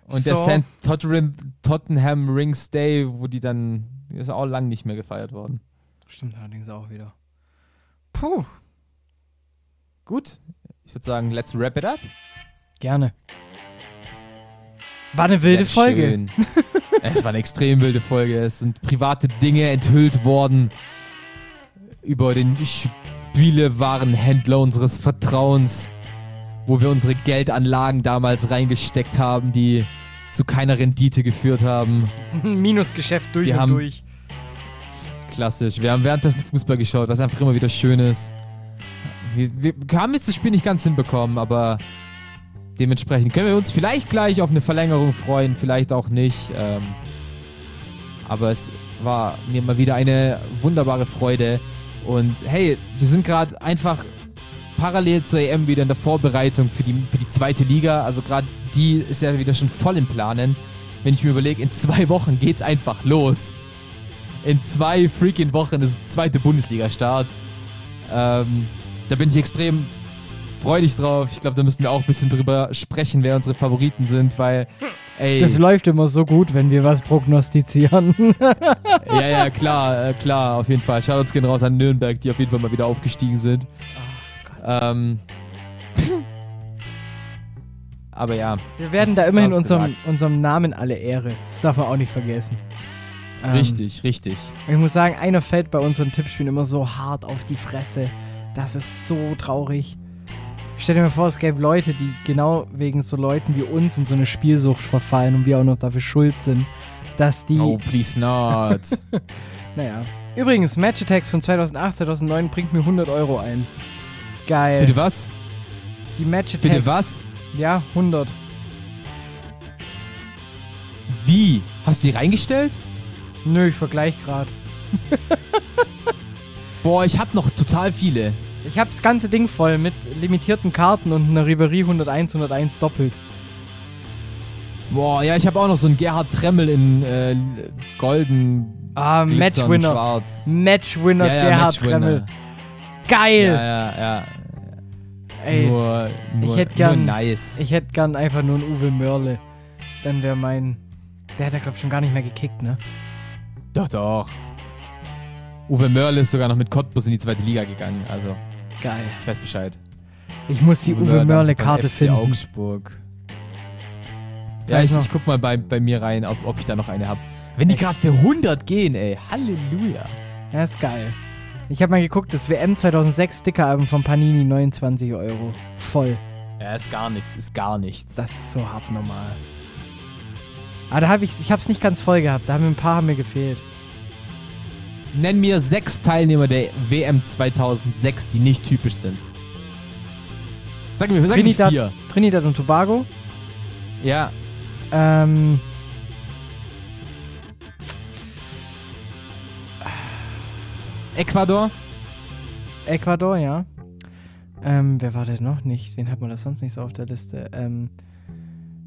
Und 0.07 0.21
so. 0.21 0.31
der 0.47 0.61
St. 0.61 0.67
Tottenham, 0.83 1.33
Tottenham 1.63 2.31
Rings 2.31 2.71
Day, 2.71 3.07
wo 3.09 3.27
die 3.27 3.41
dann, 3.41 3.89
ist 4.11 4.31
auch 4.31 4.47
lang 4.47 4.69
nicht 4.69 4.85
mehr 4.85 4.95
gefeiert 4.95 5.33
worden. 5.33 5.61
Stimmt 6.07 6.37
allerdings 6.37 6.69
auch 6.69 6.91
wieder. 6.91 7.13
Puh. 8.13 8.45
Gut. 10.05 10.39
Ich 10.85 10.95
würde 10.95 11.05
sagen, 11.05 11.31
let's 11.33 11.59
wrap 11.59 11.77
it 11.77 11.85
up. 11.85 11.99
Gerne. 12.79 13.15
War 15.15 15.27
eine 15.27 15.43
wilde 15.43 15.65
Folge. 15.67 16.27
es 17.03 17.23
war 17.23 17.31
eine 17.31 17.39
extrem 17.39 17.81
wilde 17.81 18.01
Folge. 18.01 18.39
Es 18.43 18.61
sind 18.61 18.81
private 18.83 19.29
Dinge 19.29 19.69
enthüllt 19.71 20.25
worden. 20.25 20.71
über 22.03 22.35
den 22.35 22.57
Spielewarenhändler 23.35 24.59
unseres 24.59 24.99
Vertrauens, 24.99 25.91
wo 26.67 26.81
wir 26.81 26.89
unsere 26.91 27.15
Geldanlagen 27.15 28.03
damals 28.03 28.51
reingesteckt 28.51 29.19
haben, 29.19 29.53
die 29.53 29.85
zu 30.33 30.45
keiner 30.45 30.79
Rendite 30.79 31.23
geführt 31.23 31.63
haben. 31.63 32.11
Minusgeschäft 32.43 33.35
durch 33.35 33.49
Wir 33.49 33.55
und 33.55 33.61
haben- 33.61 33.73
durch. 33.73 34.03
Klassisch. 35.35 35.81
Wir 35.81 35.93
haben 35.93 36.05
währenddessen 36.05 36.41
Fußball 36.41 36.77
geschaut, 36.77 37.09
was 37.09 37.19
einfach 37.21 37.41
immer 37.41 37.55
wieder 37.55 37.69
schön 37.71 37.99
ist. 38.01 38.33
Wir, 39.35 39.51
wir 39.59 39.75
haben 39.95 40.13
jetzt 40.13 40.29
das 40.29 40.35
Spiel 40.35 40.51
nicht 40.51 40.65
ganz 40.65 40.83
hinbekommen, 40.85 41.39
aber 41.39 41.79
dementsprechend 42.83 43.33
können 43.33 43.47
wir 43.47 43.57
uns 43.57 43.71
vielleicht 43.71 44.11
gleich 44.11 44.43
auf 44.43 44.51
eine 44.51 44.61
Verlängerung 44.61 45.13
freuen, 45.13 45.57
vielleicht 45.57 45.93
auch 45.93 46.09
nicht. 46.09 46.51
Ähm, 46.57 46.83
aber 48.29 48.51
es 48.51 48.71
war 49.03 49.39
mir 49.51 49.63
mal 49.63 49.79
wieder 49.79 49.95
eine 49.95 50.41
wunderbare 50.61 51.07
Freude. 51.07 51.61
Und 52.07 52.35
hey, 52.47 52.77
wir 52.99 53.07
sind 53.07 53.25
gerade 53.25 53.61
einfach 53.63 54.05
parallel 54.77 55.23
zur 55.23 55.41
EM 55.41 55.67
wieder 55.67 55.83
in 55.83 55.89
der 55.89 55.97
Vorbereitung 55.97 56.69
für 56.69 56.83
die, 56.83 56.95
für 57.09 57.19
die 57.19 57.29
zweite 57.29 57.65
Liga. 57.65 58.05
Also 58.05 58.21
gerade 58.21 58.47
die 58.75 59.05
ist 59.09 59.23
ja 59.23 59.39
wieder 59.39 59.55
schon 59.55 59.69
voll 59.69 59.97
im 59.97 60.07
Planen. 60.07 60.57
Wenn 61.05 61.15
ich 61.15 61.23
mir 61.23 61.31
überlege, 61.31 61.63
in 61.63 61.71
zwei 61.73 62.09
Wochen 62.09 62.39
geht's 62.39 62.63
einfach 62.63 63.05
los 63.05 63.55
in 64.45 64.63
zwei 64.63 65.09
freaking 65.09 65.53
Wochen 65.53 65.81
ist 65.83 65.97
zweite 66.07 66.41
Bundesliga-Start. 66.41 67.29
Ähm, 68.11 68.67
da 69.09 69.17
bin 69.17 69.29
ich 69.29 69.37
extrem 69.37 69.87
freudig 70.63 70.97
drauf. 70.97 71.29
Ich 71.33 71.41
glaube, 71.41 71.57
da 71.57 71.63
müssen 71.63 71.83
wir 71.83 71.91
auch 71.91 72.01
ein 72.01 72.07
bisschen 72.07 72.29
drüber 72.29 72.69
sprechen, 72.73 73.23
wer 73.23 73.37
unsere 73.37 73.55
Favoriten 73.55 74.07
sind, 74.07 74.39
weil, 74.39 74.67
ey, 75.19 75.41
Das 75.41 75.59
läuft 75.59 75.87
immer 75.89 76.07
so 76.07 76.25
gut, 76.25 76.55
wenn 76.55 76.71
wir 76.71 76.85
was 76.85 77.03
prognostizieren. 77.03 78.15
ja, 79.07 79.29
ja, 79.29 79.51
klar, 79.51 80.09
äh, 80.11 80.13
klar, 80.15 80.59
auf 80.59 80.69
jeden 80.69 80.83
Fall. 80.83 81.03
Shoutouts 81.03 81.33
gehen 81.33 81.45
raus 81.45 81.63
an 81.63 81.77
Nürnberg, 81.77 82.21
die 82.21 82.31
auf 82.31 82.39
jeden 82.39 82.51
Fall 82.51 82.61
mal 82.61 82.71
wieder 82.73 82.87
aufgestiegen 82.87 83.37
sind. 83.39 83.67
ähm, 84.65 85.19
aber 88.13 88.35
ja, 88.35 88.57
Wir 88.79 88.93
werden 88.93 89.15
da 89.15 89.25
immerhin 89.25 89.53
unserem, 89.53 89.97
unserem 90.07 90.41
Namen 90.41 90.75
alle 90.75 90.95
Ehre. 90.95 91.33
Das 91.51 91.61
darf 91.61 91.77
man 91.77 91.87
auch 91.87 91.97
nicht 91.97 92.13
vergessen. 92.13 92.57
Ähm, 93.43 93.53
richtig, 93.53 94.05
richtig. 94.05 94.37
Ich 94.69 94.77
muss 94.77 94.93
sagen, 94.93 95.17
einer 95.17 95.41
fällt 95.41 95.71
bei 95.71 95.79
unseren 95.79 96.13
Tippspielen 96.13 96.49
immer 96.49 96.67
so 96.67 96.89
hart 96.97 97.25
auf 97.25 97.45
die 97.45 97.57
Fresse. 97.57 98.09
Das 98.55 98.77
ist 98.77 99.09
so 99.09 99.35
traurig. 99.39 99.97
Stell 100.83 100.97
dir 100.97 101.03
mal 101.03 101.11
vor, 101.11 101.29
es 101.29 101.39
gäbe 101.39 101.61
Leute, 101.61 101.95
die 101.95 102.13
genau 102.25 102.67
wegen 102.73 103.03
so 103.03 103.17
Leuten 103.17 103.55
wie 103.55 103.63
uns 103.63 103.99
in 103.99 104.05
so 104.05 104.17
eine 104.17 104.27
Spielsucht 104.27 104.81
verfallen 104.81 105.37
und 105.37 105.47
wir 105.47 105.61
auch 105.61 105.63
noch 105.63 105.77
dafür 105.77 106.01
schuld 106.01 106.35
sind, 106.43 106.67
dass 107.17 107.47
die. 107.47 107.61
Oh, 107.61 107.79
please 107.79 108.19
not. 108.19 108.81
Naja. 109.77 110.05
Übrigens, 110.37 110.77
Match 110.77 111.01
Attacks 111.01 111.31
von 111.31 111.41
2008, 111.41 111.99
2009 111.99 112.51
bringt 112.51 112.73
mir 112.75 112.81
100 112.81 113.09
Euro 113.09 113.39
ein. 113.39 113.67
Geil. 114.47 114.81
Bitte 114.81 114.97
was? 114.97 115.31
Die 116.19 116.27
Match 116.27 116.55
Attacks. 116.55 116.75
Bitte 116.75 116.85
was? 116.85 117.27
Ja, 117.57 117.83
100. 117.91 118.29
Wie? 121.25 121.63
Hast 121.87 122.03
du 122.03 122.09
die 122.09 122.17
reingestellt? 122.17 122.77
Nö, 123.47 123.69
ich 123.69 123.75
vergleich 123.77 124.15
gerade. 124.25 124.51
Boah, 126.83 127.05
ich 127.07 127.19
hab 127.19 127.33
noch 127.33 127.49
total 127.51 127.93
viele. 127.93 128.35
Ich 128.67 128.79
habe 128.79 128.91
das 128.91 129.03
ganze 129.03 129.29
Ding 129.29 129.49
voll 129.49 129.77
mit 129.79 129.95
limitierten 130.21 130.73
Karten 130.73 131.13
und 131.13 131.29
einer 131.29 131.47
Ribery 131.47 131.81
101, 131.81 132.35
101 132.37 132.79
doppelt. 132.79 133.13
Boah, 134.91 135.23
ja, 135.23 135.37
ich 135.37 135.47
habe 135.47 135.59
auch 135.59 135.69
noch 135.69 135.77
so 135.77 135.87
einen 135.89 135.97
Gerhard 135.97 136.31
Tremmel 136.33 136.69
in 136.69 137.03
äh, 137.03 137.35
golden, 137.99 138.93
Ah, 138.95 139.25
glitzern, 139.25 139.39
Matchwinner. 139.69 139.91
schwarz. 139.91 140.47
Matchwinner 140.47 141.27
Ja, 141.27 141.35
ja, 141.35 141.43
Gerhard 141.49 141.61
Matchwinner. 141.67 141.99
Tremmel. 142.01 142.27
Geil! 143.09 143.45
Ja, 143.47 143.63
ja, 143.65 143.95
ja. 143.99 144.25
Ey, 145.45 145.67
nur, 145.67 146.11
nur, 146.39 146.51
ich 146.53 146.57
hätte 146.57 146.75
gern- 146.75 147.05
nice. 147.07 147.59
ich 147.59 147.73
hätte 147.73 147.89
gern 147.93 148.15
einfach 148.15 148.43
nur 148.43 148.57
einen 148.57 148.71
Uwe 148.71 148.91
Mörle. 148.91 149.39
Dann 150.05 150.23
wäre 150.23 150.37
mein. 150.37 150.77
Der 151.39 151.47
hat 151.47 151.55
ja, 151.55 151.59
glaub 151.59 151.75
ich, 151.75 151.81
schon 151.81 151.91
gar 151.91 152.01
nicht 152.01 152.13
mehr 152.13 152.23
gekickt, 152.23 152.61
ne? 152.63 152.77
doch, 153.73 153.89
doch. 153.89 154.29
Uwe 155.69 155.89
Mörl 155.89 156.19
ist 156.19 156.31
sogar 156.31 156.49
noch 156.49 156.57
mit 156.57 156.71
Cottbus 156.71 157.07
in 157.07 157.13
die 157.13 157.19
zweite 157.19 157.43
Liga 157.43 157.65
gegangen. 157.65 158.03
Also, 158.11 158.37
Geil. 158.83 159.05
ich 159.21 159.27
weiß 159.27 159.41
Bescheid. 159.41 159.79
Ich 160.49 160.61
muss 160.61 160.83
die 160.83 160.95
Uwe 160.95 161.05
Mörl 161.05 161.25
Mörle-Karte 161.25 161.89
finden. 161.89 162.15
Augsburg. 162.15 162.93
Ja, 164.69 164.83
ich, 164.83 164.97
ich 164.97 165.11
guck 165.11 165.27
mal 165.27 165.39
bei, 165.39 165.57
bei 165.57 165.81
mir 165.81 166.03
rein, 166.03 166.25
ob, 166.25 166.37
ob 166.45 166.59
ich 166.59 166.65
da 166.65 166.77
noch 166.77 166.89
eine 166.89 167.09
hab. 167.09 167.19
Wenn 167.57 167.69
die 167.69 167.77
gerade 167.77 167.95
für 167.95 168.13
100 168.13 168.67
gehen, 168.67 168.95
ey. 168.95 169.19
Halleluja. 169.31 170.05
Ja, 170.53 170.65
ist 170.65 170.81
geil. 170.81 171.13
Ich 171.69 171.83
habe 171.83 171.91
mal 171.91 172.01
geguckt, 172.01 172.35
das 172.35 172.49
WM 172.49 172.77
2006 172.77 173.41
Sticker-Album 173.41 173.87
von 173.87 174.03
Panini, 174.03 174.45
29 174.45 175.13
Euro. 175.13 175.55
Voll. 175.79 176.17
Ja, 176.61 176.75
ist 176.75 176.91
gar 176.91 177.11
nichts, 177.11 177.37
ist 177.37 177.55
gar 177.55 177.79
nichts. 177.79 178.15
Das 178.15 178.31
ist 178.31 178.53
so 178.53 178.69
hart 178.69 178.91
normal. 178.91 179.37
Aber 180.91 181.01
da 181.01 181.09
habe 181.09 181.25
ich, 181.25 181.33
ich 181.41 181.51
habe 181.51 181.61
es 181.61 181.69
nicht 181.69 181.81
ganz 181.81 182.01
voll 182.01 182.23
gehabt. 182.23 182.49
Da 182.49 182.55
haben 182.55 182.63
mir 182.63 182.69
ein 182.69 182.75
paar 182.75 182.97
haben 182.97 183.07
mir 183.07 183.15
gefehlt. 183.15 183.63
Nenn 185.15 185.41
mir 185.41 185.61
sechs 185.61 186.01
Teilnehmer 186.01 186.49
der 186.49 186.71
WM 186.89 187.23
2006, 187.23 188.29
die 188.29 188.39
nicht 188.39 188.65
typisch 188.65 188.95
sind. 188.95 189.25
Sag 190.95 191.11
mir, 191.11 191.21
sag 191.27 191.37
mir 191.37 191.43
Trinidad, 191.43 191.71
vier. 191.71 191.89
Trinidad 192.09 192.45
und 192.45 192.57
Tobago. 192.57 193.05
Ja, 194.03 194.31
Ähm, 194.91 195.59
Ecuador. 201.17 201.71
Ecuador, 202.87 203.37
ja. 203.37 203.65
Ähm, 204.65 205.01
wer 205.01 205.15
war 205.15 205.25
denn 205.27 205.43
noch 205.43 205.65
nicht? 205.65 205.97
Wen 205.97 206.11
hat 206.11 206.21
man 206.21 206.31
da 206.31 206.37
sonst 206.37 206.63
nicht 206.63 206.73
so 206.73 206.83
auf 206.83 206.93
der 206.93 207.07
Liste? 207.07 207.51
Ähm, 207.53 207.91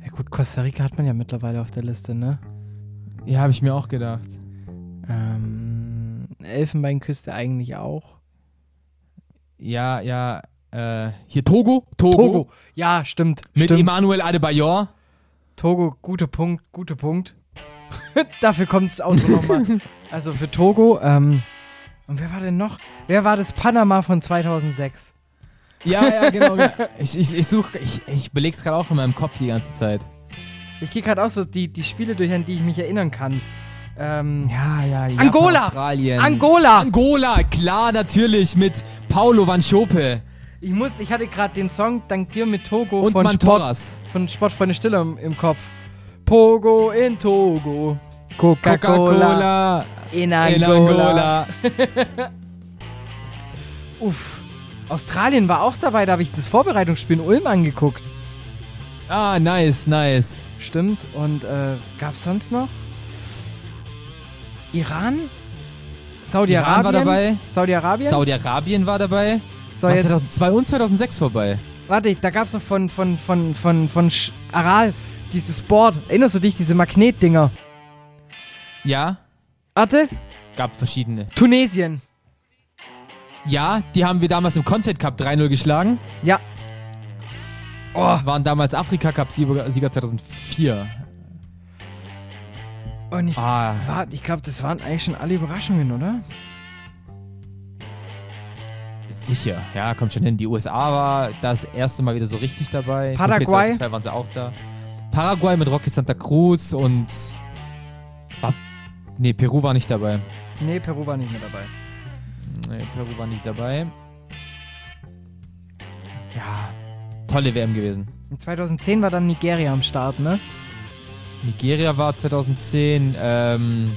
ja 0.03 0.09
gut, 0.11 0.29
Costa 0.31 0.61
Rica 0.61 0.83
hat 0.83 0.97
man 0.97 1.05
ja 1.05 1.13
mittlerweile 1.13 1.61
auf 1.61 1.71
der 1.71 1.83
Liste, 1.83 2.15
ne? 2.15 2.39
Ja, 3.25 3.39
habe 3.41 3.51
ich 3.51 3.61
mir 3.61 3.73
auch 3.73 3.87
gedacht. 3.87 4.27
Elfenbeinküste 6.45 7.33
eigentlich 7.33 7.75
auch. 7.75 8.17
Ja, 9.57 10.01
ja. 10.01 10.41
Äh, 10.71 11.11
hier 11.27 11.43
Togo. 11.43 11.85
Togo. 11.97 12.17
Togo. 12.17 12.49
Ja, 12.73 13.05
stimmt. 13.05 13.41
Mit 13.53 13.65
stimmt. 13.65 13.81
Emmanuel 13.81 14.21
Adebayor. 14.21 14.89
Togo, 15.55 15.95
guter 16.01 16.27
Punkt, 16.27 16.63
guter 16.71 16.95
Punkt. 16.95 17.35
Dafür 18.41 18.65
kommt 18.65 18.91
es 18.91 19.01
auch 19.01 19.15
so 19.15 19.31
nochmal. 19.31 19.63
Also 20.11 20.33
für 20.33 20.49
Togo, 20.49 20.99
ähm, 21.01 21.41
und 22.07 22.19
wer 22.21 22.31
war 22.31 22.39
denn 22.39 22.57
noch? 22.57 22.77
Wer 23.07 23.23
war 23.23 23.35
das 23.35 23.51
Panama 23.51 24.01
von 24.01 24.21
2006? 24.21 25.15
Ja, 25.83 26.07
ja, 26.07 26.29
genau. 26.29 26.55
ich 26.99 27.17
ich, 27.17 27.35
ich 27.35 27.47
suche, 27.47 27.77
ich, 27.79 28.01
ich 28.07 28.31
beleg's 28.31 28.63
gerade 28.63 28.77
auch 28.77 28.89
in 28.91 28.97
meinem 28.97 29.15
Kopf 29.15 29.37
die 29.39 29.47
ganze 29.47 29.73
Zeit. 29.73 30.01
Ich 30.81 30.91
gehe 30.91 31.01
gerade 31.01 31.23
auch 31.23 31.29
so 31.29 31.43
die, 31.43 31.67
die 31.67 31.83
Spiele 31.83 32.15
durch, 32.15 32.31
an 32.31 32.45
die 32.45 32.53
ich 32.53 32.61
mich 32.61 32.77
erinnern 32.77 33.09
kann. 33.09 33.41
Ähm, 33.97 34.49
Ja, 34.49 34.85
ja, 34.85 35.07
Japan, 35.07 35.27
Angola! 35.27 35.65
Australien. 35.65 36.19
Angola! 36.19 36.79
Angola, 36.79 37.43
klar, 37.43 37.91
natürlich, 37.91 38.55
mit 38.55 38.83
Paulo 39.09 39.47
Van 39.47 39.61
Schope 39.61 40.21
Ich 40.59 40.71
muss, 40.71 40.99
ich 40.99 41.11
hatte 41.11 41.27
gerade 41.27 41.53
den 41.53 41.69
Song 41.69 42.01
Dank 42.07 42.29
dir 42.31 42.45
mit 42.45 42.65
Togo 42.65 42.99
und 42.99 43.13
von 43.13 43.29
Sport, 43.29 43.77
von 44.11 44.27
Sportfreunde 44.27 44.75
Stiller 44.75 45.01
im, 45.01 45.17
im 45.17 45.37
Kopf. 45.37 45.59
Pogo 46.25 46.91
in 46.91 47.17
Togo. 47.19 47.97
Coca-Cola 48.37 48.97
Coca-Cola 48.97 49.85
in 50.11 50.23
in 50.23 50.33
Angola. 50.33 50.75
Angola. 50.75 51.47
Uff. 53.99 54.39
Australien 54.89 55.47
war 55.47 55.61
auch 55.61 55.77
dabei, 55.77 56.05
da 56.05 56.13
habe 56.13 56.21
ich 56.21 56.31
das 56.31 56.47
Vorbereitungsspiel 56.47 57.17
in 57.19 57.25
Ulm 57.25 57.47
angeguckt. 57.47 58.07
Ah, 59.07 59.39
nice, 59.39 59.87
nice. 59.87 60.47
Stimmt. 60.59 61.07
Und 61.13 61.43
äh, 61.43 61.77
gab's 61.99 62.23
sonst 62.23 62.51
noch? 62.51 62.67
Iran? 64.75 65.29
Saudi-Arabien? 66.23 66.83
War 66.85 66.91
dabei. 66.91 67.35
Saudi-Arabien? 67.45 68.09
Saudi-Arabien 68.09 68.85
war 68.85 68.99
dabei. 68.99 69.41
so, 69.73 69.87
War 69.87 69.95
jetzt, 69.95 70.03
2002 70.07 70.51
und 70.51 70.67
2006 70.67 71.19
vorbei. 71.19 71.59
warte, 71.87 72.15
da 72.15 72.29
gab's 72.29 72.53
noch 72.53 72.61
von, 72.61 72.89
von, 72.89 73.17
von, 73.17 73.53
von, 73.55 73.87
von 73.89 74.09
Sch 74.09 74.31
Aral 74.51 74.93
dieses 75.31 75.61
Board. 75.61 75.97
Erinnerst 76.07 76.35
du 76.35 76.39
dich, 76.39 76.55
diese 76.55 76.75
Magnetdinger? 76.75 77.51
Ja, 78.83 79.17
Warte, 79.73 80.07
gab 80.55 80.73
verschiedene. 80.75 81.27
Tunesien. 81.35 82.01
Ja, 83.45 83.81
die 83.93 84.05
haben 84.05 84.21
wir 84.21 84.29
damals 84.29 84.55
im 84.55 84.63
Content 84.63 84.97
Cup 84.97 85.19
3-0 85.19 85.49
geschlagen. 85.49 85.99
Ja. 86.23 86.39
Oh, 87.93 88.19
Waren 88.23 88.43
damals 88.43 88.73
Afrika 88.73 89.11
Cup 89.11 89.31
Sieger 89.31 89.69
Sieger 89.69 89.91
2004. 89.91 90.87
und 93.17 93.27
ich, 93.29 93.37
Ah, 93.37 93.75
war, 93.87 94.07
ich 94.11 94.23
glaube, 94.23 94.41
das 94.41 94.61
waren 94.63 94.81
eigentlich 94.81 95.03
schon 95.03 95.15
alle 95.15 95.35
Überraschungen, 95.35 95.91
oder? 95.91 96.19
sicher. 99.09 99.61
Ja, 99.73 99.93
kommt 99.93 100.13
schon 100.13 100.23
hin. 100.23 100.37
Die 100.37 100.45
USA 100.45 100.91
war 100.91 101.29
das 101.41 101.63
erste 101.63 102.03
Mal 102.03 102.15
wieder 102.15 102.27
so 102.27 102.37
richtig 102.37 102.69
dabei. 102.69 103.15
Paraguay? 103.17 103.73
2002 103.73 103.91
waren 103.91 104.01
sie 104.01 104.13
auch 104.13 104.27
da. 104.29 104.51
Paraguay 105.11 105.57
mit 105.57 105.67
Rocky 105.69 105.89
Santa 105.89 106.13
Cruz 106.13 106.73
und. 106.73 107.07
War, 108.41 108.53
nee, 109.17 109.33
Peru 109.33 109.63
war 109.63 109.73
nicht 109.73 109.89
dabei. 109.89 110.19
Nee, 110.59 110.79
Peru 110.79 111.05
war 111.07 111.17
nicht 111.17 111.31
mehr 111.31 111.41
dabei. 111.41 111.63
Nee, 112.77 112.85
Peru 112.95 113.17
war 113.17 113.25
nicht 113.27 113.45
dabei. 113.45 113.87
Ja, 116.35 116.69
tolle 117.27 117.55
WM 117.55 117.73
gewesen. 117.73 118.07
Und 118.29 118.41
2010 118.41 119.01
war 119.01 119.09
dann 119.09 119.25
Nigeria 119.25 119.71
am 119.71 119.81
Start, 119.81 120.19
ne? 120.19 120.39
Nigeria 121.45 121.95
war 121.97 122.15
2010. 122.15 123.15
Ähm, 123.17 123.91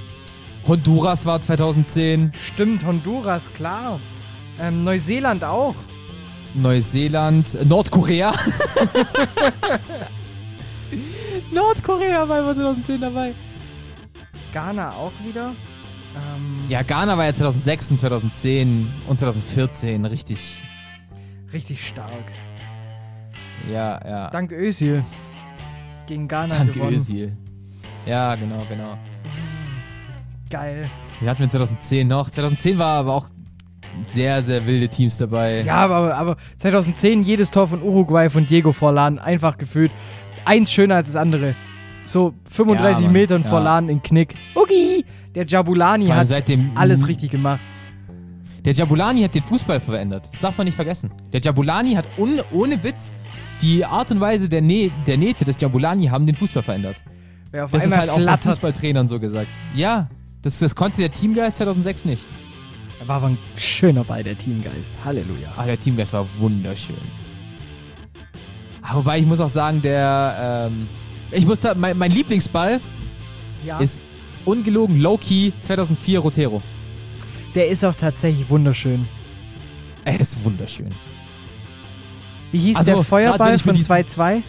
Honduras 0.66 1.24
war 1.24 1.40
2010. 1.40 2.32
Stimmt, 2.40 2.84
Honduras, 2.84 3.52
klar. 3.52 4.00
Ähm, 4.60 4.84
Neuseeland 4.84 5.44
auch. 5.44 5.74
Neuseeland. 6.54 7.58
Nordkorea. 7.66 8.32
Nordkorea 11.52 12.28
war 12.28 12.54
2010 12.54 13.00
dabei. 13.00 13.34
Ghana 14.52 14.92
auch 14.92 15.12
wieder. 15.24 15.54
Ähm, 16.16 16.64
Ja, 16.68 16.82
Ghana 16.82 17.16
war 17.16 17.26
ja 17.26 17.32
2006 17.32 17.92
und 17.92 17.98
2010 17.98 18.90
und 19.06 19.18
2014 19.18 20.04
richtig. 20.04 20.62
Richtig 21.52 21.86
stark. 21.86 22.32
Ja, 23.70 24.00
ja. 24.06 24.30
Dank 24.30 24.52
Özil. 24.52 25.04
Gegen 26.08 26.26
Ghana 26.26 26.54
Danke, 26.56 26.72
gewonnen. 26.72 26.94
Özil. 26.94 27.32
Ja, 28.06 28.34
genau, 28.34 28.64
genau. 28.68 28.96
Geil. 30.50 30.88
Wir 31.20 31.28
hatten 31.28 31.40
wir 31.40 31.48
2010 31.50 32.08
noch. 32.08 32.30
2010 32.30 32.78
war 32.78 33.00
aber 33.00 33.12
auch 33.14 33.26
sehr, 34.04 34.42
sehr 34.42 34.64
wilde 34.66 34.88
Teams 34.88 35.18
dabei. 35.18 35.62
Ja, 35.62 35.76
aber, 35.84 36.14
aber 36.16 36.36
2010 36.56 37.22
jedes 37.22 37.50
Tor 37.50 37.68
von 37.68 37.82
Uruguay 37.82 38.30
von 38.30 38.46
Diego 38.46 38.72
Forlan 38.72 39.18
einfach 39.18 39.58
gefühlt 39.58 39.90
eins 40.46 40.72
schöner 40.72 40.94
als 40.96 41.08
das 41.08 41.16
andere. 41.16 41.54
So 42.06 42.32
35 42.48 43.00
Ja, 43.00 43.04
Mann, 43.04 43.12
Metern 43.12 43.42
ja. 43.42 43.48
Forlan 43.48 43.88
in 43.90 44.02
Knick. 44.02 44.34
Ugi! 44.56 45.04
Der 45.34 45.44
Jabulani 45.46 46.06
hat 46.06 46.26
seitdem- 46.26 46.70
alles 46.74 47.06
richtig 47.06 47.30
gemacht. 47.30 47.60
Der 48.64 48.72
Jabulani 48.72 49.22
hat 49.22 49.34
den 49.34 49.42
Fußball 49.42 49.80
verändert. 49.80 50.28
Das 50.30 50.40
darf 50.40 50.58
man 50.58 50.64
nicht 50.66 50.74
vergessen. 50.74 51.10
Der 51.32 51.40
Jabulani 51.40 51.94
hat 51.94 52.06
un, 52.16 52.40
ohne 52.52 52.82
Witz 52.82 53.14
die 53.62 53.84
Art 53.84 54.10
und 54.10 54.20
Weise 54.20 54.48
der, 54.48 54.60
Nä 54.60 54.90
der 55.06 55.16
Nähte 55.16 55.44
des 55.44 55.56
Jabulani 55.60 56.06
haben 56.06 56.26
den 56.26 56.34
Fußball 56.34 56.62
verändert. 56.62 56.96
Wer 57.50 57.64
auf 57.64 57.70
Das 57.70 57.84
ist 57.84 57.96
halt 57.96 58.10
auch 58.10 58.18
von. 58.20 58.38
Fußballtrainern 58.38 59.08
so 59.08 59.18
gesagt. 59.18 59.48
Ja, 59.74 60.08
das, 60.42 60.58
das 60.58 60.74
konnte 60.74 60.98
der 60.98 61.12
Teamgeist 61.12 61.56
2006 61.58 62.04
nicht. 62.04 62.26
Er 63.00 63.08
war 63.08 63.16
aber 63.16 63.28
ein 63.28 63.38
schöner 63.56 64.04
Ball, 64.04 64.22
der 64.22 64.36
Teamgeist. 64.36 64.94
Halleluja. 65.04 65.52
Ah, 65.56 65.66
der 65.66 65.78
Teamgeist 65.78 66.12
war 66.12 66.26
wunderschön. 66.38 66.96
Ah, 68.82 68.96
wobei 68.96 69.18
ich 69.18 69.26
muss 69.26 69.40
auch 69.40 69.48
sagen, 69.48 69.82
der, 69.82 70.68
ähm, 70.70 70.88
ich 71.30 71.46
muss 71.46 71.60
da, 71.60 71.74
mein, 71.74 71.96
mein 71.96 72.10
Lieblingsball 72.10 72.80
Ja. 73.64 73.78
ist 73.78 74.02
ungelogen 74.44 75.00
Low-Key 75.00 75.52
2004 75.60 76.18
Rotero. 76.20 76.62
Der 77.54 77.68
ist 77.68 77.84
auch 77.84 77.94
tatsächlich 77.94 78.48
wunderschön. 78.50 79.06
Er 80.04 80.20
ist 80.20 80.42
wunderschön. 80.44 80.90
Wie 82.52 82.58
hieß 82.58 82.76
Also, 82.78 82.94
der 82.94 83.04
Feuerball 83.04 83.58
von 83.58 83.74
diesen- 83.74 83.86
2-2? 83.92 84.42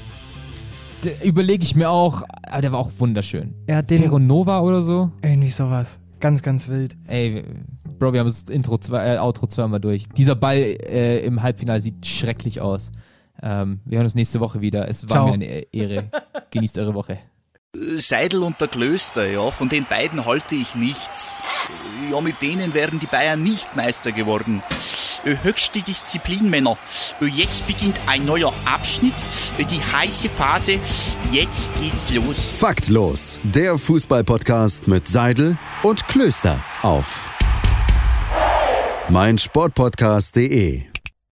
Überlege 1.23 1.63
ich 1.63 1.75
mir 1.75 1.89
auch, 1.89 2.23
aber 2.43 2.61
der 2.61 2.71
war 2.73 2.79
auch 2.79 2.91
wunderschön. 2.97 3.53
Er 3.67 3.77
hat 3.77 3.89
den. 3.89 3.99
Ferronova 3.99 4.59
oder 4.59 4.81
so? 4.81 5.11
Irgendwie 5.21 5.49
sowas. 5.49 5.97
Ganz, 6.19 6.41
ganz 6.41 6.67
wild. 6.67 6.97
Ey, 7.07 7.45
Bro, 7.97 8.11
wir 8.13 8.19
haben 8.19 8.27
das 8.27 8.43
Intro 8.43 8.77
zwei, 8.77 9.15
äh, 9.15 9.17
Outro 9.17 9.47
zweimal 9.47 9.79
durch. 9.79 10.07
Dieser 10.09 10.35
Ball 10.35 10.57
äh, 10.57 11.25
im 11.25 11.41
Halbfinale 11.41 11.79
sieht 11.79 12.05
schrecklich 12.05 12.59
aus. 12.59 12.91
Ähm, 13.41 13.79
wir 13.85 13.97
hören 13.97 14.05
uns 14.05 14.15
nächste 14.15 14.41
Woche 14.41 14.59
wieder. 14.59 14.89
Es 14.89 15.03
war 15.03 15.09
Ciao. 15.09 15.27
mir 15.27 15.33
eine 15.35 15.45
Ehre. 15.45 16.09
Genießt 16.51 16.77
eure 16.77 16.93
Woche. 16.93 17.19
Seidel 17.97 18.41
und 18.41 18.59
der 18.59 18.67
Klöster, 18.67 19.29
ja, 19.29 19.51
von 19.51 19.69
den 19.69 19.85
beiden 19.85 20.25
halte 20.25 20.55
ich 20.55 20.73
nichts. 20.73 21.43
Ja, 22.11 22.19
mit 22.19 22.41
denen 22.41 22.73
wären 22.73 22.99
die 22.99 23.05
Bayern 23.05 23.43
nicht 23.43 23.75
Meister 23.75 24.11
geworden. 24.11 24.63
Äh, 25.23 25.35
Höchste 25.43 25.79
Disziplin, 25.83 26.49
Männer. 26.49 26.79
Äh, 27.21 27.25
Jetzt 27.25 27.67
beginnt 27.67 27.99
ein 28.07 28.25
neuer 28.25 28.51
Abschnitt, 28.65 29.13
äh, 29.59 29.65
die 29.65 29.79
heiße 29.79 30.29
Phase. 30.29 30.79
Jetzt 31.31 31.69
geht's 31.79 32.09
los. 32.11 32.49
Faktlos, 32.57 33.39
der 33.43 33.77
Fußballpodcast 33.77 34.87
mit 34.87 35.07
Seidel 35.07 35.55
und 35.83 36.07
Klöster 36.07 36.63
auf 36.81 37.29
meinsportpodcast.de. 39.09 40.88